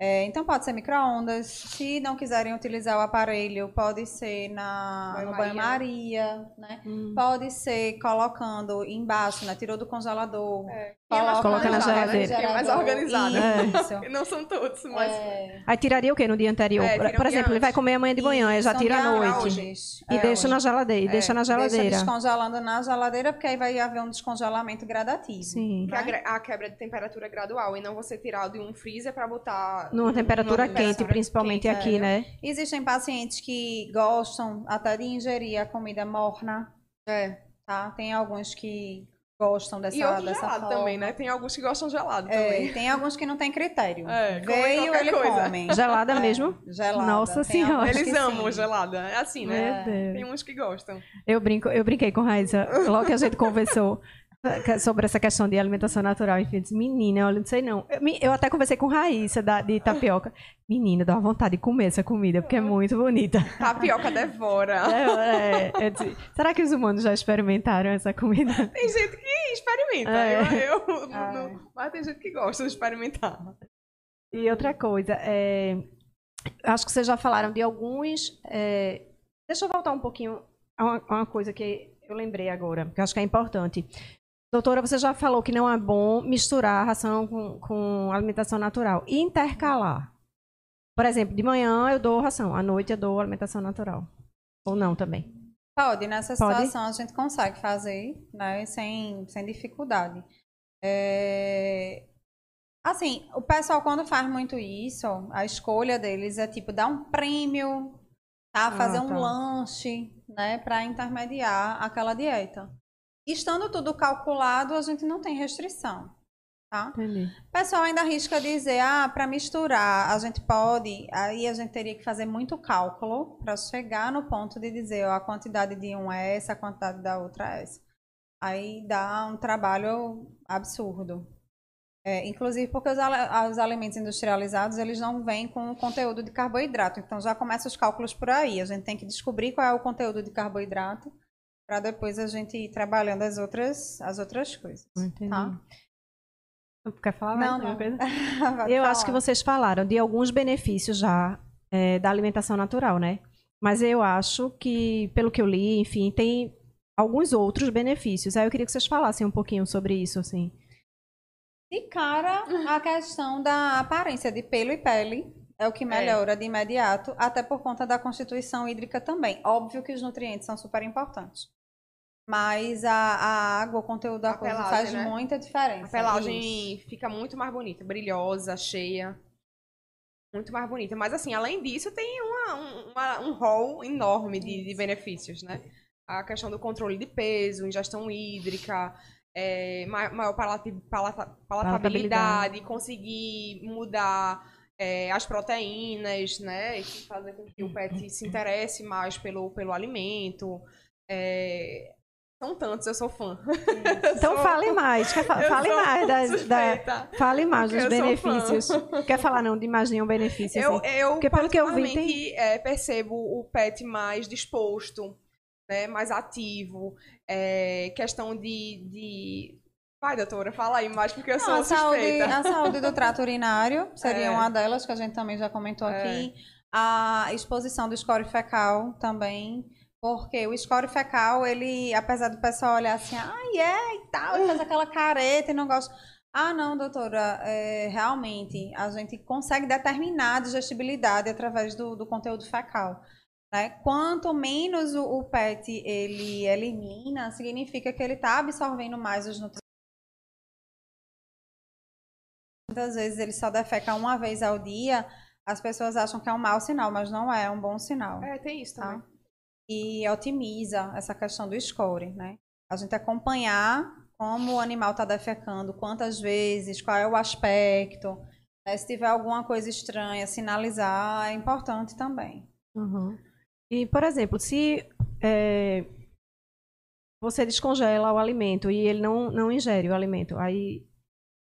É, 0.00 0.24
então, 0.24 0.44
pode 0.44 0.64
ser 0.64 0.72
micro-ondas. 0.72 1.46
Se 1.46 1.98
não 2.00 2.16
quiserem 2.16 2.54
utilizar 2.54 2.96
o 2.96 3.00
aparelho, 3.00 3.72
pode 3.74 4.06
ser 4.06 4.48
na, 4.48 5.24
no 5.24 5.32
Banho-maria. 5.32 5.54
banho-maria, 5.54 6.52
né? 6.56 6.82
Hum. 6.86 7.12
Pode 7.16 7.50
ser 7.50 7.98
colocando 7.98 8.84
embaixo, 8.84 9.44
né? 9.44 9.56
Tirou 9.56 9.76
do 9.76 9.86
congelador. 9.86 10.68
É. 10.70 10.97
Coloca 11.08 11.42
na 11.48 11.56
organizado, 11.56 11.88
né? 11.88 12.26
geladeira. 12.26 12.34
É 12.34 12.52
mais 12.52 12.68
organizado. 12.68 13.34
Isso. 13.36 14.00
Não 14.12 14.24
são 14.26 14.44
todos, 14.44 14.82
mas. 14.84 15.10
É, 15.10 15.62
Aí 15.66 15.76
tiraria 15.78 16.12
o 16.12 16.16
quê 16.16 16.28
no 16.28 16.36
dia 16.36 16.50
anterior? 16.50 16.84
É, 16.84 17.12
por 17.12 17.24
exemplo, 17.24 17.52
ele 17.52 17.60
vai 17.60 17.72
comer 17.72 17.94
amanhã 17.94 18.14
de 18.14 18.20
manhã, 18.20 18.48
aí 18.48 18.60
já 18.60 18.74
tira 18.74 18.98
à 18.98 19.02
noite. 19.04 19.46
hoje. 19.46 20.04
E 20.10 20.16
É, 20.16 20.18
deixa 20.20 20.42
hoje. 20.42 20.48
na 20.48 20.58
geladeira. 20.58 21.04
E 21.04 21.08
É, 21.08 21.10
deixa 21.10 21.32
na 21.32 21.40
Deixa 21.40 21.52
geladeira. 21.54 21.96
descongelando 21.96 22.60
na 22.60 22.82
geladeira, 22.82 23.32
porque 23.32 23.46
aí 23.46 23.56
vai 23.56 23.78
haver 23.78 24.02
um 24.02 24.10
descongelamento 24.10 24.84
gradativo. 24.84 25.42
Sim. 25.42 25.86
Que 25.88 25.94
a, 25.94 26.34
a 26.36 26.40
quebra 26.40 26.68
de 26.68 26.76
temperatura 26.76 27.24
é 27.24 27.28
gradual 27.30 27.74
e 27.74 27.80
não 27.80 27.94
você 27.94 28.18
tirar 28.18 28.48
de 28.48 28.60
um 28.60 28.74
freezer 28.74 29.14
pra 29.14 29.26
botar. 29.26 29.88
Numa 29.94 30.12
temperatura 30.12 30.64
numa 30.64 30.74
quente, 30.74 30.78
temperatura 30.88 31.08
principalmente 31.08 31.62
quente, 31.62 31.74
aqui, 31.78 31.96
é. 31.96 32.00
né? 32.00 32.24
Existem 32.42 32.82
pacientes 32.84 33.40
que 33.40 33.90
gostam 33.94 34.62
até 34.68 34.96
de 34.98 35.04
ingerir 35.04 35.58
a 35.58 35.64
comida 35.64 36.04
morna, 36.04 36.70
É. 37.08 37.38
tá? 37.66 37.90
Tem 37.96 38.12
alguns 38.12 38.54
que 38.54 39.08
gostam 39.38 39.80
dessa, 39.80 39.96
E 39.96 40.04
outro 40.04 40.24
dessa 40.24 40.40
gelado 40.40 40.60
forma. 40.62 40.76
também, 40.76 40.98
né? 40.98 41.12
Tem 41.12 41.28
alguns 41.28 41.54
que 41.54 41.62
gostam 41.62 41.88
gelado 41.88 42.28
É, 42.28 42.42
também. 42.44 42.72
tem 42.72 42.90
alguns 42.90 43.16
que 43.16 43.24
não 43.24 43.36
têm 43.36 43.52
critério. 43.52 44.08
É, 44.08 44.40
Veio, 44.40 44.94
ele 44.94 45.12
coisa. 45.12 45.42
come. 45.44 45.68
Gelada 45.72 46.12
É, 46.14 46.20
mesmo? 46.20 46.58
Gelada. 46.66 47.06
Nossa 47.06 47.44
Tem 47.44 47.64
Senhora. 47.64 47.88
Eles 47.88 48.12
amam 48.14 48.46
sim. 48.46 48.52
gelada. 48.52 48.98
É 48.98 49.16
assim, 49.16 49.46
né? 49.46 49.84
Deus. 49.86 50.14
Tem 50.14 50.24
uns 50.24 50.42
que 50.42 50.54
gostam. 50.54 51.00
Eu, 51.26 51.40
brinco, 51.40 51.68
eu 51.68 51.84
brinquei 51.84 52.10
com 52.10 52.22
Raíssa, 52.22 52.68
logo 52.88 53.06
que 53.06 53.12
a 53.12 53.16
gente 53.16 53.36
conversou 53.36 54.00
sobre 54.80 55.04
essa 55.04 55.18
questão 55.18 55.48
de 55.48 55.58
alimentação 55.58 56.02
natural. 56.02 56.38
Enfim, 56.38 56.56
eu 56.56 56.62
disse, 56.62 56.74
menina, 56.76 57.26
olha, 57.26 57.38
não 57.40 57.46
sei 57.46 57.60
não. 57.60 57.86
Eu, 57.90 58.00
eu 58.22 58.32
até 58.32 58.48
conversei 58.48 58.76
com 58.76 58.86
Raíssa, 58.86 59.42
da, 59.42 59.60
de 59.60 59.80
tapioca. 59.80 60.32
Menina, 60.68 61.04
dá 61.04 61.14
uma 61.14 61.20
vontade 61.22 61.56
de 61.56 61.62
comer 61.62 61.86
essa 61.86 62.04
comida, 62.04 62.40
porque 62.40 62.56
é 62.56 62.60
muito 62.60 62.96
bonita. 62.96 63.38
Tapioca 63.58 64.10
devora. 64.10 64.82
É, 65.18 65.86
é, 65.86 65.90
disse, 65.90 66.16
será 66.34 66.54
que 66.54 66.62
os 66.62 66.72
humanos 66.72 67.02
já 67.02 67.12
experimentaram 67.12 67.90
essa 67.90 68.12
comida? 68.12 68.52
Tem 68.68 68.88
gente 68.88 69.16
que 69.16 69.52
experimenta. 69.52 70.10
É. 70.10 70.68
Eu, 70.68 70.84
eu- 70.86 71.08
não- 71.08 71.60
mas 71.74 71.90
tem 71.92 72.04
gente 72.04 72.18
que 72.20 72.30
gosta 72.32 72.62
de 72.64 72.68
experimentar. 72.70 73.38
E 74.32 74.50
outra 74.50 74.72
coisa, 74.74 75.14
é, 75.14 75.76
acho 76.64 76.84
que 76.86 76.92
vocês 76.92 77.06
já 77.06 77.16
falaram 77.16 77.52
de 77.52 77.60
alguns. 77.62 78.40
é, 78.46 79.02
deixa 79.48 79.64
eu 79.64 79.68
voltar 79.68 79.92
um 79.92 79.98
pouquinho 80.00 80.42
a 80.76 80.84
uma, 80.84 81.02
a 81.08 81.14
uma 81.16 81.26
coisa 81.26 81.52
que 81.52 81.90
eu 82.08 82.14
lembrei 82.16 82.48
agora, 82.48 82.86
que 82.94 83.00
eu 83.00 83.04
acho 83.04 83.14
que 83.14 83.20
é 83.20 83.22
importante. 83.22 83.84
Doutora, 84.52 84.80
você 84.80 84.96
já 84.98 85.12
falou 85.12 85.42
que 85.42 85.52
não 85.52 85.70
é 85.70 85.76
bom 85.76 86.22
misturar 86.22 86.82
a 86.82 86.84
ração 86.84 87.26
com, 87.26 87.60
com 87.60 88.12
alimentação 88.12 88.58
natural 88.58 89.04
e 89.06 89.18
intercalar. 89.18 90.14
Por 90.96 91.04
exemplo, 91.04 91.36
de 91.36 91.42
manhã 91.42 91.90
eu 91.90 92.00
dou 92.00 92.20
ração, 92.20 92.54
à 92.54 92.62
noite 92.62 92.92
eu 92.92 92.96
dou 92.96 93.20
alimentação 93.20 93.60
natural. 93.60 94.06
Ou 94.66 94.74
não 94.74 94.96
também. 94.96 95.34
Pode, 95.76 96.06
nessa 96.06 96.36
Pode? 96.36 96.54
situação 96.54 96.82
a 96.86 96.92
gente 96.92 97.12
consegue 97.12 97.58
fazer, 97.60 98.16
né, 98.32 98.66
sem, 98.66 99.28
sem 99.28 99.44
dificuldade. 99.46 100.24
É, 100.82 102.08
Assim, 102.88 103.28
o 103.34 103.42
pessoal 103.42 103.82
quando 103.82 104.06
faz 104.06 104.26
muito 104.28 104.58
isso, 104.58 105.06
a 105.30 105.44
escolha 105.44 105.98
deles 105.98 106.38
é 106.38 106.46
tipo 106.46 106.72
dar 106.72 106.86
um 106.86 107.04
prêmio, 107.10 107.92
tá? 108.50 108.68
Ah, 108.68 108.72
Fazer 108.72 109.00
um 109.00 109.08
tá. 109.08 109.18
lanche, 109.18 110.10
né, 110.26 110.56
para 110.58 110.82
intermediar 110.84 111.82
aquela 111.82 112.14
dieta. 112.14 112.70
Estando 113.28 113.70
tudo 113.70 113.92
calculado, 113.92 114.72
a 114.72 114.80
gente 114.80 115.04
não 115.04 115.20
tem 115.20 115.36
restrição, 115.36 116.10
tá? 116.72 116.88
Entendi. 116.94 117.30
O 117.46 117.52
pessoal 117.52 117.82
ainda 117.82 118.00
arrisca 118.00 118.40
dizer, 118.40 118.80
ah, 118.80 119.06
para 119.06 119.26
misturar, 119.26 120.10
a 120.10 120.18
gente 120.18 120.40
pode, 120.40 121.06
aí 121.12 121.46
a 121.46 121.52
gente 121.52 121.70
teria 121.70 121.94
que 121.94 122.02
fazer 122.02 122.24
muito 122.24 122.56
cálculo 122.56 123.38
para 123.44 123.54
chegar 123.54 124.10
no 124.10 124.26
ponto 124.30 124.58
de 124.58 124.70
dizer, 124.70 125.06
ó, 125.06 125.12
a 125.12 125.20
quantidade 125.20 125.74
de 125.74 125.94
um 125.94 126.10
é 126.10 126.36
essa, 126.36 126.54
a 126.54 126.56
quantidade 126.56 127.02
da 127.02 127.18
outra 127.18 127.58
é 127.58 127.62
essa. 127.64 127.80
Aí 128.42 128.86
dá 128.88 129.26
um 129.26 129.36
trabalho 129.36 130.26
absurdo. 130.46 131.26
É, 132.06 132.26
inclusive 132.26 132.72
porque 132.72 132.88
os, 132.88 132.96
os 133.50 133.58
alimentos 133.58 133.98
industrializados, 133.98 134.78
eles 134.78 134.98
não 134.98 135.22
vêm 135.22 135.46
com 135.46 135.70
o 135.70 135.76
conteúdo 135.76 136.22
de 136.22 136.30
carboidrato. 136.30 136.98
Então 136.98 137.20
já 137.20 137.34
começa 137.34 137.68
os 137.68 137.76
cálculos 137.76 138.14
por 138.14 138.30
aí. 138.30 138.62
A 138.62 138.64
gente 138.64 138.84
tem 138.84 138.96
que 138.96 139.04
descobrir 139.04 139.52
qual 139.52 139.66
é 139.66 139.72
o 139.74 139.80
conteúdo 139.80 140.22
de 140.22 140.30
carboidrato 140.30 141.12
para 141.68 141.80
depois 141.80 142.18
a 142.18 142.26
gente 142.26 142.56
ir 142.56 142.70
trabalhando 142.70 143.20
as 143.22 143.36
outras, 143.36 144.00
as 144.00 144.18
outras 144.18 144.56
coisas. 144.56 144.88
Entendi. 144.96 145.28
Tá? 145.28 145.60
Quer 147.02 147.12
falar 147.12 147.36
mais 147.36 147.46
Não, 147.46 147.54
alguma 147.56 147.70
não. 147.72 147.76
coisa? 147.76 147.98
Eu 148.72 148.82
acho 148.84 149.00
que 149.02 149.08
falar. 149.10 149.20
vocês 149.20 149.42
falaram 149.42 149.84
de 149.84 149.98
alguns 149.98 150.30
benefícios 150.30 150.96
já 150.96 151.38
é, 151.70 151.98
da 151.98 152.08
alimentação 152.08 152.56
natural, 152.56 152.98
né? 152.98 153.18
Mas 153.60 153.82
eu 153.82 154.00
acho 154.00 154.50
que, 154.52 155.08
pelo 155.08 155.30
que 155.32 155.42
eu 155.42 155.46
li, 155.46 155.80
enfim, 155.80 156.12
tem 156.12 156.56
alguns 156.96 157.32
outros 157.32 157.68
benefícios. 157.70 158.36
Aí 158.36 158.46
eu 158.46 158.50
queria 158.50 158.64
que 158.64 158.70
vocês 158.70 158.86
falassem 158.86 159.26
um 159.26 159.30
pouquinho 159.32 159.66
sobre 159.66 159.94
isso, 159.94 160.18
assim. 160.20 160.50
De 161.70 161.82
cara, 161.88 162.44
a 162.72 162.80
questão 162.80 163.42
da 163.42 163.80
aparência 163.80 164.32
de 164.32 164.42
pelo 164.44 164.70
e 164.70 164.78
pele 164.78 165.34
é 165.58 165.66
o 165.66 165.72
que 165.72 165.84
melhora 165.84 166.36
de 166.36 166.44
imediato, 166.46 167.14
até 167.18 167.42
por 167.42 167.60
conta 167.60 167.84
da 167.84 167.98
constituição 167.98 168.68
hídrica 168.68 169.00
também. 169.00 169.42
Óbvio 169.44 169.82
que 169.82 169.92
os 169.92 170.00
nutrientes 170.00 170.46
são 170.46 170.56
super 170.56 170.82
importantes. 170.84 171.48
Mas 172.28 172.84
a, 172.84 172.92
a 172.92 173.62
água, 173.62 173.80
o 173.80 173.82
conteúdo 173.82 174.20
da 174.20 174.32
A 174.32 174.36
coisa 174.36 174.54
pelagem, 174.54 174.70
faz 174.70 174.92
né? 174.92 175.02
muita 175.04 175.38
diferença. 175.38 175.86
A 175.86 175.88
pelagem 175.88 176.78
fica 176.86 177.08
muito 177.08 177.38
mais 177.38 177.50
bonita, 177.50 177.82
brilhosa, 177.82 178.54
cheia. 178.54 179.18
Muito 180.34 180.52
mais 180.52 180.68
bonita. 180.68 180.94
Mas, 180.94 181.14
assim, 181.14 181.32
além 181.32 181.62
disso, 181.62 181.90
tem 181.90 182.20
uma, 182.20 182.54
um, 182.54 182.90
uma- 182.92 183.20
um 183.20 183.32
rol 183.32 183.82
enorme 183.82 184.38
de, 184.38 184.62
de 184.62 184.74
benefícios, 184.74 185.42
né? 185.42 185.58
A 186.06 186.22
questão 186.22 186.50
do 186.50 186.58
controle 186.58 186.98
de 186.98 187.06
peso, 187.06 187.66
ingestão 187.66 188.10
hídrica, 188.10 188.94
é, 189.34 189.86
ma- 189.86 190.10
maior 190.10 190.34
palati- 190.34 190.72
palata- 190.90 191.34
palatabilidade, 191.48 192.60
conseguir 192.60 193.62
mudar 193.62 194.54
é, 194.78 195.10
as 195.12 195.24
proteínas, 195.24 196.38
né? 196.40 196.78
E 196.80 196.84
fazer 196.84 197.32
com 197.32 197.46
que 197.46 197.64
o 197.64 197.72
pet 197.72 198.10
se 198.10 198.26
interesse 198.28 198.82
mais 198.82 199.16
pelo, 199.16 199.50
pelo 199.50 199.72
alimento. 199.72 200.60
É, 201.10 201.94
são 202.40 202.54
tantos, 202.54 202.86
eu 202.86 202.94
sou 202.94 203.08
fã. 203.08 203.38
Então 204.16 204.34
Sou- 204.34 204.42
fale 204.42 204.70
mais, 204.72 205.12
quer 205.12 205.24
fa- 205.24 205.42
eu 205.42 205.48
fale 205.48 205.74
mais 205.74 206.06
das, 206.06 206.44
da, 206.46 207.08
fale 207.18 207.44
mais 207.44 207.70
dos 207.72 207.84
benefícios. 207.86 208.68
Quer 209.06 209.18
falar 209.18 209.42
não 209.42 209.58
de 209.58 209.66
mais 209.66 209.90
nenhum 209.90 210.06
benefício? 210.06 210.60
Eu, 210.60 210.76
assim? 210.76 210.86
eu 210.86 211.10
Porque 211.12 211.30
pelo 211.30 211.48
que 211.48 211.58
eu 211.58 211.66
vi, 211.74 211.82
particularmente, 211.82 212.34
é, 212.36 212.58
percebo 212.58 213.14
o 213.14 213.44
pet 213.52 213.82
mais 213.84 214.28
disposto, 214.28 215.18
né, 215.68 215.86
mais 215.88 216.10
ativo, 216.12 216.94
é, 217.28 217.92
questão 217.96 218.36
de, 218.36 218.86
de... 218.88 219.58
Vai, 220.00 220.14
doutora, 220.16 220.52
fala 220.52 220.78
aí 220.78 220.88
mais, 220.88 221.12
porque 221.12 221.32
eu 221.32 221.40
sou 221.40 221.54
a, 221.54 221.64
saúde, 221.64 222.00
suspeita. 222.02 222.36
a 222.38 222.42
saúde 222.44 222.80
do 222.80 222.92
trato 222.92 223.20
urinário 223.20 223.90
seria 223.96 224.26
É. 224.26 224.30
uma 224.30 224.48
delas, 224.48 224.86
que 224.86 224.92
a 224.92 224.96
gente 224.96 225.12
também 225.12 225.36
já 225.36 225.50
comentou 225.50 225.88
É. 225.88 225.98
aqui. 226.00 226.34
A 226.72 227.30
exposição 227.34 227.88
do 227.88 227.96
score 227.96 228.24
fecal 228.24 228.92
também. 229.00 229.64
Porque 230.00 230.46
o 230.46 230.56
score 230.56 230.86
fecal, 230.86 231.44
ele, 231.44 231.92
apesar 231.92 232.28
do 232.28 232.40
pessoal 232.40 232.76
olhar 232.76 232.94
assim, 232.94 233.16
ai, 233.16 233.58
é 233.58 233.96
e 233.96 234.10
tal, 234.10 234.38
e 234.38 234.46
faz 234.46 234.60
aquela 234.60 234.86
careta 234.86 235.50
e 235.50 235.54
não 235.54 235.66
gosta. 235.66 235.92
Ah, 236.32 236.54
não, 236.54 236.76
doutora, 236.76 237.40
é, 237.42 237.88
realmente, 237.88 238.72
a 238.76 238.90
gente 238.90 239.18
consegue 239.18 239.66
determinar 239.66 240.36
a 240.36 240.40
digestibilidade 240.40 241.28
através 241.28 241.74
do, 241.74 241.96
do 241.96 242.06
conteúdo 242.06 242.46
fecal. 242.48 243.02
Né? 243.52 243.70
Quanto 243.82 244.32
menos 244.32 244.94
o, 244.94 245.02
o 245.02 245.24
PET 245.24 245.82
ele 245.84 246.46
elimina, 246.46 247.32
significa 247.32 247.92
que 247.92 248.02
ele 248.02 248.14
está 248.14 248.38
absorvendo 248.38 248.96
mais 248.96 249.26
os 249.26 249.40
nutrientes. 249.40 249.58
Muitas 252.70 252.94
vezes 252.94 253.18
ele 253.18 253.32
só 253.32 253.50
defeca 253.50 253.94
uma 253.94 254.16
vez 254.16 254.42
ao 254.42 254.58
dia, 254.58 255.08
as 255.44 255.60
pessoas 255.60 255.96
acham 255.96 256.20
que 256.20 256.28
é 256.28 256.32
um 256.32 256.38
mau 256.38 256.60
sinal, 256.60 256.92
mas 256.92 257.10
não 257.10 257.32
é, 257.32 257.44
é 257.44 257.50
um 257.50 257.60
bom 257.60 257.78
sinal. 257.78 258.22
É, 258.22 258.38
tem 258.38 258.60
isso 258.62 258.76
também. 258.76 259.00
Tá? 259.00 259.17
E 259.68 260.08
otimiza 260.08 260.92
essa 260.96 261.14
questão 261.14 261.48
do 261.48 261.60
score, 261.60 262.10
né? 262.12 262.38
A 262.70 262.76
gente 262.76 262.94
acompanhar 262.94 264.06
como 264.18 264.54
o 264.54 264.60
animal 264.60 264.90
está 264.92 265.04
defecando, 265.04 265.72
quantas 265.74 266.20
vezes, 266.20 266.82
qual 266.82 266.96
é 266.96 267.06
o 267.06 267.14
aspecto. 267.16 268.16
né? 268.66 268.76
Se 268.76 268.86
tiver 268.86 269.06
alguma 269.06 269.44
coisa 269.44 269.68
estranha, 269.68 270.26
sinalizar 270.26 271.28
é 271.28 271.32
importante 271.32 271.96
também. 271.96 272.48
Uhum. 272.74 273.16
E, 273.70 273.86
por 273.86 274.02
exemplo, 274.02 274.38
se 274.40 274.88
é, 275.22 275.84
você 277.22 277.44
descongela 277.44 278.12
o 278.12 278.18
alimento 278.18 278.70
e 278.70 278.76
ele 278.78 279.00
não, 279.00 279.30
não 279.30 279.52
ingere 279.52 279.88
o 279.88 279.94
alimento, 279.94 280.36
aí 280.38 280.86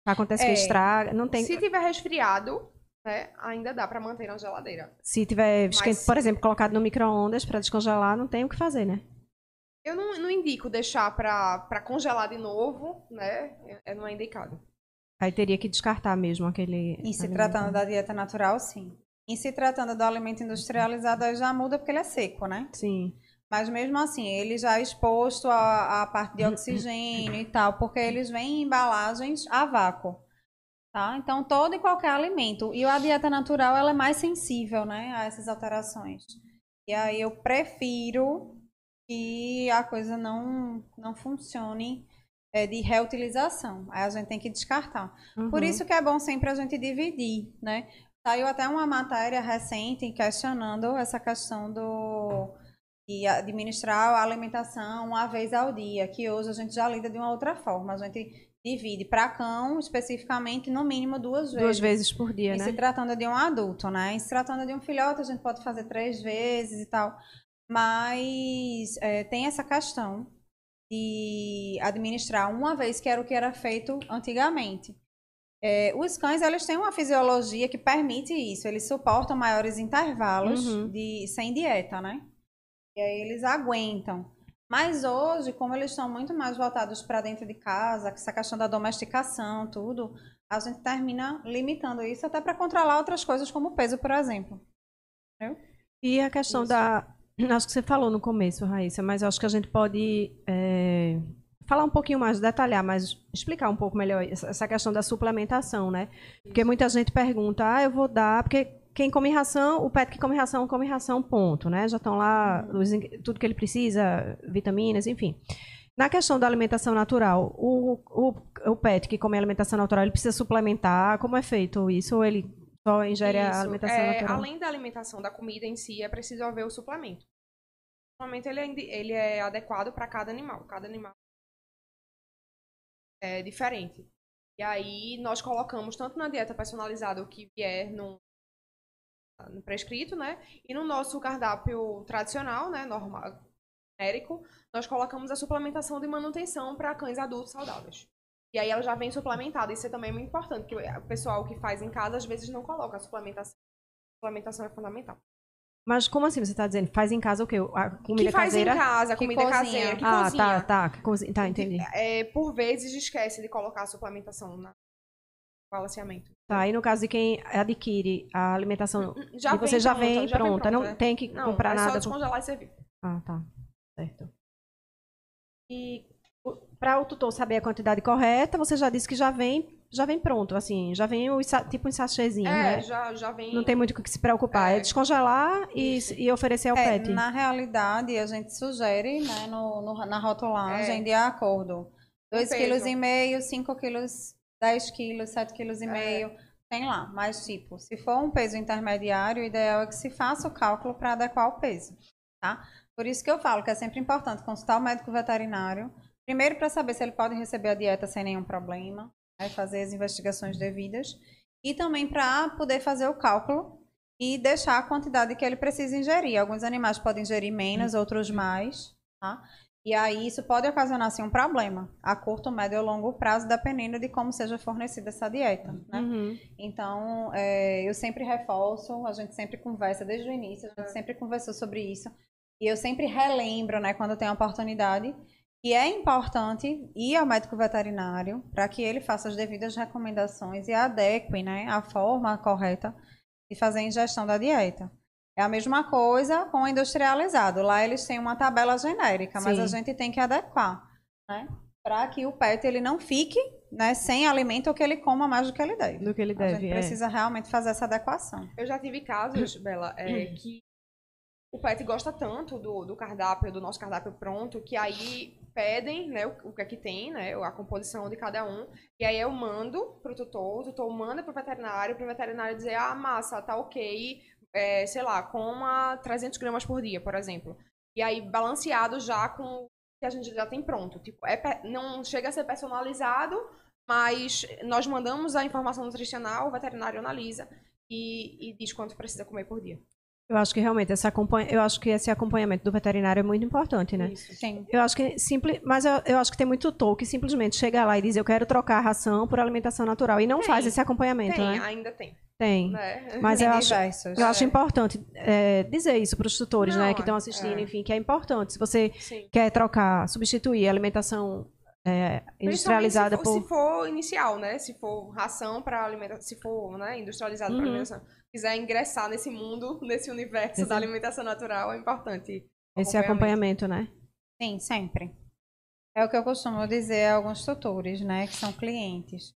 acontece 0.05 0.43
que 0.43 0.51
É. 0.51 0.53
estraga, 0.53 1.13
não 1.13 1.27
tem... 1.27 1.43
Se 1.45 1.57
tiver 1.57 1.79
resfriado, 1.79 2.71
né, 3.03 3.29
ainda 3.39 3.73
dá 3.73 3.87
pra 3.87 3.99
manter 3.99 4.27
na 4.27 4.37
geladeira. 4.37 4.93
Se 5.01 5.25
tiver, 5.25 5.69
Mas 5.83 6.05
por 6.05 6.17
exemplo, 6.17 6.41
colocado 6.41 6.73
no 6.73 6.81
micro-ondas 6.81 7.45
para 7.45 7.59
descongelar, 7.59 8.17
não 8.17 8.27
tem 8.27 8.43
o 8.43 8.49
que 8.49 8.57
fazer, 8.57 8.85
né? 8.85 9.01
Eu 9.83 9.95
não, 9.95 10.19
não 10.19 10.29
indico 10.29 10.69
deixar 10.69 11.15
pra 11.15 11.81
congelar 11.81 12.29
de 12.29 12.37
novo, 12.37 13.05
né? 13.09 13.55
É, 13.83 13.95
não 13.95 14.05
é 14.05 14.13
indicado. 14.13 14.61
Aí 15.19 15.31
teria 15.31 15.57
que 15.57 15.69
descartar 15.69 16.15
mesmo 16.15 16.47
aquele. 16.47 16.97
Em 17.03 17.13
se 17.13 17.25
alimento. 17.25 17.37
tratando 17.37 17.71
da 17.71 17.85
dieta 17.85 18.13
natural, 18.13 18.59
sim. 18.59 18.97
Em 19.27 19.35
se 19.35 19.51
tratando 19.51 19.95
do 19.95 20.03
alimento 20.03 20.43
industrializado, 20.43 21.23
aí 21.23 21.35
já 21.35 21.53
muda 21.53 21.77
porque 21.77 21.91
ele 21.91 21.99
é 21.99 22.03
seco, 22.03 22.47
né? 22.47 22.69
Sim. 22.73 23.15
Mas 23.49 23.69
mesmo 23.69 23.97
assim, 23.97 24.27
ele 24.27 24.57
já 24.57 24.79
é 24.79 24.81
exposto 24.81 25.47
à, 25.47 26.01
à 26.01 26.07
parte 26.07 26.37
de 26.37 26.45
oxigênio 26.47 27.35
e 27.35 27.45
tal, 27.45 27.73
porque 27.77 27.99
eles 27.99 28.29
vêm 28.29 28.61
em 28.61 28.63
embalagens 28.63 29.45
a 29.47 29.65
vácuo. 29.65 30.15
Tá? 30.93 31.17
Então, 31.17 31.43
todo 31.43 31.73
e 31.73 31.79
qualquer 31.79 32.09
alimento. 32.09 32.73
E 32.73 32.83
a 32.83 32.99
dieta 32.99 33.29
natural, 33.29 33.77
ela 33.77 33.91
é 33.91 33.93
mais 33.93 34.17
sensível, 34.17 34.85
né, 34.85 35.13
a 35.15 35.23
essas 35.23 35.47
alterações. 35.47 36.23
E 36.87 36.93
aí 36.93 37.21
eu 37.21 37.31
prefiro 37.41 38.57
que 39.07 39.69
a 39.71 39.83
coisa 39.83 40.17
não, 40.17 40.83
não 40.97 41.15
funcione 41.15 42.05
é, 42.53 42.67
de 42.67 42.81
reutilização. 42.81 43.87
Aí 43.89 44.03
a 44.03 44.09
gente 44.09 44.27
tem 44.27 44.39
que 44.39 44.49
descartar. 44.49 45.15
Por 45.49 45.61
Uhum. 45.61 45.69
isso 45.69 45.85
que 45.85 45.93
é 45.93 46.01
bom 46.01 46.19
sempre 46.19 46.49
a 46.49 46.55
gente 46.55 46.77
dividir, 46.77 47.53
né? 47.61 47.87
Saiu 48.27 48.45
até 48.45 48.67
uma 48.67 48.85
matéria 48.85 49.41
recente 49.41 50.11
questionando 50.11 50.95
essa 50.97 51.19
questão 51.19 51.71
do 51.71 52.53
de 53.09 53.25
administrar 53.27 54.13
a 54.13 54.21
alimentação 54.23 55.07
uma 55.07 55.25
vez 55.27 55.51
ao 55.53 55.73
dia, 55.73 56.07
que 56.07 56.29
hoje 56.29 56.49
a 56.49 56.53
gente 56.53 56.73
já 56.73 56.87
lida 56.87 57.09
de 57.09 57.17
uma 57.17 57.31
outra 57.31 57.55
forma. 57.55 57.93
A 57.93 57.97
gente 57.97 58.50
divide 58.63 59.05
para 59.05 59.27
cão, 59.29 59.79
especificamente, 59.79 60.69
no 60.69 60.83
mínimo 60.83 61.17
duas 61.19 61.51
vezes. 61.51 61.61
Duas 61.61 61.79
vezes 61.79 62.13
por 62.13 62.31
dia, 62.33 62.55
Em 62.55 62.57
né? 62.57 62.63
se 62.63 62.73
tratando 62.73 63.15
de 63.15 63.27
um 63.27 63.33
adulto, 63.35 63.89
né? 63.89 64.13
Em 64.13 64.19
se 64.19 64.29
tratando 64.29 64.65
de 64.65 64.73
um 64.73 64.79
filhote, 64.81 65.21
a 65.21 65.23
gente 65.23 65.41
pode 65.41 65.63
fazer 65.63 65.85
três 65.85 66.21
vezes 66.21 66.79
e 66.81 66.85
tal. 66.85 67.17
Mas 67.69 68.97
é, 69.01 69.23
tem 69.23 69.45
essa 69.47 69.63
questão 69.63 70.27
de 70.91 71.79
administrar 71.81 72.53
uma 72.53 72.75
vez, 72.75 72.99
que 72.99 73.09
era 73.09 73.19
o 73.21 73.25
que 73.25 73.33
era 73.33 73.51
feito 73.53 73.97
antigamente. 74.09 74.95
É, 75.63 75.93
os 75.95 76.17
cães, 76.17 76.41
eles 76.41 76.65
têm 76.65 76.75
uma 76.77 76.91
fisiologia 76.91 77.69
que 77.69 77.77
permite 77.77 78.33
isso. 78.33 78.67
Eles 78.67 78.87
suportam 78.87 79.35
maiores 79.37 79.77
intervalos 79.77 80.65
Uhum. 80.67 80.89
de, 80.89 81.27
sem 81.27 81.53
dieta, 81.53 82.01
né? 82.01 82.21
E 82.97 83.01
aí 83.01 83.21
eles 83.21 83.43
aguentam. 83.43 84.29
Mas 84.71 85.03
hoje, 85.03 85.51
como 85.51 85.75
eles 85.75 85.91
estão 85.91 86.09
muito 86.09 86.33
mais 86.33 86.55
voltados 86.55 87.01
para 87.01 87.19
dentro 87.19 87.45
de 87.45 87.55
casa, 87.55 88.07
essa 88.07 88.31
questão 88.31 88.57
da 88.57 88.67
domesticação, 88.67 89.69
tudo, 89.69 90.15
a 90.49 90.61
gente 90.61 90.79
termina 90.79 91.41
limitando 91.43 92.01
isso 92.01 92.25
até 92.25 92.39
para 92.39 92.55
controlar 92.55 92.97
outras 92.97 93.25
coisas, 93.25 93.51
como 93.51 93.67
o 93.67 93.75
peso, 93.75 93.97
por 93.97 94.11
exemplo. 94.11 94.61
Entendeu? 95.35 95.61
E 96.01 96.21
a 96.21 96.29
questão 96.29 96.63
Isso. 96.63 96.69
da. 96.69 97.05
Acho 97.49 97.65
que 97.65 97.73
você 97.73 97.81
falou 97.81 98.09
no 98.09 98.21
começo, 98.21 98.65
Raíssa, 98.65 99.03
mas 99.03 99.23
acho 99.23 99.41
que 99.41 99.45
a 99.45 99.49
gente 99.49 99.67
pode 99.67 100.31
é, 100.47 101.19
falar 101.67 101.83
um 101.83 101.89
pouquinho 101.89 102.19
mais, 102.19 102.39
detalhar, 102.39 102.81
mas 102.81 103.17
explicar 103.33 103.69
um 103.69 103.75
pouco 103.75 103.97
melhor 103.97 104.23
essa 104.23 104.69
questão 104.69 104.93
da 104.93 105.01
suplementação, 105.01 105.91
né? 105.91 106.07
Porque 106.43 106.63
muita 106.63 106.87
gente 106.87 107.11
pergunta, 107.11 107.75
ah, 107.75 107.83
eu 107.83 107.91
vou 107.91 108.07
dar, 108.07 108.41
porque 108.43 108.80
quem 108.93 109.09
come 109.09 109.29
ração, 109.31 109.85
o 109.85 109.89
pet 109.89 110.11
que 110.11 110.19
come 110.19 110.35
ração, 110.35 110.67
come 110.67 110.87
ração, 110.87 111.21
ponto, 111.21 111.69
né? 111.69 111.87
Já 111.87 111.97
estão 111.97 112.17
lá 112.17 112.65
os 112.73 112.91
in- 112.91 113.21
tudo 113.23 113.39
que 113.39 113.45
ele 113.45 113.53
precisa, 113.55 114.37
vitaminas, 114.47 115.07
enfim. 115.07 115.39
Na 115.97 116.09
questão 116.09 116.39
da 116.39 116.47
alimentação 116.47 116.93
natural, 116.93 117.53
o, 117.57 117.93
o, 118.09 118.33
o 118.71 118.75
pet 118.75 119.07
que 119.07 119.17
come 119.17 119.37
alimentação 119.37 119.77
natural, 119.77 120.03
ele 120.03 120.11
precisa 120.11 120.31
suplementar? 120.31 121.19
Como 121.19 121.35
é 121.37 121.41
feito 121.41 121.89
isso? 121.89 122.15
Ou 122.15 122.25
ele 122.25 122.45
só 122.87 123.03
ingere 123.05 123.37
a 123.37 123.49
Isso, 123.51 123.59
alimentação 123.61 123.97
é, 123.97 124.07
natural? 124.13 124.37
Além 124.37 124.57
da 124.57 124.67
alimentação 124.67 125.21
da 125.21 125.29
comida 125.29 125.65
em 125.65 125.75
si, 125.75 126.01
é 126.01 126.09
preciso 126.09 126.43
haver 126.43 126.65
o 126.65 126.69
suplemento. 126.69 127.23
O 127.23 128.23
suplemento 128.23 128.49
ele 128.49 128.59
é, 128.59 128.99
ele 128.99 129.13
é 129.13 129.41
adequado 129.41 129.93
para 129.93 130.07
cada 130.07 130.31
animal. 130.31 130.63
Cada 130.65 130.87
animal 130.87 131.13
é 133.21 133.41
diferente. 133.43 134.05
E 134.59 134.63
aí 134.63 135.17
nós 135.21 135.41
colocamos 135.41 135.95
tanto 135.95 136.17
na 136.17 136.27
dieta 136.29 136.53
personalizada 136.53 137.21
o 137.21 137.27
que 137.27 137.49
vier 137.55 137.91
no, 137.91 138.19
no 139.49 139.61
prescrito, 139.61 140.15
né? 140.15 140.37
E 140.67 140.73
no 140.73 140.83
nosso 140.83 141.19
cardápio 141.19 142.03
tradicional, 142.05 142.69
né? 142.69 142.85
Normal, 142.85 143.39
genérico, 143.99 144.43
nós 144.73 144.87
colocamos 144.87 145.31
a 145.31 145.35
suplementação 145.35 145.99
de 145.99 146.07
manutenção 146.07 146.75
para 146.75 146.95
cães 146.95 147.17
adultos 147.17 147.51
saudáveis. 147.51 148.07
E 148.53 148.59
aí 148.59 148.69
ela 148.69 148.81
já 148.81 148.95
vem 148.95 149.11
suplementada. 149.11 149.71
Isso 149.71 149.87
é 149.87 149.89
também 149.89 150.11
muito 150.11 150.27
importante, 150.27 150.67
porque 150.67 150.75
o 150.75 151.01
pessoal 151.07 151.47
que 151.47 151.57
faz 151.59 151.81
em 151.81 151.89
casa 151.89 152.17
às 152.17 152.25
vezes 152.25 152.49
não 152.49 152.61
coloca 152.63 152.97
a 152.97 152.99
suplementação. 152.99 153.53
A 153.53 154.25
suplementação 154.27 154.65
é 154.65 154.69
fundamental. 154.69 155.17
Mas 155.87 156.07
como 156.07 156.27
assim 156.27 156.43
você 156.45 156.51
está 156.51 156.67
dizendo? 156.67 156.91
Faz 156.93 157.11
em 157.11 157.19
casa 157.19 157.43
o 157.43 157.47
quê? 157.47 157.55
A 157.73 157.89
comida 157.89 158.25
que 158.29 158.31
faz 158.31 158.49
caseira? 158.49 158.75
em 158.75 158.77
casa, 158.77 159.13
Que 159.15 159.19
comida 159.19 159.41
cozinha. 159.41 159.57
caseira, 159.63 159.95
que 159.97 160.05
ah, 160.05 160.23
cozinha. 160.23 160.43
tá, 160.43 160.61
tá. 160.61 160.89
que 160.89 161.01
cozinha. 161.01 161.33
Tá, 161.33 161.47
entendi. 161.47 161.77
É, 161.93 162.23
por 162.25 162.53
vezes 162.53 162.93
esquece 162.93 163.41
de 163.41 163.49
colocar 163.49 163.81
a 163.83 163.87
suplementação 163.87 164.55
na- 164.57 164.69
no 164.69 164.75
balanceamento. 165.71 166.31
Tá, 166.51 166.67
e 166.67 166.73
no 166.73 166.81
caso 166.81 166.99
de 167.03 167.07
quem 167.07 167.41
adquire 167.45 168.27
a 168.33 168.53
alimentação, 168.53 169.15
Já 169.35 169.55
e 169.55 169.57
você 169.57 169.71
vem 169.71 169.79
já 169.79 169.95
pronta, 169.95 170.05
vem 170.05 170.27
já 170.27 170.37
vem 170.37 170.45
pronta, 170.47 170.69
não 170.69 170.81
né? 170.81 170.95
tem 170.95 171.15
que 171.15 171.29
Não, 171.29 171.45
comprar 171.51 171.75
é 171.75 171.77
só 171.77 171.85
nada. 171.85 171.97
descongelar 171.99 172.39
e 172.39 172.41
servir. 172.41 172.69
Ah, 173.01 173.21
tá. 173.25 173.41
Certo. 173.97 174.29
E 175.69 176.03
para 176.77 176.99
o 176.99 177.05
tutor 177.05 177.31
saber 177.31 177.55
a 177.55 177.61
quantidade 177.61 178.01
correta, 178.01 178.57
você 178.57 178.75
já 178.75 178.89
disse 178.89 179.07
que 179.07 179.15
já 179.15 179.31
vem, 179.31 179.79
já 179.89 180.05
vem 180.05 180.19
pronto, 180.19 180.53
assim, 180.53 180.93
já 180.93 181.05
vem 181.05 181.29
o, 181.29 181.39
tipo 181.69 181.87
um 181.87 181.91
sachêzinho, 181.91 182.49
É, 182.49 182.63
né? 182.77 182.81
já, 182.81 183.13
já 183.13 183.31
vem. 183.31 183.53
Não 183.55 183.63
tem 183.63 183.75
muito 183.75 183.93
com 183.93 184.01
o 184.01 184.03
que 184.03 184.09
se 184.09 184.19
preocupar. 184.19 184.73
É, 184.73 184.77
É. 184.77 184.79
descongelar 184.81 185.69
e, 185.73 185.99
e 186.17 186.29
oferecer 186.33 186.67
ao 186.67 186.77
É, 186.77 186.99
pet. 186.99 187.11
na 187.11 187.29
realidade, 187.29 188.17
a 188.17 188.25
gente 188.25 188.53
sugere 188.53 189.21
né, 189.21 189.47
no, 189.47 189.81
no- 189.81 190.05
na 190.05 190.19
rotulagem 190.19 190.99
É. 190.99 191.03
de 191.03 191.13
acordo. 191.13 191.89
2,5 192.33 192.49
peso. 192.49 192.83
kg, 192.83 193.41
5 193.41 193.75
kg, 193.75 194.05
10 194.61 194.91
kg, 194.91 195.25
7 195.27 195.53
kg 195.53 195.81
e 195.81 195.83
É. 195.83 195.87
meio. 195.87 196.37
Tem 196.69 196.85
lá, 196.85 197.07
mas 197.13 197.45
tipo, 197.45 197.77
se 197.77 197.97
for 197.97 198.17
um 198.23 198.31
peso 198.31 198.55
intermediário, 198.55 199.43
o 199.43 199.45
ideal 199.45 199.81
é 199.81 199.87
que 199.87 199.95
se 199.95 200.09
faça 200.09 200.47
o 200.47 200.53
cálculo 200.53 200.93
para 200.93 201.11
adequar 201.13 201.49
o 201.49 201.59
peso, 201.59 201.97
tá? 202.41 202.65
Por 202.95 203.05
isso 203.05 203.21
que 203.23 203.29
eu 203.29 203.39
falo 203.39 203.61
que 203.61 203.71
é 203.71 203.75
sempre 203.75 203.99
importante 203.99 204.41
consultar 204.43 204.77
o 204.77 204.81
médico 204.81 205.11
veterinário, 205.11 205.93
primeiro 206.25 206.55
para 206.55 206.69
saber 206.69 206.93
se 206.93 207.03
ele 207.03 207.11
pode 207.11 207.35
receber 207.35 207.69
a 207.69 207.73
dieta 207.73 208.07
sem 208.07 208.23
nenhum 208.23 208.43
problema, 208.43 209.11
né, 209.39 209.49
fazer 209.49 209.81
as 209.81 209.91
investigações 209.91 210.57
devidas, 210.57 211.19
e 211.61 211.73
também 211.73 212.07
para 212.07 212.49
poder 212.51 212.79
fazer 212.79 213.07
o 213.07 213.15
cálculo 213.17 213.85
e 214.19 214.37
deixar 214.37 214.77
a 214.77 214.83
quantidade 214.83 215.35
que 215.35 215.43
ele 215.43 215.57
precisa 215.57 215.97
ingerir. 215.97 216.39
Alguns 216.39 216.63
animais 216.63 216.97
podem 216.97 217.23
ingerir 217.23 217.51
menos, 217.51 217.93
outros 217.93 218.29
mais, 218.31 218.95
tá? 219.21 219.43
E 219.83 219.95
aí 219.95 220.27
isso 220.27 220.43
pode 220.43 220.67
ocasionar 220.67 221.07
assim, 221.07 221.23
um 221.23 221.29
problema 221.29 221.89
a 222.03 222.15
curto, 222.15 222.51
médio 222.51 222.79
ou 222.79 222.85
longo 222.85 223.13
prazo, 223.13 223.47
dependendo 223.47 223.99
de 223.99 224.07
como 224.07 224.31
seja 224.31 224.57
fornecida 224.57 225.09
essa 225.09 225.27
dieta, 225.27 225.71
né? 225.89 225.99
Uhum. 225.99 226.39
Então, 226.57 227.33
é, 227.33 227.89
eu 227.89 227.93
sempre 227.93 228.23
reforço, 228.23 229.07
a 229.07 229.13
gente 229.13 229.33
sempre 229.33 229.57
conversa 229.57 230.05
desde 230.05 230.29
o 230.29 230.31
início, 230.31 230.69
a 230.77 230.81
gente 230.81 230.91
sempre 230.91 231.15
conversou 231.15 231.53
sobre 231.53 231.81
isso. 231.81 232.09
E 232.61 232.67
eu 232.71 232.77
sempre 232.77 233.07
relembro, 233.07 233.79
né, 233.79 233.91
quando 233.95 234.15
tem 234.15 234.27
a 234.27 234.33
oportunidade, 234.33 235.15
que 235.63 235.73
é 235.73 235.87
importante 235.87 236.87
ir 236.95 237.15
ao 237.15 237.25
médico 237.25 237.57
veterinário 237.57 238.43
para 238.53 238.67
que 238.67 238.83
ele 238.83 239.01
faça 239.01 239.29
as 239.29 239.35
devidas 239.35 239.75
recomendações 239.75 240.67
e 240.67 240.73
adeque, 240.73 241.41
né, 241.41 241.65
a 241.67 241.81
forma 241.81 242.37
correta 242.37 242.95
de 243.49 243.57
fazer 243.57 243.79
a 243.79 243.83
ingestão 243.83 244.27
da 244.27 244.37
dieta. 244.37 244.91
É 245.37 245.41
a 245.41 245.49
mesma 245.49 245.89
coisa 245.89 246.45
com 246.45 246.63
o 246.63 246.67
industrializado. 246.67 247.61
Lá 247.61 247.83
eles 247.83 248.05
têm 248.05 248.19
uma 248.19 248.35
tabela 248.35 248.77
genérica, 248.77 249.39
mas 249.41 249.57
Sim. 249.57 249.63
a 249.63 249.67
gente 249.67 249.93
tem 249.93 250.11
que 250.11 250.19
adequar, 250.19 250.83
né? 251.29 251.47
Para 251.83 252.07
que 252.07 252.25
o 252.25 252.31
pet 252.31 252.65
ele 252.65 252.79
não 252.81 252.99
fique 252.99 253.39
né, 253.71 253.93
sem 253.93 254.27
alimento 254.27 254.67
ou 254.67 254.73
que 254.73 254.83
ele 254.83 254.97
coma 254.97 255.27
mais 255.27 255.47
do 255.47 255.53
que 255.53 255.61
ele 255.61 255.75
deve. 255.75 256.03
Do 256.03 256.13
que 256.13 256.21
ele 256.21 256.33
A 256.33 256.35
deve. 256.35 256.55
gente 256.55 256.69
é. 256.69 256.73
precisa 256.73 257.07
realmente 257.07 257.49
fazer 257.49 257.69
essa 257.69 257.85
adequação. 257.85 258.47
Eu 258.57 258.67
já 258.67 258.77
tive 258.77 259.01
casos, 259.01 259.55
Bela, 259.63 259.95
é, 259.97 260.25
que 260.25 260.61
o 261.51 261.59
pet 261.59 261.83
gosta 261.83 262.13
tanto 262.13 262.59
do, 262.59 262.85
do 262.85 262.95
cardápio, 262.95 263.51
do 263.51 263.61
nosso 263.61 263.79
cardápio 263.79 264.13
pronto, 264.13 264.61
que 264.61 264.77
aí 264.77 265.39
pedem, 265.53 266.09
né, 266.09 266.25
o, 266.25 266.49
o 266.49 266.53
que 266.53 266.61
é 266.61 266.65
que 266.65 266.77
tem, 266.77 267.11
né, 267.11 267.33
a 267.33 267.51
composição 267.51 268.09
de 268.09 268.15
cada 268.15 268.45
um, 268.45 268.67
e 268.99 269.03
aí 269.03 269.19
eu 269.19 269.29
mando 269.31 269.99
pro 270.01 270.15
tutor, 270.15 270.61
o 270.61 270.63
tutor 270.63 270.89
manda 270.89 271.23
pro 271.23 271.33
veterinário, 271.33 271.95
pro 271.95 272.05
veterinário 272.05 272.55
dizer, 272.55 272.75
ah, 272.75 272.95
massa, 272.95 273.41
tá 273.41 273.57
ok, 273.57 274.21
é, 274.53 274.85
sei 274.85 275.01
lá, 275.01 275.21
coma 275.23 275.97
300 275.97 276.37
gramas 276.37 276.65
por 276.65 276.81
dia, 276.81 277.01
por 277.01 277.15
exemplo. 277.15 277.57
E 277.95 278.01
aí 278.01 278.21
balanceado 278.21 278.99
já 278.99 279.27
com 279.29 279.43
o 279.43 279.67
que 279.99 280.05
a 280.05 280.09
gente 280.09 280.33
já 280.33 280.45
tem 280.45 280.61
pronto. 280.61 280.99
Tipo, 280.99 281.25
é, 281.27 281.61
não 281.63 282.03
chega 282.03 282.29
a 282.29 282.31
ser 282.31 282.43
personalizado, 282.43 283.35
mas 283.87 284.45
nós 284.63 284.87
mandamos 284.87 285.35
a 285.35 285.43
informação 285.43 285.85
nutricional, 285.85 286.47
o 286.47 286.51
veterinário 286.51 286.99
analisa 286.99 287.47
e, 287.89 288.49
e 288.49 288.57
diz 288.57 288.73
quanto 288.73 288.95
precisa 288.95 289.25
comer 289.25 289.45
por 289.45 289.61
dia. 289.61 289.79
Eu 290.29 290.37
acho 290.37 290.53
que 290.53 290.61
realmente 290.61 290.93
esse 290.93 291.05
acompanha... 291.05 291.51
eu 291.51 291.59
acho 291.59 291.77
que 291.77 291.89
esse 291.89 292.09
acompanhamento 292.09 292.63
do 292.63 292.71
veterinário 292.71 293.19
é 293.19 293.23
muito 293.23 293.43
importante, 293.43 293.97
né? 293.97 294.13
Isso. 294.13 294.33
Sim. 294.33 294.65
Eu 294.69 294.79
acho 294.79 294.95
que 294.95 295.19
simples, 295.19 295.59
mas 295.61 295.83
eu, 295.83 296.01
eu 296.05 296.17
acho 296.17 296.31
que 296.31 296.37
tem 296.37 296.47
muito 296.47 296.71
tutor 296.71 296.95
que 296.95 297.05
simplesmente 297.05 297.57
chega 297.57 297.83
lá 297.83 297.97
e 297.97 298.01
diz 298.01 298.15
eu 298.15 298.23
quero 298.23 298.45
trocar 298.45 298.77
a 298.77 298.81
ração 298.81 299.27
por 299.27 299.41
alimentação 299.41 299.85
natural 299.85 300.21
e 300.21 300.27
não 300.27 300.39
Tem. 300.39 300.47
faz 300.47 300.65
esse 300.65 300.79
acompanhamento, 300.79 301.35
Tem, 301.35 301.45
né? 301.45 301.59
ainda 301.59 301.91
tem. 301.91 302.15
Tem. 302.41 302.71
Né? 302.71 303.19
Mas 303.21 303.39
eu 303.39 303.51
acho, 303.51 303.67
diversos. 303.67 304.17
eu 304.17 304.25
acho 304.25 304.43
É. 304.43 304.47
importante 304.47 305.05
é, 305.13 305.61
dizer 305.63 305.97
isso 305.99 306.17
para 306.17 306.25
os 306.25 306.35
tutores, 306.35 306.75
Não, 306.75 306.83
né, 306.85 306.93
que 306.95 307.01
estão 307.01 307.15
assistindo, 307.15 307.59
é. 307.59 307.61
enfim, 307.61 307.83
que 307.83 307.93
é 307.93 307.95
importante. 307.95 308.53
Se 308.53 308.57
você 308.57 308.91
Sim. 308.99 309.29
quer 309.31 309.51
trocar, 309.51 310.09
substituir 310.09 310.67
a 310.67 310.71
alimentação 310.71 311.47
é, 311.85 312.23
industrializada 312.39 313.15
por 313.17 313.25
se 313.25 313.39
for, 313.41 313.41
se 313.41 313.47
for 313.49 313.87
inicial, 313.87 314.39
né? 314.39 314.57
Se 314.57 314.73
for 314.79 315.09
ração 315.11 315.61
para 315.61 315.83
alimentação, 315.85 316.21
se 316.21 316.39
for 316.41 316.77
né, 316.79 316.99
industrializado 316.99 317.51
para 317.53 317.57
Uhum. 317.63 317.69
alimentação. 317.69 318.01
Quiser 318.31 318.55
ingressar 318.55 319.07
nesse 319.09 319.29
mundo, 319.29 319.79
nesse 319.85 320.09
universo 320.09 320.61
Esse- 320.61 320.69
da 320.69 320.75
alimentação 320.75 321.23
natural, 321.23 321.71
é 321.73 321.77
importante. 321.77 322.43
esse 322.75 322.97
acompanhamento, 322.97 323.67
né? 323.67 323.87
Sim, 324.41 324.57
sempre. 324.59 325.11
É 325.95 326.03
o 326.05 326.09
que 326.09 326.17
eu 326.17 326.23
costumo 326.23 326.65
dizer 326.67 327.05
a 327.07 327.15
alguns 327.17 327.45
tutores, 327.45 328.01
né, 328.01 328.25
que 328.25 328.33
são 328.35 328.51
clientes. 328.53 329.33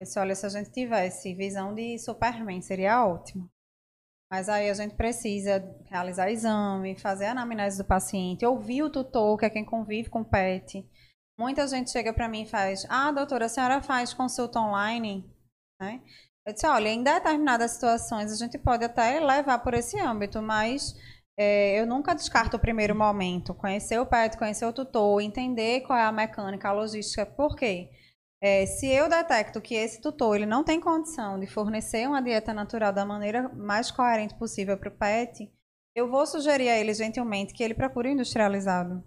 Disse, 0.00 0.18
olha, 0.18 0.34
se 0.34 0.44
a 0.44 0.48
gente 0.50 0.70
tivesse 0.70 1.34
visão 1.34 1.74
de 1.74 1.98
Superman, 1.98 2.60
seria 2.60 3.04
ótimo. 3.04 3.48
Mas 4.30 4.48
aí 4.48 4.68
a 4.68 4.74
gente 4.74 4.94
precisa 4.94 5.62
realizar 5.86 6.30
exame, 6.30 6.98
fazer 6.98 7.26
a 7.26 7.30
anamnese 7.30 7.78
do 7.78 7.84
paciente, 7.84 8.44
ouvir 8.44 8.82
o 8.82 8.90
tutor, 8.90 9.38
que 9.38 9.46
é 9.46 9.50
quem 9.50 9.64
convive 9.64 10.10
com 10.10 10.20
o 10.20 10.24
pet. 10.24 10.84
Muita 11.38 11.66
gente 11.68 11.90
chega 11.90 12.12
para 12.12 12.28
mim 12.28 12.42
e 12.42 12.48
faz, 12.48 12.84
ah, 12.88 13.12
doutora, 13.12 13.46
a 13.46 13.48
senhora 13.48 13.82
faz 13.82 14.12
consulta 14.12 14.58
online? 14.58 15.30
Né? 15.80 16.02
Eu 16.46 16.52
disse, 16.52 16.66
olha, 16.66 16.88
em 16.88 17.02
determinadas 17.02 17.72
situações 17.72 18.32
a 18.32 18.36
gente 18.36 18.58
pode 18.58 18.84
até 18.84 19.20
levar 19.20 19.58
por 19.60 19.74
esse 19.74 19.98
âmbito, 19.98 20.42
mas 20.42 20.94
é, 21.38 21.78
eu 21.80 21.86
nunca 21.86 22.14
descarto 22.14 22.56
o 22.56 22.60
primeiro 22.60 22.94
momento. 22.94 23.54
Conhecer 23.54 24.00
o 24.00 24.06
pet, 24.06 24.36
conhecer 24.36 24.64
o 24.64 24.72
tutor, 24.72 25.20
entender 25.20 25.82
qual 25.82 25.98
é 25.98 26.04
a 26.04 26.12
mecânica, 26.12 26.68
a 26.68 26.72
logística. 26.72 27.26
Por 27.26 27.54
quê? 27.54 27.90
É, 28.42 28.66
se 28.66 28.86
eu 28.86 29.08
detecto 29.08 29.60
que 29.60 29.74
esse 29.74 30.00
tutor 30.00 30.36
ele 30.36 30.46
não 30.46 30.62
tem 30.62 30.80
condição 30.80 31.40
de 31.40 31.46
fornecer 31.46 32.06
uma 32.06 32.20
dieta 32.20 32.52
natural 32.52 32.92
da 32.92 33.04
maneira 33.04 33.48
mais 33.48 33.90
coerente 33.90 34.34
possível 34.34 34.76
para 34.76 34.90
o 34.90 34.96
pet, 34.96 35.50
eu 35.94 36.10
vou 36.10 36.26
sugerir 36.26 36.68
a 36.68 36.76
ele 36.78 36.92
gentilmente 36.92 37.54
que 37.54 37.62
ele 37.62 37.74
procure 37.74 38.10
industrializado, 38.10 39.02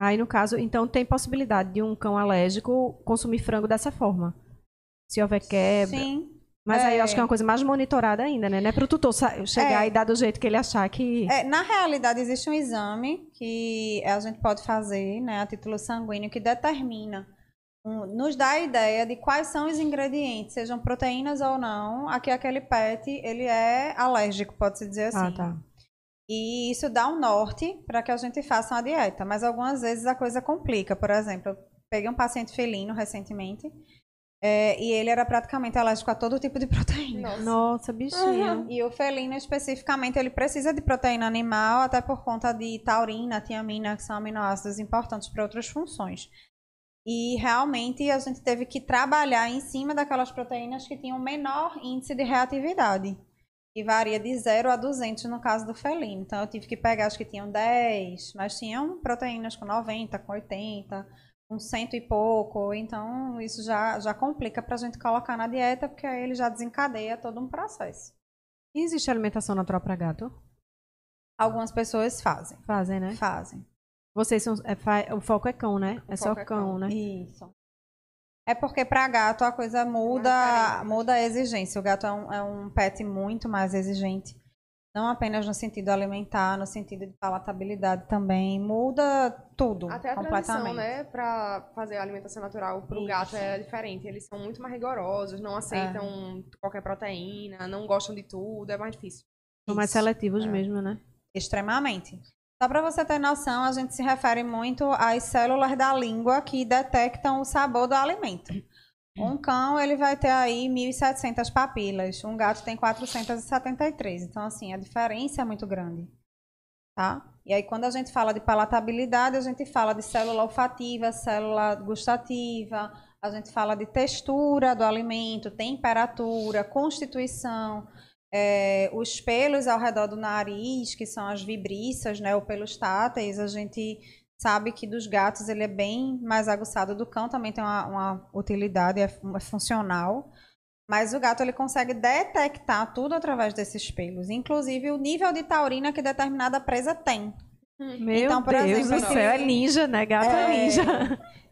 Aí, 0.00 0.16
no 0.16 0.26
caso, 0.26 0.58
então 0.58 0.86
tem 0.88 1.04
possibilidade 1.04 1.72
de 1.72 1.82
um 1.82 1.94
cão 1.96 2.16
alérgico 2.18 2.92
consumir 3.04 3.38
frango 3.38 3.68
dessa 3.68 3.90
forma. 3.92 4.34
Se 5.08 5.22
houver 5.22 5.40
quebra. 5.40 5.96
Sim. 5.98 6.30
Mas 6.66 6.82
aí 6.82 6.94
É. 6.94 7.00
eu 7.00 7.04
acho 7.04 7.14
que 7.14 7.20
é 7.20 7.22
uma 7.22 7.28
coisa 7.28 7.44
mais 7.44 7.62
monitorada 7.62 8.22
ainda, 8.22 8.48
né? 8.48 8.58
Não 8.60 8.70
é 8.70 8.72
pro 8.72 8.88
tutor 8.88 9.12
sa- 9.12 9.44
chegar 9.44 9.84
É. 9.84 9.86
e 9.86 9.90
dar 9.90 10.04
do 10.04 10.16
jeito 10.16 10.40
que 10.40 10.46
ele 10.46 10.56
achar 10.56 10.88
que. 10.88 11.30
É, 11.30 11.44
na 11.44 11.60
realidade, 11.62 12.20
existe 12.20 12.48
um 12.48 12.54
exame 12.54 13.28
que 13.34 14.02
a 14.06 14.18
gente 14.18 14.40
pode 14.40 14.62
fazer, 14.64 15.20
né, 15.20 15.40
a 15.42 15.46
título 15.46 15.78
sanguíneo, 15.78 16.30
que 16.30 16.40
determina, 16.40 17.26
nos 17.84 18.34
dá 18.34 18.50
a 18.50 18.60
ideia 18.60 19.04
de 19.04 19.16
quais 19.16 19.48
são 19.48 19.66
os 19.66 19.78
ingredientes, 19.78 20.54
sejam 20.54 20.78
proteínas 20.78 21.40
ou 21.40 21.58
não, 21.58 22.08
a 22.08 22.18
que 22.18 22.30
aquele 22.30 22.60
pet 22.60 23.10
ele 23.22 23.44
é 23.44 23.94
alérgico, 23.96 24.54
pode-se 24.54 24.88
dizer 24.88 25.06
assim. 25.06 25.26
Ah, 25.26 25.32
tá. 25.32 25.56
E 26.28 26.70
isso 26.70 26.88
dá 26.88 27.06
um 27.08 27.20
norte 27.20 27.78
para 27.86 28.02
que 28.02 28.10
a 28.10 28.16
gente 28.16 28.42
faça 28.42 28.74
uma 28.74 28.82
dieta. 28.82 29.24
Mas 29.24 29.42
algumas 29.42 29.82
vezes 29.82 30.06
a 30.06 30.14
coisa 30.14 30.40
complica. 30.40 30.96
Por 30.96 31.10
exemplo, 31.10 31.50
eu 31.50 31.58
peguei 31.90 32.08
um 32.08 32.14
paciente 32.14 32.54
felino 32.54 32.94
recentemente 32.94 33.70
é, 34.42 34.78
e 34.82 34.92
ele 34.92 35.10
era 35.10 35.24
praticamente 35.24 35.78
alérgico 35.78 36.10
a 36.10 36.14
todo 36.14 36.38
tipo 36.38 36.58
de 36.58 36.66
proteína. 36.68 37.36
Nossa. 37.36 37.42
Nossa, 37.42 37.92
bichinho. 37.92 38.66
E 38.70 38.82
o 38.82 38.90
felino, 38.90 39.34
especificamente, 39.34 40.18
ele 40.18 40.30
precisa 40.30 40.72
de 40.72 40.80
proteína 40.80 41.26
animal, 41.26 41.82
até 41.82 42.00
por 42.00 42.24
conta 42.24 42.52
de 42.52 42.78
taurina, 42.78 43.40
tiamina, 43.40 43.96
que 43.96 44.02
são 44.02 44.16
aminoácidos 44.16 44.78
importantes 44.78 45.28
para 45.28 45.42
outras 45.42 45.68
funções. 45.68 46.30
E 47.06 47.36
realmente 47.36 48.10
a 48.10 48.18
gente 48.18 48.40
teve 48.40 48.64
que 48.64 48.80
trabalhar 48.80 49.48
em 49.48 49.60
cima 49.60 49.94
daquelas 49.94 50.32
proteínas 50.32 50.88
que 50.88 50.96
tinham 50.96 51.18
menor 51.18 51.78
índice 51.82 52.14
de 52.14 52.22
reatividade. 52.22 53.16
E 53.76 53.84
varia 53.84 54.20
de 54.20 54.38
0 54.38 54.70
a 54.70 54.76
200 54.76 55.24
no 55.24 55.40
caso 55.40 55.66
do 55.66 55.74
felino. 55.74 56.22
Então 56.22 56.40
eu 56.40 56.46
tive 56.46 56.66
que 56.66 56.76
pegar 56.76 57.06
as 57.06 57.16
que 57.16 57.24
tinham 57.24 57.50
10, 57.50 58.32
mas 58.34 58.58
tinham 58.58 59.00
proteínas 59.00 59.56
com 59.56 59.66
90, 59.66 60.18
com 60.20 60.32
80, 60.32 61.06
com 61.48 61.58
cento 61.58 61.94
e 61.94 62.00
pouco. 62.00 62.72
Então 62.72 63.40
isso 63.40 63.62
já, 63.64 63.98
já 64.00 64.14
complica 64.14 64.62
para 64.62 64.74
a 64.74 64.78
gente 64.78 64.98
colocar 64.98 65.36
na 65.36 65.46
dieta, 65.46 65.88
porque 65.88 66.06
aí 66.06 66.22
ele 66.22 66.34
já 66.34 66.48
desencadeia 66.48 67.16
todo 67.16 67.40
um 67.40 67.48
processo. 67.48 68.12
E 68.74 68.82
existe 68.82 69.10
alimentação 69.10 69.54
natural 69.54 69.80
para 69.80 69.96
gato? 69.96 70.32
Algumas 71.38 71.72
pessoas 71.72 72.22
fazem. 72.22 72.56
Fazem, 72.62 73.00
né? 73.00 73.14
Fazem. 73.16 73.66
Vocês 74.14 74.42
são. 74.42 74.54
é 74.64 75.12
o 75.14 75.20
foco 75.20 75.48
é 75.48 75.52
cão, 75.52 75.78
né? 75.78 76.02
É 76.08 76.16
só 76.16 76.32
é 76.32 76.44
cão, 76.44 76.44
cão. 76.44 76.78
né? 76.78 76.88
Isso. 76.88 77.52
É 78.46 78.54
porque 78.54 78.84
para 78.84 79.08
gato 79.08 79.42
a 79.42 79.50
coisa 79.50 79.84
muda, 79.84 80.30
diferente. 80.30 80.86
muda 80.86 81.12
a 81.14 81.22
exigência. 81.22 81.80
O 81.80 81.82
gato 81.84 82.06
é 82.06 82.12
um, 82.12 82.32
é 82.32 82.42
um 82.42 82.70
pet 82.70 83.02
muito 83.02 83.48
mais 83.48 83.72
exigente. 83.74 84.36
Não 84.94 85.08
apenas 85.08 85.44
no 85.44 85.52
sentido 85.52 85.88
alimentar, 85.88 86.56
no 86.56 86.66
sentido 86.66 87.04
de 87.06 87.12
palatabilidade 87.14 88.06
também. 88.06 88.60
Muda 88.60 89.30
tudo 89.56 89.88
Até 89.90 90.10
a 90.10 90.14
completamente. 90.14 90.46
tradição, 90.46 90.74
né, 90.74 91.02
pra 91.04 91.68
fazer 91.74 91.96
a 91.96 92.02
alimentação 92.02 92.40
natural 92.40 92.82
pro 92.86 92.98
Isso. 92.98 93.08
gato 93.08 93.34
é 93.34 93.58
diferente. 93.58 94.06
Eles 94.06 94.26
são 94.28 94.38
muito 94.38 94.62
mais 94.62 94.72
rigorosos, 94.72 95.40
não 95.40 95.56
aceitam 95.56 96.44
qualquer 96.60 96.82
proteína, 96.82 97.66
não 97.66 97.86
gostam 97.88 98.14
de 98.14 98.22
tudo, 98.22 98.70
é 98.70 98.76
mais 98.76 98.92
difícil. 98.92 99.24
São 99.68 99.74
mais 99.74 99.90
seletivos 99.90 100.44
É. 100.44 100.48
mesmo, 100.48 100.80
né? 100.80 101.00
Extremamente. 101.34 102.20
Só 102.64 102.68
para 102.68 102.80
você 102.80 103.04
ter 103.04 103.18
noção, 103.18 103.62
a 103.62 103.72
gente 103.72 103.94
se 103.94 104.02
refere 104.02 104.42
muito 104.42 104.90
às 104.92 105.24
células 105.24 105.76
da 105.76 105.92
língua 105.94 106.40
que 106.40 106.64
detectam 106.64 107.42
o 107.42 107.44
sabor 107.44 107.86
do 107.86 107.92
alimento. 107.92 108.54
Um 109.18 109.36
cão, 109.36 109.78
ele 109.78 109.98
vai 109.98 110.16
ter 110.16 110.30
aí 110.30 110.66
1.700 110.66 111.52
papilas. 111.52 112.24
Um 112.24 112.38
gato 112.38 112.64
tem 112.64 112.74
473. 112.74 114.22
Então, 114.22 114.44
assim, 114.44 114.72
a 114.72 114.78
diferença 114.78 115.42
é 115.42 115.44
muito 115.44 115.66
grande. 115.66 116.08
Tá? 116.96 117.30
E 117.44 117.52
aí, 117.52 117.62
quando 117.62 117.84
a 117.84 117.90
gente 117.90 118.10
fala 118.10 118.32
de 118.32 118.40
palatabilidade, 118.40 119.36
a 119.36 119.42
gente 119.42 119.66
fala 119.66 119.92
de 119.92 120.00
célula 120.00 120.44
olfativa, 120.44 121.12
célula 121.12 121.74
gustativa, 121.74 122.90
a 123.22 123.30
gente 123.30 123.52
fala 123.52 123.74
de 123.74 123.84
textura 123.84 124.74
do 124.74 124.84
alimento, 124.84 125.50
temperatura, 125.50 126.64
constituição, 126.64 127.86
é, 128.36 128.90
os 128.92 129.20
pelos 129.20 129.68
ao 129.68 129.78
redor 129.78 130.08
do 130.08 130.16
nariz, 130.16 130.96
que 130.96 131.06
são 131.06 131.28
as 131.28 131.44
vibriças, 131.44 132.18
né, 132.18 132.34
ou 132.34 132.42
pelos 132.42 132.76
táteis, 132.76 133.38
a 133.38 133.46
gente 133.46 134.00
sabe 134.36 134.72
que 134.72 134.88
dos 134.88 135.06
gatos 135.06 135.48
ele 135.48 135.62
é 135.62 135.68
bem 135.68 136.18
mais 136.20 136.48
aguçado, 136.48 136.96
do 136.96 137.06
cão 137.06 137.28
também 137.28 137.52
tem 137.52 137.62
uma, 137.62 137.86
uma 137.86 138.30
utilidade, 138.34 139.00
é, 139.00 139.04
é 139.04 139.40
funcional, 139.40 140.32
mas 140.90 141.14
o 141.14 141.20
gato 141.20 141.44
ele 141.44 141.52
consegue 141.52 141.94
detectar 141.94 142.92
tudo 142.92 143.14
através 143.14 143.54
desses 143.54 143.88
pelos, 143.92 144.28
inclusive 144.28 144.90
o 144.90 144.98
nível 144.98 145.32
de 145.32 145.44
taurina 145.44 145.92
que 145.92 146.02
determinada 146.02 146.60
presa 146.60 146.92
tem. 146.92 147.32
Meu 147.78 148.16
Então, 148.16 148.42
por 148.42 148.52
Deus 148.52 148.80
exemplo, 148.80 149.06
do 149.06 149.12
céu, 149.12 149.30
é 149.30 149.38
ninja, 149.38 149.86
né? 149.86 150.04
Gato 150.04 150.26
é, 150.26 150.54
É, 150.54 150.64
ninja. 150.64 150.82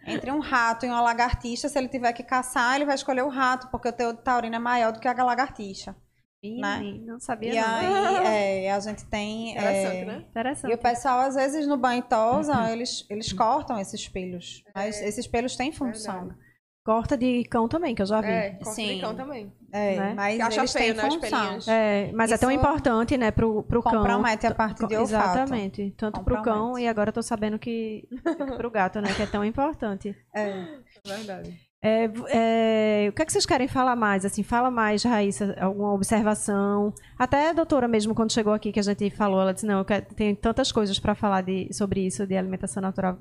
Entre 0.04 0.32
um 0.32 0.40
rato 0.40 0.84
e 0.84 0.88
uma 0.88 1.00
lagartixa, 1.00 1.68
se 1.68 1.78
ele 1.78 1.88
tiver 1.88 2.12
que 2.12 2.24
caçar, 2.24 2.74
ele 2.74 2.84
vai 2.84 2.96
escolher 2.96 3.22
o 3.22 3.28
rato, 3.28 3.68
porque 3.70 3.88
o 3.88 3.92
teor 3.92 4.14
de 4.14 4.22
taurina 4.22 4.56
é 4.56 4.58
maior 4.58 4.92
do 4.92 4.98
que 4.98 5.06
a 5.06 5.24
lagartixa. 5.24 5.94
Né? 6.42 6.82
Ih, 6.82 6.98
Não 7.00 7.20
sabia 7.20 7.52
E 7.52 7.60
não. 7.60 8.16
aí, 8.16 8.64
é, 8.66 8.72
a 8.72 8.80
gente 8.80 9.04
tem. 9.06 9.52
Interessante, 9.52 9.96
é, 9.96 10.04
né? 10.04 10.24
E 10.70 10.74
o 10.74 10.78
pessoal, 10.78 11.20
às 11.20 11.34
vezes, 11.34 11.66
no 11.66 11.76
banho 11.76 12.02
tosa, 12.02 12.70
eles, 12.72 13.06
eles 13.08 13.32
cortam 13.32 13.78
esses 13.78 14.08
pelos. 14.08 14.64
Mas 14.74 15.00
esses 15.00 15.26
pelos 15.26 15.56
têm 15.56 15.72
função. 15.72 16.20
Verdade. 16.26 16.52
Corta 16.84 17.16
de 17.16 17.44
cão 17.44 17.68
também, 17.68 17.94
que 17.94 18.02
eu 18.02 18.06
já 18.06 18.20
vi. 18.20 18.26
É, 18.26 18.58
Sim. 18.64 19.00
complicão 19.00 19.14
também. 19.14 19.52
É, 19.72 19.96
Né? 19.96 20.14
mas 20.14 20.36
Que 20.36 20.42
acha 20.42 20.60
eles 20.60 20.72
feio, 20.72 20.94
têm 20.96 21.04
né, 21.04 21.10
função. 21.10 21.58
É, 21.72 22.10
mas 22.12 22.32
é 22.32 22.36
tão 22.36 22.50
Isso 22.50 22.58
importante, 22.58 23.16
né, 23.16 23.30
pro, 23.30 23.62
pro 23.62 23.80
cão. 23.80 23.92
Compromete 23.92 24.46
a 24.48 24.54
parte 24.54 24.84
de 24.88 24.96
olfato. 24.96 25.38
Exatamente. 25.38 25.94
Tanto 25.96 26.24
pro 26.24 26.42
cão 26.42 26.54
Compromete. 26.54 26.84
e 26.84 26.88
agora 26.88 27.10
eu 27.10 27.14
tô 27.14 27.22
sabendo 27.22 27.56
que 27.56 28.08
pro 28.58 28.68
gato, 28.68 29.00
né, 29.00 29.14
que 29.14 29.22
é 29.22 29.26
tão 29.26 29.44
importante. 29.44 30.12
É. 30.34 30.66
Verdade. 31.06 31.56
É, 31.84 32.04
é, 32.28 33.08
o 33.08 33.12
que, 33.12 33.22
é 33.22 33.24
que 33.24 33.32
vocês 33.32 33.44
querem 33.44 33.66
falar 33.66 33.96
mais? 33.96 34.24
Assim, 34.24 34.44
fala 34.44 34.70
mais, 34.70 35.02
Raíssa, 35.02 35.56
alguma 35.60 35.92
observação. 35.92 36.94
Até 37.18 37.50
a 37.50 37.52
doutora 37.52 37.88
mesmo, 37.88 38.14
quando 38.14 38.32
chegou 38.32 38.52
aqui, 38.52 38.70
que 38.70 38.78
a 38.78 38.84
gente 38.84 39.10
falou, 39.10 39.40
ela 39.40 39.52
disse, 39.52 39.66
não, 39.66 39.78
eu 39.80 39.84
quero, 39.84 40.06
tem 40.14 40.34
tantas 40.34 40.70
coisas 40.70 40.98
para 41.00 41.16
falar 41.16 41.42
de, 41.42 41.68
sobre 41.72 42.06
isso, 42.06 42.26
de 42.26 42.36
alimentação 42.36 42.80
natural. 42.80 43.18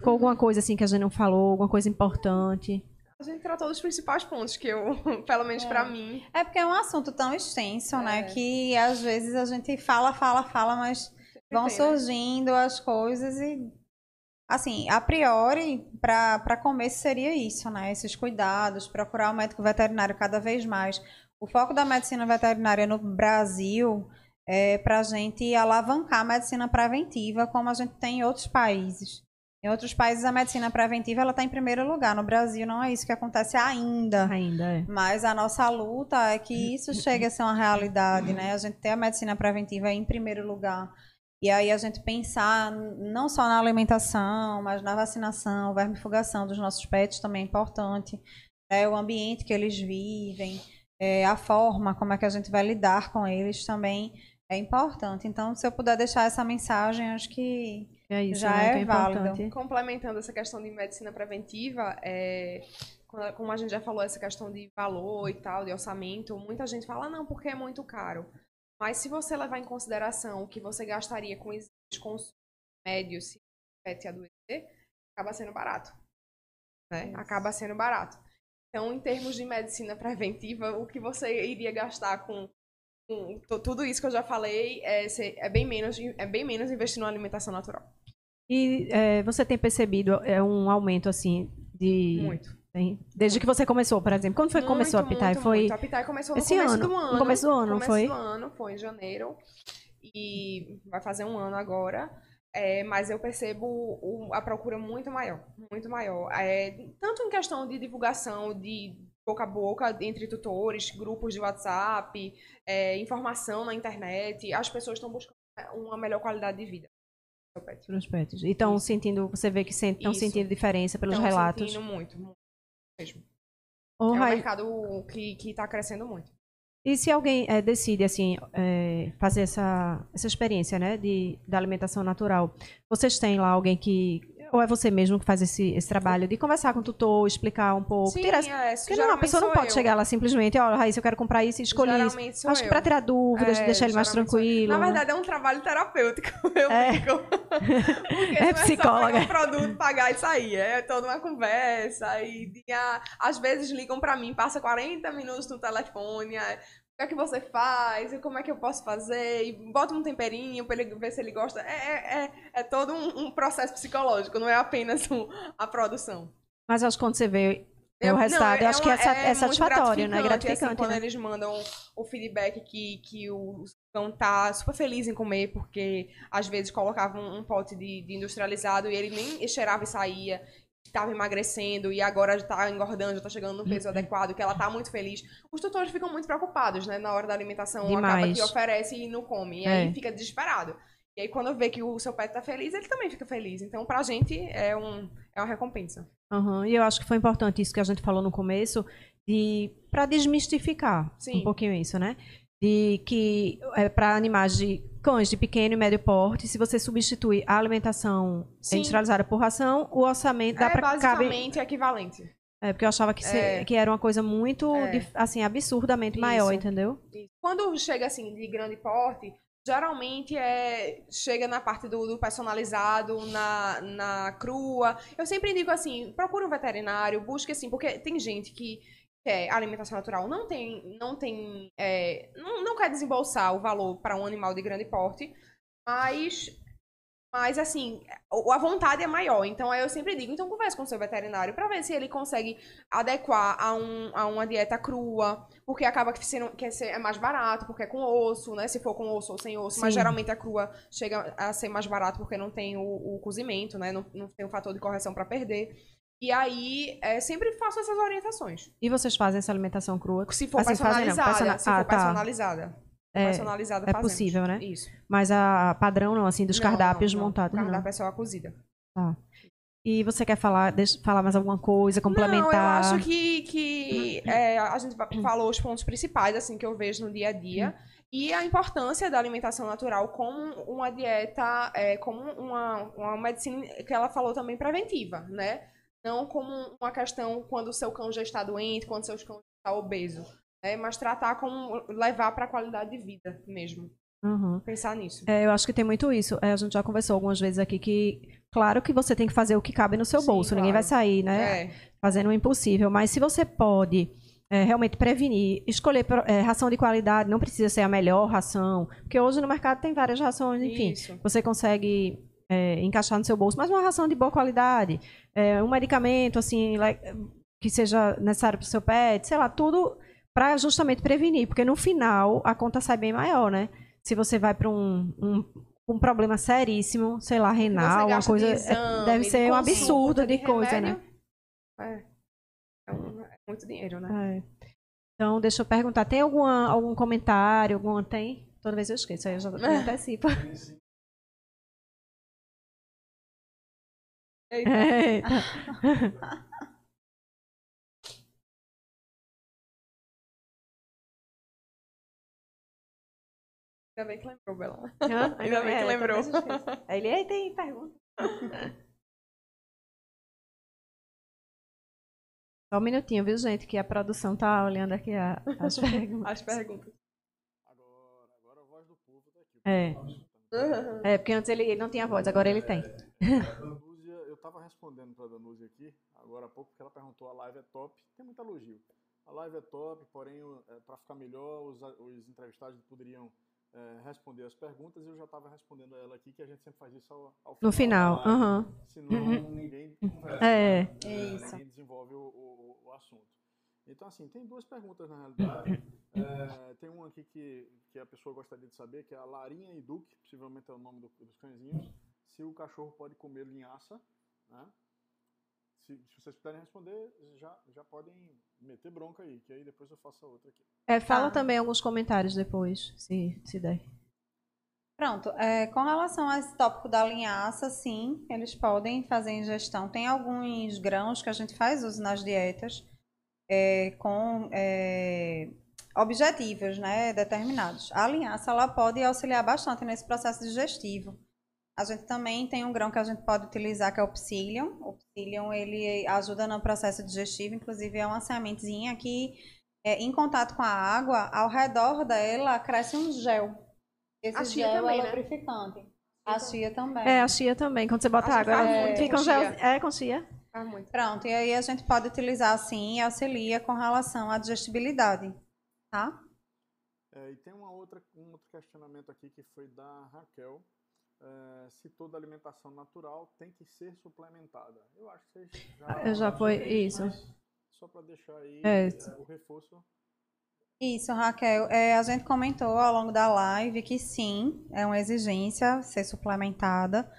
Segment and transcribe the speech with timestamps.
[0.00, 2.84] Ficou alguma coisa assim que a gente não falou, alguma coisa importante?
[3.20, 6.66] A gente tratou dos principais pontos que eu, pelo menos pra mim, É porque é
[6.66, 8.20] um assunto tão extenso, né?
[8.20, 8.22] É.
[8.24, 11.14] Que às vezes a gente fala, fala, fala, mas
[11.50, 11.84] vão tem, né?
[11.84, 13.72] surgindo as coisas e.
[14.54, 17.90] Assim, a priori, para começo seria isso, né?
[17.90, 21.02] Esses cuidados, procurar o médico veterinário cada vez mais.
[21.40, 24.08] O foco da medicina veterinária no Brasil
[24.48, 29.24] é para a gente alavancar a medicina preventiva, como a gente tem em outros países.
[29.64, 32.14] Em outros países, a medicina preventiva ela está em primeiro lugar.
[32.14, 34.26] No Brasil, não é isso que acontece ainda.
[34.26, 34.84] Ainda é.
[34.86, 38.52] Mas a nossa luta é que isso chegue a ser uma realidade, né?
[38.52, 40.92] A gente ter a medicina preventiva em primeiro lugar.
[41.44, 46.86] E aí a gente pensar não só na alimentação, mas na vacinação, vermifugação dos nossos
[46.86, 48.18] pets também é importante.
[48.70, 48.88] né?
[48.88, 50.58] O ambiente que eles vivem,
[50.98, 54.10] é, a forma como é que a gente vai lidar com eles também
[54.50, 55.28] é importante.
[55.28, 58.84] Então, se eu puder deixar essa mensagem, acho que É isso, Já né, é é
[58.86, 59.50] válido.
[59.50, 62.62] complementando essa questão de medicina preventiva, é,
[63.36, 66.86] como a gente já falou, essa questão de valor e tal, de orçamento, muita gente
[66.86, 68.24] fala, "Ah, não, porque é muito caro.
[68.84, 72.34] Mas se você levar em consideração o que você gastaria com exames consumos
[72.86, 73.40] médios se o
[73.82, 74.68] pet adoecer,
[75.16, 75.90] acaba sendo barato.
[76.92, 77.06] Né?
[77.06, 77.16] Isso.
[77.16, 78.18] Acaba sendo barato.
[78.68, 82.46] Então, em termos de medicina preventiva, o que você iria gastar com,
[83.08, 85.06] com tudo isso que eu já falei é,
[85.38, 87.90] é bem menos, é bem menos investir numa alimentação natural.
[88.50, 92.20] E é, você tem percebido é, um aumento, assim, de...
[92.20, 92.54] Muito.
[93.14, 94.34] Desde que você começou, por exemplo.
[94.36, 95.34] Quando foi que começou a Pitai?
[95.36, 95.58] Foi...
[95.60, 95.72] muito.
[95.74, 97.18] A Pitai começou no esse começo ano, do no ano.
[97.18, 98.06] começo do ano, começo foi?
[98.06, 99.36] do ano, foi em janeiro.
[100.02, 102.10] E vai fazer um ano agora.
[102.54, 105.44] É, mas eu percebo o- a procura muito maior.
[105.70, 106.30] Muito maior.
[106.32, 106.70] É,
[107.00, 108.96] tanto em questão de divulgação de
[109.26, 112.32] boca a boca entre tutores, grupos de WhatsApp,
[112.66, 114.52] é, informação na internet.
[114.52, 115.34] As pessoas estão buscando
[115.74, 116.88] uma melhor qualidade de vida.
[117.56, 117.86] do seu pet.
[117.86, 118.42] Pros pets.
[118.42, 121.72] E estão sentindo, você vê que estão sentindo diferença pelos Estão relatos.
[121.72, 122.36] sentindo muito, muito
[122.98, 123.22] mesmo.
[123.98, 126.32] Ô, é um mercado que, que tá crescendo muito.
[126.84, 132.04] E se alguém é, decide assim é, fazer essa, essa experiência, né, de da alimentação
[132.04, 132.54] natural,
[132.90, 134.20] vocês têm lá alguém que
[134.54, 137.74] ou é você mesmo que faz esse, esse trabalho de conversar com o tutor, explicar
[137.74, 139.72] um pouco, Sim, tirar é, Porque não, a pessoa não pode eu.
[139.72, 142.48] chegar lá simplesmente, ó, Raíssa, eu quero comprar isso e escolher isso.
[142.48, 142.70] Acho que eu.
[142.70, 144.72] para tirar dúvidas, É, deixar ele mais tranquilo.
[144.72, 144.84] Na né?
[144.86, 146.28] verdade, é um trabalho terapêutico.
[146.54, 146.92] Eu É.
[146.92, 147.18] brinco.
[148.08, 149.00] Porque É não é psicóloga.
[149.00, 150.54] só pegar um produto, pagar e sair.
[150.56, 152.22] É toda uma conversa.
[152.22, 156.36] E tinha- às vezes ligam pra mim, passa 40 minutos no telefone.
[156.94, 158.12] O que é que você faz?
[158.12, 159.44] E como é que eu posso fazer?
[159.44, 161.60] E bota um temperinho pra ele ver se ele gosta.
[161.60, 165.28] É, é, é, é todo um, um processo psicológico, não é apenas um-
[165.58, 166.32] a produção.
[166.68, 167.66] Mas eu acho que quando você vê
[168.00, 168.92] é o não, resultado, eu acho que é,
[169.30, 170.18] é satisfatório, né?
[170.18, 170.96] assim, Gratificante, quando né?
[170.98, 171.52] eles mandam
[171.96, 177.38] o feedback que, que o cão tá super feliz em comer, porque às vezes colocavam
[177.38, 180.42] um pote de, de industrializado e ele nem cheirava e saía,
[180.86, 183.68] estava emagrecendo e agora já tá engordando, já tá chegando no Uhum.
[183.68, 185.22] peso adequado, que ela tá muito feliz.
[185.50, 186.98] Os tutores ficam muito preocupados, né?
[186.98, 188.36] Na hora da alimentação, acaba Demais.
[188.38, 189.62] que oferece e não come.
[189.62, 189.70] E É.
[189.82, 190.76] aí fica desesperado.
[191.16, 193.62] E aí quando vê que o seu pet tá feliz, ele também fica feliz.
[193.62, 196.08] Então, pra gente, é, um, é uma recompensa.
[196.30, 198.84] Aham, E eu acho que foi importante isso que a gente falou no começo,
[199.26, 201.40] de para desmistificar Sim.
[201.40, 202.16] um pouquinho isso, né?
[202.60, 207.44] De que é, para animais de cães de pequeno e médio porte, se você substituir
[207.46, 208.78] a alimentação Sim.
[208.78, 211.00] industrializada por ração, o orçamento dá é para caber.
[211.28, 212.22] basicamente equivalente.
[212.62, 213.64] É, porque eu achava que, se- É.
[213.64, 215.06] que era uma coisa muito, É.
[215.14, 216.54] assim, absurdamente maior, Isso.
[216.54, 216.98] entendeu?
[217.40, 219.34] Quando chega assim de grande porte,
[219.66, 224.96] geralmente é chega na parte do, do personalizado, na, na crua.
[225.18, 228.80] Eu sempre digo assim, procure um veterinário, busque assim, porque tem gente que
[229.24, 234.16] quer alimentação natural, não tem, não tem, é, não, não quer desembolsar o valor para
[234.16, 235.32] um animal de grande porte,
[235.86, 236.50] mas
[237.34, 238.00] mas assim,
[238.30, 239.44] a vontade é maior.
[239.44, 242.08] Então aí eu sempre digo, então converse com o seu veterinário para ver se ele
[242.08, 242.56] consegue
[242.88, 247.18] adequar a, um, a uma dieta crua, porque acaba que, sendo, que é é mais
[247.18, 248.68] barato, porque é com osso, né?
[248.68, 249.80] Se for com osso ou sem osso.
[249.80, 249.98] Mas Sim.
[249.98, 253.90] geralmente a crua chega a ser mais barato porque não tem o, o cozimento, né?
[253.90, 255.74] Não, não tem o fator de correção para perder.
[256.22, 258.70] E aí, é, sempre faço essas orientações.
[258.80, 260.26] E vocês fazem essa alimentação crua?
[260.30, 261.96] Se for Assim, fazem não, personalizada, persona- se Ah, for tá.
[261.96, 262.76] personalizada.
[263.16, 264.12] É, personalizada é fazemos.
[264.12, 264.58] possível, né?
[264.62, 264.90] Isso.
[265.08, 267.26] Mas a padrão não, assim, dos Não, cardápios não, não.
[267.28, 267.64] montados, não.
[267.64, 268.54] Cardápio é só a cozida.
[269.86, 272.42] E você quer falar, deixa, falar mais alguma coisa, complementar?
[272.82, 276.74] Não, eu acho que, que é, a gente falou os pontos principais, assim, que eu
[276.76, 277.74] vejo no dia a dia.
[278.10, 283.92] E a importância da alimentação natural como uma dieta, é, como uma, uma medicina que
[283.92, 285.68] ela falou também preventiva, né?
[286.04, 289.36] Não como uma questão quando o seu cão já está doente, quando o seu cão
[289.36, 290.24] já está obeso.
[290.62, 290.76] Né?
[290.76, 293.90] Mas tratar como levar para a qualidade de vida mesmo.
[294.22, 294.60] Uhum.
[294.60, 295.24] Pensar nisso.
[295.26, 296.38] É, eu acho que tem muito isso.
[296.40, 299.54] É, a gente já conversou algumas vezes aqui que, claro que você tem que fazer
[299.56, 300.54] o que cabe no seu Sim, bolso.
[300.54, 301.04] Ninguém vai claro.
[301.04, 301.62] sair, né?
[301.62, 302.90] É, Fazendo o impossível.
[302.90, 304.10] Mas se você pode
[304.50, 309.18] é, realmente prevenir, escolher é, ração de qualidade, não precisa ser a melhor ração, porque
[309.18, 310.92] hoje no mercado tem várias rações, enfim.
[310.92, 311.18] Isso.
[311.22, 312.18] Você consegue
[312.50, 315.00] é, encaixar no seu bolso, mas uma ração de boa qualidade,
[315.34, 316.74] é, um medicamento assim
[317.62, 319.96] que seja necessário para o seu pet, sei lá, tudo
[320.34, 323.68] para justamente prevenir, porque no final a conta sai bem maior, né?
[324.02, 325.44] Se você vai para um, um,
[325.88, 329.56] um problema seríssimo, sei lá, renal, uma coisa, de é, exame, deve de ser um
[329.56, 330.88] consulta, absurdo de, de coisa, né?
[330.88, 331.02] remédio.
[331.80, 332.04] É.
[332.88, 334.42] É, um- é muito dinheiro, né?
[334.60, 334.68] É.
[335.14, 338.46] Então, deixa eu perguntar, tem alguma, algum comentário, alguma tem?
[338.60, 340.26] Toda vez eu esqueço, aí eu já me antecipo.
[344.54, 344.70] Eita.
[344.70, 345.34] Eita.
[353.96, 354.92] Ainda bem que lembrou, Bela.
[355.02, 355.36] Hã?
[355.38, 356.18] Ainda bem que É, lembrou.
[356.20, 356.84] esqueça.
[356.88, 357.94] Aí ele, "Ei, tem pergunta.
[362.72, 363.66] Só um minutinho, viu, gente?
[363.66, 365.76] Que a produção tá olhando aqui a- as
[366.08, 366.32] perguntas.
[366.32, 366.92] As perguntas.
[367.66, 369.60] Agora, agora a voz do povo tá aqui.
[369.64, 371.14] É.
[371.14, 372.82] É, porque antes ele, ele não tinha voz, agora ele tem.
[374.44, 377.58] Danúzia, eu tava respondendo pra Danúzia aqui, agora há pouco, porque ela perguntou, a live
[377.58, 377.94] é top.
[378.16, 378.80] Tem muito elogio.
[379.26, 380.38] A live é top, porém,
[380.68, 383.32] é, para ficar melhor, os, a- os entrevistados poderiam
[383.72, 386.62] é, responder as perguntas e eu já estava respondendo a ela aqui, que a gente
[386.62, 388.74] sempre faz isso ao, ao No final, live, aham.
[388.86, 390.82] Senão ninguém conversa, É.
[391.04, 391.50] Isso.
[391.52, 393.26] ninguém desenvolve o, o- o assunto.
[393.86, 395.82] Então, assim, tem duas perguntas na realidade.
[396.16, 399.72] É, tem uma aqui que, que a pessoa gostaria de saber, que é a Larinha
[399.74, 401.90] e Duque, possivelmente é o nome do- dos cãezinhos,
[402.36, 404.00] se o cachorro pode comer linhaça,
[404.54, 404.66] né?
[405.86, 408.14] Se, se vocês puderem responder, já, já podem
[408.60, 410.64] meter bronca aí, que aí depois eu faço a outra aqui.
[410.86, 411.40] É, fala Tá.
[411.40, 413.84] também alguns comentários depois, se, se der.
[414.96, 419.88] Pronto, é, com relação a esse tópico da linhaça, sim, eles podem fazer ingestão.
[419.88, 422.88] Tem alguns grãos que a gente faz uso nas dietas,
[423.50, 425.50] é, com é,
[425.96, 427.90] objetivos, né, determinados.
[427.92, 431.18] A linhaça ela pode auxiliar bastante nesse processo digestivo.
[431.76, 434.78] A gente também tem um grão que a gente pode utilizar que é o psyllium.
[434.80, 439.34] O psyllium ele ajuda no processo digestivo, inclusive é uma sementezinha que
[439.84, 443.54] é, em contato com a água, ao redor dela cresce um gel.
[444.22, 445.10] Esse A chia gel também, é né?
[445.10, 445.94] lubrificante.
[446.24, 447.06] A chia também.
[447.06, 447.86] É, a chia também.
[447.86, 449.42] Quando você bota que água, fica com um gel.
[449.42, 450.26] É, com chia.
[450.62, 450.88] Muito.
[450.90, 455.34] Pronto, e aí a gente pode utilizar assim e auxilia com relação à digestibilidade,
[455.90, 456.22] tá?
[457.12, 460.62] É, e tem uma outra, um outro questionamento aqui que foi da Raquel.
[461.20, 464.80] É, se toda alimentação natural tem que ser suplementada.
[464.96, 467.02] Eu acho que vocês já, Eu já foi- isso.
[467.72, 468.88] Só para deixar aí É.
[468.88, 469.82] é, o reforço.
[470.80, 471.66] Isso, Raquel.
[471.70, 477.10] É, a gente comentou ao longo da live que sim, é uma exigência ser suplementada,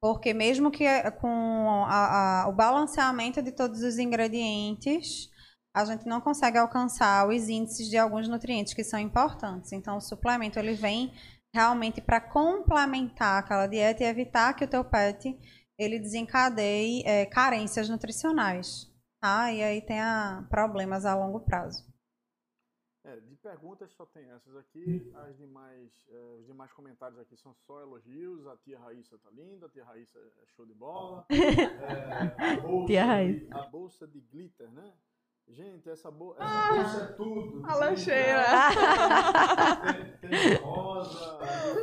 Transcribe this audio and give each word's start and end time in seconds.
porque 0.00 0.32
mesmo 0.34 0.70
que 0.70 0.84
é 0.84 1.10
com 1.10 1.84
a- 1.86 2.42
a- 2.44 2.48
o 2.48 2.52
balanceamento 2.52 3.40
de 3.42 3.52
todos 3.52 3.82
os 3.82 3.98
ingredientes, 3.98 5.30
a 5.74 5.84
gente 5.84 6.06
não 6.06 6.20
consegue 6.20 6.58
alcançar 6.58 7.28
os 7.28 7.48
índices 7.48 7.88
de 7.88 7.96
alguns 7.96 8.28
nutrientes 8.28 8.74
que 8.74 8.82
são 8.84 8.98
importantes. 8.98 9.72
Então, 9.72 9.96
o 9.98 10.00
suplemento 10.00 10.58
ele 10.58 10.74
vem 10.74 11.14
realmente 11.52 12.00
para 12.00 12.20
complementar 12.20 13.40
aquela 13.40 13.66
dieta 13.66 14.02
e 14.02 14.06
evitar 14.06 14.54
que 14.54 14.64
o 14.64 14.70
teu 14.70 14.84
pet 14.84 15.38
ele 15.78 15.98
desencadeie 15.98 17.02
é, 17.04 17.26
carências 17.26 17.88
nutricionais, 17.88 18.90
tá? 19.20 19.52
E 19.52 19.62
aí 19.62 19.82
tenha 19.82 20.46
problemas 20.48 21.04
a 21.04 21.14
longo 21.14 21.40
prazo. 21.40 21.92
É, 23.04 23.18
de 23.18 23.34
perguntas 23.36 23.90
só 23.92 24.06
tem 24.06 24.30
essas 24.30 24.54
aqui. 24.56 25.10
As 25.14 25.36
demais, 25.36 25.90
é, 26.08 26.16
os 26.38 26.46
demais 26.46 26.72
comentários 26.72 27.18
aqui 27.18 27.36
são 27.36 27.52
só 27.66 27.80
elogios. 27.80 28.46
A 28.46 28.56
tia 28.58 28.78
Raíssa 28.78 29.18
tá 29.18 29.28
linda, 29.30 29.66
a 29.66 29.68
tia 29.68 29.84
Raíssa 29.84 30.18
é 30.18 30.46
show 30.54 30.64
de 30.64 30.74
bola. 30.74 31.26
É, 31.32 32.58
a, 32.58 32.60
bolsa 32.60 32.86
Tia 32.86 33.04
Raíssa. 33.04 33.54
a 33.56 33.66
bolsa 33.66 34.06
de 34.06 34.20
glitter, 34.20 34.70
né? 34.70 34.94
Gente, 35.48 35.90
essa, 35.90 36.10
bo 36.10 36.34
essa 36.38 36.74
bolsa 36.74 37.02
é 37.02 37.12
tudo. 37.12 37.66
A 37.66 37.74
lancheira. 37.74 38.44
Tem, 40.20 40.30
tem 40.30 40.54
rosa, 40.62 41.38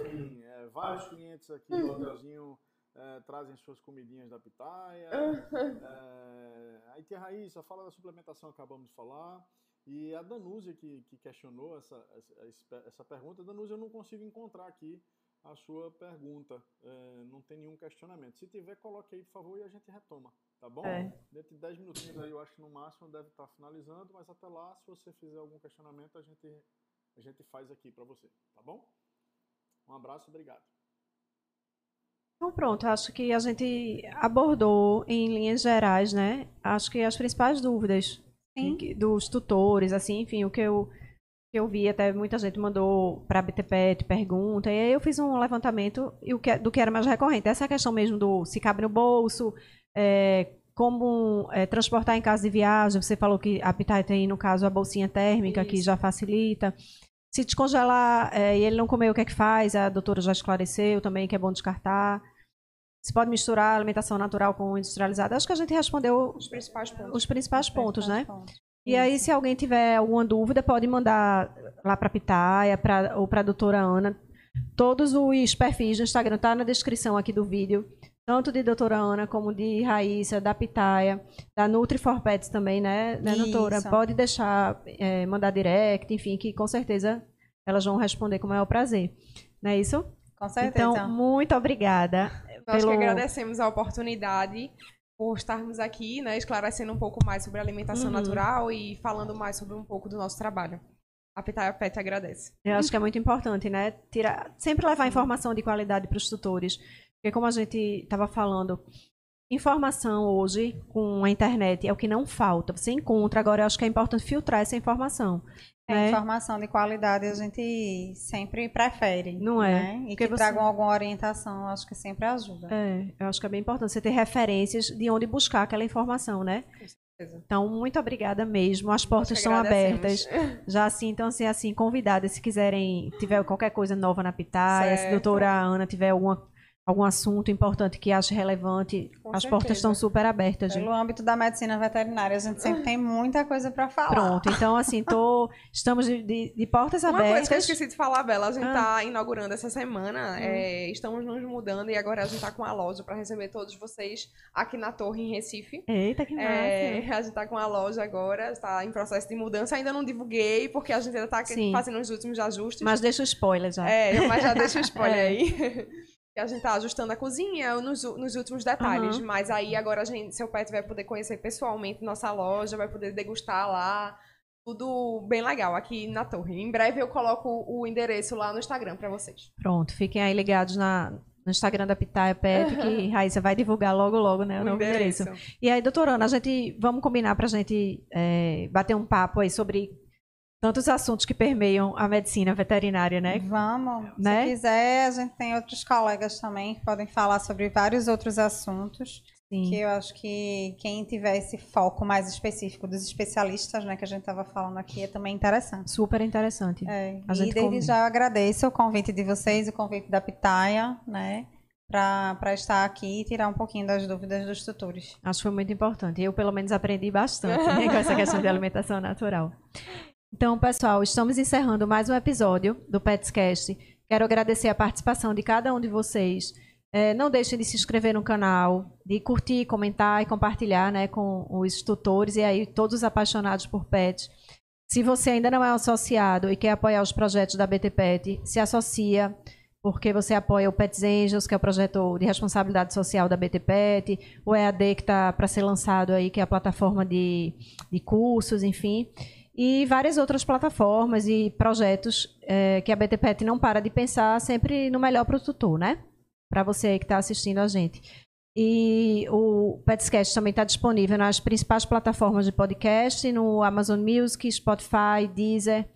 enfim, 0.06 0.42
é, 0.44 0.68
vários 0.68 1.08
clientes 1.10 1.52
aqui 1.52 1.70
do 1.70 1.92
hotelzinho 1.92 2.58
é, 2.96 3.20
trazem 3.22 3.56
suas 3.58 3.80
comidinhas 3.80 4.30
da 4.30 4.40
pitaia. 4.40 5.10
É, 5.12 6.82
aí 6.94 7.04
tia 7.04 7.20
Raíssa, 7.20 7.62
fala 7.62 7.86
da 7.86 7.92
suplementação, 7.92 8.50
acabamos 8.50 8.88
de 8.88 8.94
falar. 8.94 9.46
E 9.86 10.14
a 10.16 10.22
Danúzia 10.22 10.74
que, 10.74 11.02
que 11.04 11.18
questionou 11.18 11.78
essa, 11.78 12.06
essa, 12.48 12.84
essa 12.86 13.06
pergunta, 13.06 13.44
Danúzia, 13.44 13.74
eu 13.74 13.78
não 13.78 13.90
consigo 13.90 14.24
encontrar 14.24 14.68
aqui 14.68 15.02
a 15.44 15.56
sua 15.56 15.92
pergunta. 15.92 16.62
É, 16.84 17.24
não 17.26 17.42
tem 17.42 17.58
nenhum 17.58 17.78
questionamento. 17.78 18.38
Se 18.38 18.48
tiver, 18.48 18.76
coloque 18.78 19.16
aí, 19.16 19.24
por 19.24 19.32
favor, 19.32 19.58
e 19.58 19.64
a 19.64 19.68
gente 19.68 19.90
retoma, 19.90 20.34
tá 20.60 20.70
bom? 20.70 20.86
É. 20.86 21.12
Dentro 21.32 21.56
de 21.56 21.62
10 21.62 21.78
minutinhos 21.78 22.18
aí, 22.20 22.32
eu 22.32 22.40
acho 22.40 22.54
que 22.54 22.62
no 22.62 22.70
máximo 22.70 23.10
deve 23.10 23.28
estar 23.30 23.48
finalizando, 23.50 24.14
mas 24.14 24.30
até 24.30 24.48
lá, 24.48 24.76
se 24.76 24.90
você 24.90 25.12
fizer 25.14 25.38
algum 25.38 25.60
questionamento, 25.60 26.18
a 26.18 26.22
gente, 26.22 26.64
a 27.18 27.22
gente 27.22 27.44
faz 27.46 27.70
aqui 27.72 27.92
para 27.92 28.04
você, 28.04 28.30
tá 28.56 28.62
bom? 28.62 28.88
Um 29.88 29.94
abraço, 29.94 30.30
obrigado. 30.30 30.62
Então 32.36 32.54
pronto, 32.54 32.88
acho 32.88 33.12
que 33.12 33.34
a 33.34 33.40
gente 33.40 34.02
abordou 34.14 35.04
em 35.08 35.28
linhas 35.28 35.62
gerais, 35.62 36.14
né? 36.14 36.48
Acho 36.64 36.90
que 36.90 37.02
as 37.02 37.18
principais 37.18 37.60
dúvidas 37.60 38.24
Sim. 38.58 38.78
dos 38.96 39.28
tutores, 39.28 39.92
assim, 39.92 40.22
enfim, 40.22 40.46
o 40.46 40.52
que 40.52 40.62
eu 40.62 40.90
que 41.52 41.60
eu 41.60 41.68
vi, 41.68 41.90
até 41.90 42.14
muita 42.14 42.38
gente 42.38 42.60
mandou 42.60 43.26
para 43.28 43.40
a 43.40 43.42
BTPET 43.42 44.06
pergunta, 44.06 44.72
e 44.72 44.80
aí 44.80 44.94
eu 44.94 45.00
fiz 45.00 45.18
um 45.18 45.40
levantamento 45.40 46.14
e 46.22 46.32
o 46.32 46.40
que, 46.40 46.56
do 46.60 46.70
que 46.70 46.80
era 46.80 46.92
mais 46.92 47.08
recorrente. 47.08 47.48
Essa 47.48 47.68
questão 47.68 47.92
mesmo 47.92 48.20
do 48.20 48.46
se 48.46 48.60
cabe 48.60 48.84
no 48.84 48.90
bolso, 48.90 49.54
é, 49.96 50.48
como 50.74 51.50
é, 51.52 51.66
transportar 51.66 52.16
em 52.16 52.22
caso 52.22 52.44
de 52.44 52.50
viagem, 52.50 53.02
você 53.02 53.16
falou 53.16 53.38
que 53.38 53.62
a 53.62 53.74
Pitai 53.74 54.04
tem, 54.04 54.28
no 54.28 54.38
caso, 54.38 54.66
a 54.66 54.70
bolsinha 54.70 55.10
térmica, 55.10 55.66
que 55.66 55.76
Isso. 55.76 55.86
já 55.86 55.98
facilita. 55.98 56.74
Se 57.34 57.44
descongelar 57.44 58.32
é, 58.34 58.58
e 58.58 58.64
ele 58.64 58.78
não 58.78 58.88
comer, 58.88 59.12
o 59.12 59.14
que 59.14 59.22
é 59.22 59.26
que 59.26 59.34
faz? 59.34 59.76
A 59.76 59.90
doutora 59.90 60.22
já 60.22 60.32
esclareceu 60.32 61.02
também 61.02 61.28
que 61.28 61.36
é 61.36 61.40
bom 61.40 61.52
descartar. 61.52 62.22
Se 63.04 63.14
pode 63.14 63.30
misturar 63.30 63.76
alimentação 63.76 64.18
natural 64.18 64.54
com 64.54 64.78
industrializada. 64.78 65.36
Acho 65.36 65.48
que 65.48 65.54
a 65.54 65.56
gente 65.56 65.74
respondeu 65.74 66.34
Os 66.36 66.48
principais 66.50 66.92
pontos. 66.92 67.16
os 67.16 67.26
principais 67.26 67.70
pontos, 67.70 68.08
né? 68.08 68.26
Pontos. 68.26 68.56
E 68.86 68.96
aí, 68.96 69.20
se 69.20 69.32
alguém 69.32 69.56
tiver 69.56 69.98
alguma 69.98 70.26
dúvida, 70.26 70.64
pode 70.64 70.88
mandar 70.88 71.54
lá 71.84 71.96
para 71.96 72.08
a 72.08 72.10
Pitaia 72.10 72.78
pra, 72.78 73.18
ou 73.18 73.28
para 73.28 73.42
a 73.42 73.44
doutora 73.44 73.80
Ana. 73.80 74.18
Todos 74.76 75.14
os 75.14 75.54
perfis 75.54 75.98
do 75.98 76.04
Instagram 76.04 76.38
tá 76.38 76.56
na 76.56 76.64
descrição 76.64 77.16
aqui 77.16 77.32
do 77.32 77.44
vídeo. 77.44 77.86
Tanto 78.30 78.52
de 78.52 78.62
doutora 78.62 78.96
Ana 78.96 79.26
como 79.26 79.52
de 79.52 79.82
Raíssa, 79.82 80.40
da 80.40 80.54
Pitaia, 80.54 81.20
da 81.58 81.68
Nutri 81.68 81.98
for 81.98 82.22
Pets 82.22 82.48
também, 82.48 82.80
né, 82.80 83.18
né 83.20 83.36
doutora? 83.36 83.82
Pode 83.82 84.14
deixar, 84.14 84.80
é, 84.86 85.26
mandar 85.26 85.50
direct, 85.50 86.14
enfim, 86.14 86.38
que 86.38 86.54
com 86.54 86.68
certeza 86.68 87.24
elas 87.66 87.84
vão 87.86 87.98
responder 87.98 88.38
com 88.38 88.46
o 88.46 88.50
maior 88.52 88.68
prazer. 88.68 89.12
Não 89.60 89.72
é 89.72 89.80
isso? 89.80 90.06
Com 90.38 90.48
certeza. 90.48 90.92
Então, 90.92 91.10
muito 91.10 91.56
obrigada. 91.56 92.32
Nós 92.68 92.84
pelo- 92.86 92.92
que 92.96 92.98
agradecemos 93.04 93.60
a 93.60 93.68
oportunidade 93.68 94.70
por 95.18 95.36
estarmos 95.36 95.80
aqui, 95.80 96.22
né, 96.22 96.38
esclarecendo 96.38 96.94
um 96.94 97.00
pouco 97.00 97.26
mais 97.26 97.44
sobre 97.44 97.60
a 97.60 97.64
alimentação 97.64 98.06
Uhum. 98.06 98.12
natural 98.12 98.72
e 98.72 98.96
falando 99.02 99.34
mais 99.36 99.56
sobre 99.58 99.74
um 99.74 99.84
pouco 99.84 100.08
do 100.08 100.18
nosso 100.18 100.38
trabalho. 100.38 100.80
A 101.36 101.42
Pitaia 101.42 101.74
Pet 101.74 101.98
agradece. 101.98 102.54
Eu 102.64 102.76
acho 102.76 102.92
que 102.92 102.96
é 102.96 103.00
muito 103.00 103.18
importante, 103.18 103.70
né? 103.72 103.92
Tirar, 104.12 104.54
sempre 104.60 104.86
levar 104.86 105.08
informação 105.08 105.54
de 105.56 105.64
qualidade 105.64 106.08
para 106.08 106.18
os 106.18 106.30
tutores. 106.30 106.78
Porque 107.22 107.32
como 107.34 107.46
a 107.46 107.52
gente 107.52 107.78
estava 107.78 108.28
falando, 108.28 108.80
informação 109.52 110.24
hoje 110.26 110.80
com 110.90 111.24
a 111.24 111.30
internet 111.30 111.88
é 111.88 111.92
o 111.92 111.96
que 111.96 112.08
não 112.08 112.26
falta. 112.26 112.76
Você 112.76 112.92
encontra, 112.92 113.40
agora 113.40 113.62
eu 113.64 113.66
acho 113.66 113.78
que 113.78 113.84
é 113.84 113.88
importante 113.88 114.24
filtrar 114.24 114.62
essa 114.62 114.76
informação. 114.76 115.42
É, 115.88 115.94
né? 115.94 116.08
informação 116.10 116.60
de 116.60 116.68
qualidade 116.68 117.26
a 117.26 117.34
gente 117.34 118.14
sempre 118.16 118.70
prefere. 118.70 119.34
Não 119.40 119.62
é? 119.62 119.74
Né? 119.74 119.96
E 119.96 120.08
Porque 120.10 120.26
que 120.26 120.28
você- 120.30 120.36
tragam 120.38 120.64
alguma 120.64 120.90
orientação, 120.90 121.68
acho 121.68 121.86
que 121.88 121.96
sempre 121.96 122.26
ajuda. 122.26 122.68
É, 122.72 123.08
eu 123.20 123.28
acho 123.28 123.40
que 123.40 123.46
é 123.48 123.50
bem 123.50 123.60
importante 123.62 123.92
você 123.92 124.00
ter 124.00 124.12
referências 124.12 124.86
de 124.86 125.10
onde 125.10 125.26
buscar 125.26 125.64
aquela 125.64 125.84
informação, 125.84 126.44
né? 126.44 126.64
certeza. 127.18 127.42
Então, 127.44 127.68
muito 127.68 128.00
obrigada 128.00 128.46
mesmo. 128.46 128.92
As 128.92 129.04
portas 129.04 129.38
estão 129.40 129.54
abertas. 129.54 130.26
Já 130.68 130.86
assim, 130.86 131.10
então, 131.10 131.28
assim, 131.28 131.46
assim, 131.46 131.74
convidadas, 131.74 132.32
se 132.34 132.40
quiserem, 132.42 133.10
tiver 133.20 133.44
qualquer 133.44 133.72
coisa 133.72 133.94
nova 133.96 134.22
na 134.24 134.32
Pitaia, 134.32 134.90
se 134.90 134.94
a 134.94 134.98
Certo. 135.10 135.12
doutora 135.24 135.52
Ana 135.52 135.86
tiver 135.88 136.12
alguma, 136.12 136.48
algum 136.90 137.04
assunto 137.04 137.50
importante 137.52 137.98
que 138.00 138.12
ache 138.12 138.34
relevante, 138.34 139.12
Com 139.24 139.30
as 139.30 139.42
certeza. 139.44 139.50
portas 139.50 139.78
estão 139.78 139.94
super 139.96 140.26
abertas. 140.26 140.74
gente. 140.74 140.84
Pelo 140.84 140.94
âmbito 140.96 141.22
da 141.24 141.36
medicina 141.36 141.78
veterinária, 141.78 142.36
a 142.36 142.40
gente 142.40 142.62
sempre 142.62 142.84
tem 142.84 142.98
muita 142.98 143.46
coisa 143.46 143.70
para 143.72 143.88
falar. 143.90 144.10
Pronto, 144.10 144.50
então, 144.50 144.76
assim, 144.76 145.04
tô, 145.04 145.50
estamos 145.72 146.06
de, 146.06 146.22
de- 146.24 146.54
de 146.56 146.68
portas 146.68 147.04
Uma 147.04 147.12
coisa 147.12 147.24
que 147.26 147.30
eu 147.30 147.38
abertas. 147.38 147.58
esqueci 147.70 147.88
de 147.88 147.96
falar, 147.96 148.24
Bela, 148.24 148.48
a 148.48 148.52
gente 148.52 148.66
Ah. 148.66 148.74
tá 148.74 149.04
inaugurando 149.04 149.54
essa 149.54 149.70
semana, 149.70 150.40
é, 150.40 150.90
estamos 150.92 151.24
nos 151.24 151.42
mudando 151.44 151.90
e 151.92 151.98
agora 151.98 152.24
a 152.24 152.26
gente 152.26 152.42
tá 152.42 152.52
com 152.52 152.64
a 152.64 152.74
loja 152.74 153.04
para 153.04 153.16
receber 153.16 153.48
todos 153.50 153.76
vocês 153.76 154.30
aqui 154.54 154.76
na 154.78 154.92
Torre, 154.92 155.22
em 155.22 155.30
Recife. 155.32 155.84
Eita, 155.88 156.26
que 156.26 156.36
massa. 156.36 156.48
É, 156.50 157.08
a 157.12 157.22
gente 157.22 157.34
tá 157.34 157.46
com 157.48 157.58
a 157.58 157.68
loja 157.68 158.04
agora, 158.04 158.52
está 158.52 158.84
em 158.84 158.92
processo 158.92 159.28
de 159.28 159.36
mudança. 159.36 159.76
Ainda 159.76 159.94
não 159.94 160.04
divulguei, 160.04 160.68
porque 160.70 160.92
a 160.92 161.00
gente 161.00 161.16
ainda 161.16 161.28
tá 161.28 161.44
Sim. 161.46 161.72
fazendo 161.72 162.00
os 162.00 162.10
últimos 162.10 162.40
ajustes. 162.40 162.82
Mas 162.82 163.00
deixa 163.00 163.22
o 163.22 163.26
spoiler 163.26 163.72
já. 163.72 163.88
É, 163.90 164.20
mas 164.28 164.42
já 164.44 164.54
deixa 164.54 164.80
o 164.80 164.82
spoiler 164.82 165.18
É. 165.20 165.28
aí. 165.28 165.88
Que 166.34 166.40
a 166.40 166.48
gente 166.48 166.62
tá 166.62 166.74
ajustando 166.74 167.12
a 167.12 167.16
cozinha 167.16 167.76
nos, 167.82 168.04
nos 168.04 168.36
últimos 168.36 168.64
detalhes. 168.64 169.18
Uhum. 169.18 169.26
Mas 169.26 169.50
aí 169.50 169.76
agora 169.76 170.02
a 170.02 170.06
gente, 170.06 170.36
seu 170.36 170.48
pet 170.48 170.72
vai 170.72 170.84
poder 170.84 171.04
conhecer 171.04 171.38
pessoalmente 171.38 172.04
nossa 172.04 172.32
loja, 172.32 172.78
vai 172.78 172.88
poder 172.88 173.14
degustar 173.14 173.68
lá. 173.68 174.18
Tudo 174.66 175.26
bem 175.28 175.42
legal 175.42 175.76
aqui 175.76 176.08
na 176.08 176.24
torre. 176.24 176.62
Em 176.62 176.72
breve 176.72 177.02
eu 177.02 177.08
coloco 177.08 177.66
o 177.68 177.88
endereço 177.88 178.36
lá 178.36 178.54
no 178.54 178.60
Instagram 178.60 178.96
pra 178.96 179.10
vocês. 179.10 179.52
Pronto, 179.62 179.96
fiquem 179.96 180.22
aí 180.22 180.34
ligados 180.34 180.76
na, 180.78 181.12
no 181.46 181.52
Instagram 181.52 181.88
da 181.88 181.96
Pitaia 181.96 182.36
Pet, 182.36 182.76
que 182.76 183.08
Raíssa 183.10 183.42
vai 183.42 183.56
divulgar 183.56 183.96
logo, 183.96 184.18
logo, 184.18 184.44
né, 184.44 184.60
o, 184.60 184.62
o 184.62 184.66
novo 184.66 184.84
endereço. 184.84 185.24
endereço. 185.24 185.58
E 185.62 185.70
aí, 185.70 185.82
doutora 185.82 186.12
Ana, 186.12 186.26
a 186.26 186.28
gente 186.28 186.78
vamos 186.80 187.02
combinar 187.02 187.36
para 187.36 187.48
a 187.48 187.50
gente 187.50 188.06
é, 188.14 188.70
bater 188.72 188.96
um 188.96 189.06
papo 189.06 189.40
aí 189.40 189.50
sobre 189.50 189.90
tantos 190.62 190.88
assuntos 190.90 191.26
que 191.26 191.34
permeiam 191.34 191.96
a 191.98 192.08
medicina 192.08 192.54
veterinária, 192.54 193.22
né? 193.22 193.40
Vamos. 193.40 194.12
Né? 194.18 194.44
Se 194.46 194.50
quiser, 194.52 195.08
a 195.08 195.12
gente 195.12 195.34
tem 195.36 195.56
outros 195.56 195.84
colegas 195.84 196.40
também 196.40 196.76
que 196.76 196.86
podem 196.86 197.08
falar 197.08 197.40
sobre 197.40 197.70
vários 197.70 198.08
outros 198.08 198.38
assuntos. 198.38 199.24
Sim. 199.52 199.64
Que 199.68 199.78
eu 199.80 199.90
acho 199.90 200.14
que 200.14 200.76
quem 200.80 201.04
tiver 201.06 201.36
esse 201.38 201.58
foco 201.58 202.06
mais 202.06 202.28
específico 202.28 202.88
dos 202.88 203.02
especialistas, 203.04 203.84
né, 203.84 203.96
que 203.96 204.04
a 204.04 204.08
gente 204.08 204.20
estava 204.20 204.44
falando 204.46 204.78
aqui, 204.78 205.02
é 205.02 205.08
também 205.08 205.34
interessante. 205.34 205.90
Super 205.90 206.22
interessante. 206.22 206.86
É, 206.88 207.20
A 207.28 207.34
e 207.34 207.38
desde 207.52 207.60
com- 207.60 207.82
já 207.82 207.98
eu 208.02 208.04
agradeço 208.06 208.68
o 208.68 208.72
convite 208.72 209.12
de 209.12 209.24
vocês, 209.24 209.68
o 209.68 209.74
convite 209.74 210.08
da 210.08 210.22
Pitaia, 210.22 211.00
né, 211.08 211.48
para 211.90 212.54
estar 212.54 212.86
aqui 212.86 213.22
e 213.22 213.24
tirar 213.26 213.48
um 213.48 213.54
pouquinho 213.54 213.88
das 213.88 214.06
dúvidas 214.06 214.46
dos 214.46 214.64
tutores. 214.64 215.18
Acho 215.24 215.40
que 215.40 215.44
foi 215.44 215.52
muito 215.52 215.74
importante. 215.74 216.22
Eu, 216.22 216.32
pelo 216.32 216.52
menos, 216.52 216.72
aprendi 216.72 217.10
bastante 217.10 217.64
né, 217.66 217.88
com 217.90 217.96
essa 217.96 218.16
questão 218.16 218.40
de 218.40 218.46
alimentação 218.48 219.02
natural. 219.02 219.52
Então, 220.32 220.58
pessoal, 220.60 221.02
estamos 221.02 221.38
encerrando 221.38 221.88
mais 221.88 222.08
um 222.08 222.14
episódio 222.14 222.78
do 222.88 223.02
Petscast. 223.02 223.76
Quero 224.08 224.24
agradecer 224.24 224.68
a 224.68 224.76
participação 224.76 225.34
de 225.34 225.42
cada 225.42 225.74
um 225.74 225.80
de 225.80 225.88
vocês. 225.88 226.54
É, 226.94 227.14
não 227.16 227.32
deixem 227.32 227.58
de 227.58 227.66
se 227.66 227.76
inscrever 227.76 228.14
no 228.14 228.24
canal, 228.24 228.98
de 229.06 229.20
curtir, 229.20 229.66
comentar 229.66 230.22
e 230.22 230.28
compartilhar 230.28 230.92
né, 230.92 231.08
com 231.08 231.48
os 231.50 231.82
tutores 231.82 232.36
e 232.36 232.44
aí 232.44 232.66
todos 232.66 232.98
os 232.98 233.04
apaixonados 233.04 233.66
por 233.66 233.86
pets. 233.86 234.30
Se 234.88 235.04
você 235.04 235.32
ainda 235.32 235.52
não 235.52 235.64
é 235.64 235.72
associado 235.72 236.50
e 236.52 236.56
quer 236.56 236.72
apoiar 236.72 237.02
os 237.02 237.12
projetos 237.12 237.56
da 237.56 237.68
BT 237.68 237.90
Pet, 237.90 238.42
se 238.44 238.60
associa, 238.60 239.36
porque 239.82 240.14
você 240.14 240.34
apoia 240.34 240.70
o 240.70 240.74
Pets 240.74 241.04
Angels, 241.04 241.48
que 241.48 241.54
é 241.54 241.58
o 241.58 241.60
projeto 241.60 242.18
de 242.18 242.26
responsabilidade 242.26 242.94
social 242.94 243.30
da 243.30 243.38
BT 243.38 243.60
Pet, 243.60 244.42
o 244.46 244.56
EAD 244.56 244.96
que 244.96 245.02
está 245.02 245.32
para 245.32 245.48
ser 245.48 245.64
lançado 245.64 246.12
aí, 246.12 246.30
que 246.30 246.40
é 246.40 246.44
a 246.44 246.48
plataforma 246.48 247.06
de, 247.06 247.54
de 247.92 248.00
cursos, 248.00 248.64
enfim, 248.64 249.08
e 249.62 249.86
várias 249.86 250.18
outras 250.18 250.46
plataformas 250.46 251.28
e 251.28 251.54
projetos 251.58 252.34
eh, 252.44 252.80
que 252.80 252.94
a 252.94 252.96
BT 252.96 253.18
Pet 253.18 253.44
não 253.44 253.60
para 253.60 253.82
de 253.82 253.90
pensar 253.90 254.40
sempre 254.40 254.90
no 254.90 254.98
melhor 254.98 255.26
para 255.26 255.36
o 255.36 255.40
tutor, 255.40 255.78
né? 255.78 256.02
Para 256.50 256.64
você 256.64 256.98
que 256.98 257.04
está 257.04 257.18
assistindo 257.18 257.58
a 257.58 257.68
gente. 257.68 258.02
E 258.56 259.26
o 259.30 259.84
Petscast 259.86 260.34
também 260.34 260.52
está 260.52 260.64
disponível 260.64 261.18
nas 261.18 261.42
principais 261.42 261.84
plataformas 261.84 262.46
de 262.46 262.54
podcast, 262.54 263.30
no 263.34 263.62
Amazon 263.62 264.00
Music, 264.00 264.50
Spotify, 264.50 265.28
Deezer, 265.36 265.90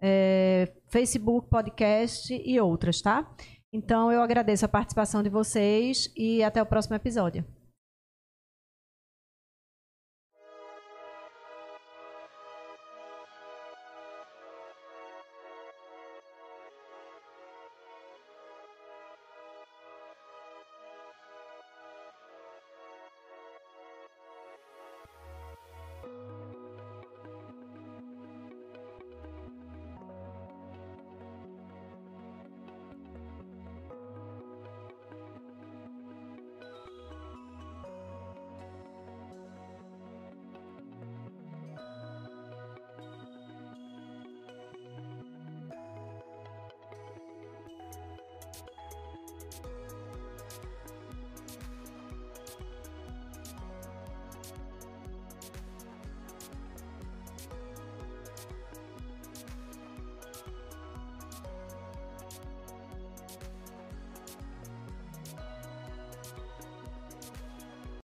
eh, 0.00 0.72
Facebook 0.88 1.48
Podcast 1.50 2.32
e 2.32 2.60
outras, 2.60 3.02
tá? 3.02 3.28
Então 3.72 4.12
eu 4.12 4.22
agradeço 4.22 4.64
a 4.64 4.68
participação 4.68 5.20
de 5.20 5.28
vocês 5.28 6.12
e 6.16 6.44
até 6.44 6.62
o 6.62 6.66
próximo 6.66 6.94
episódio. 6.94 7.44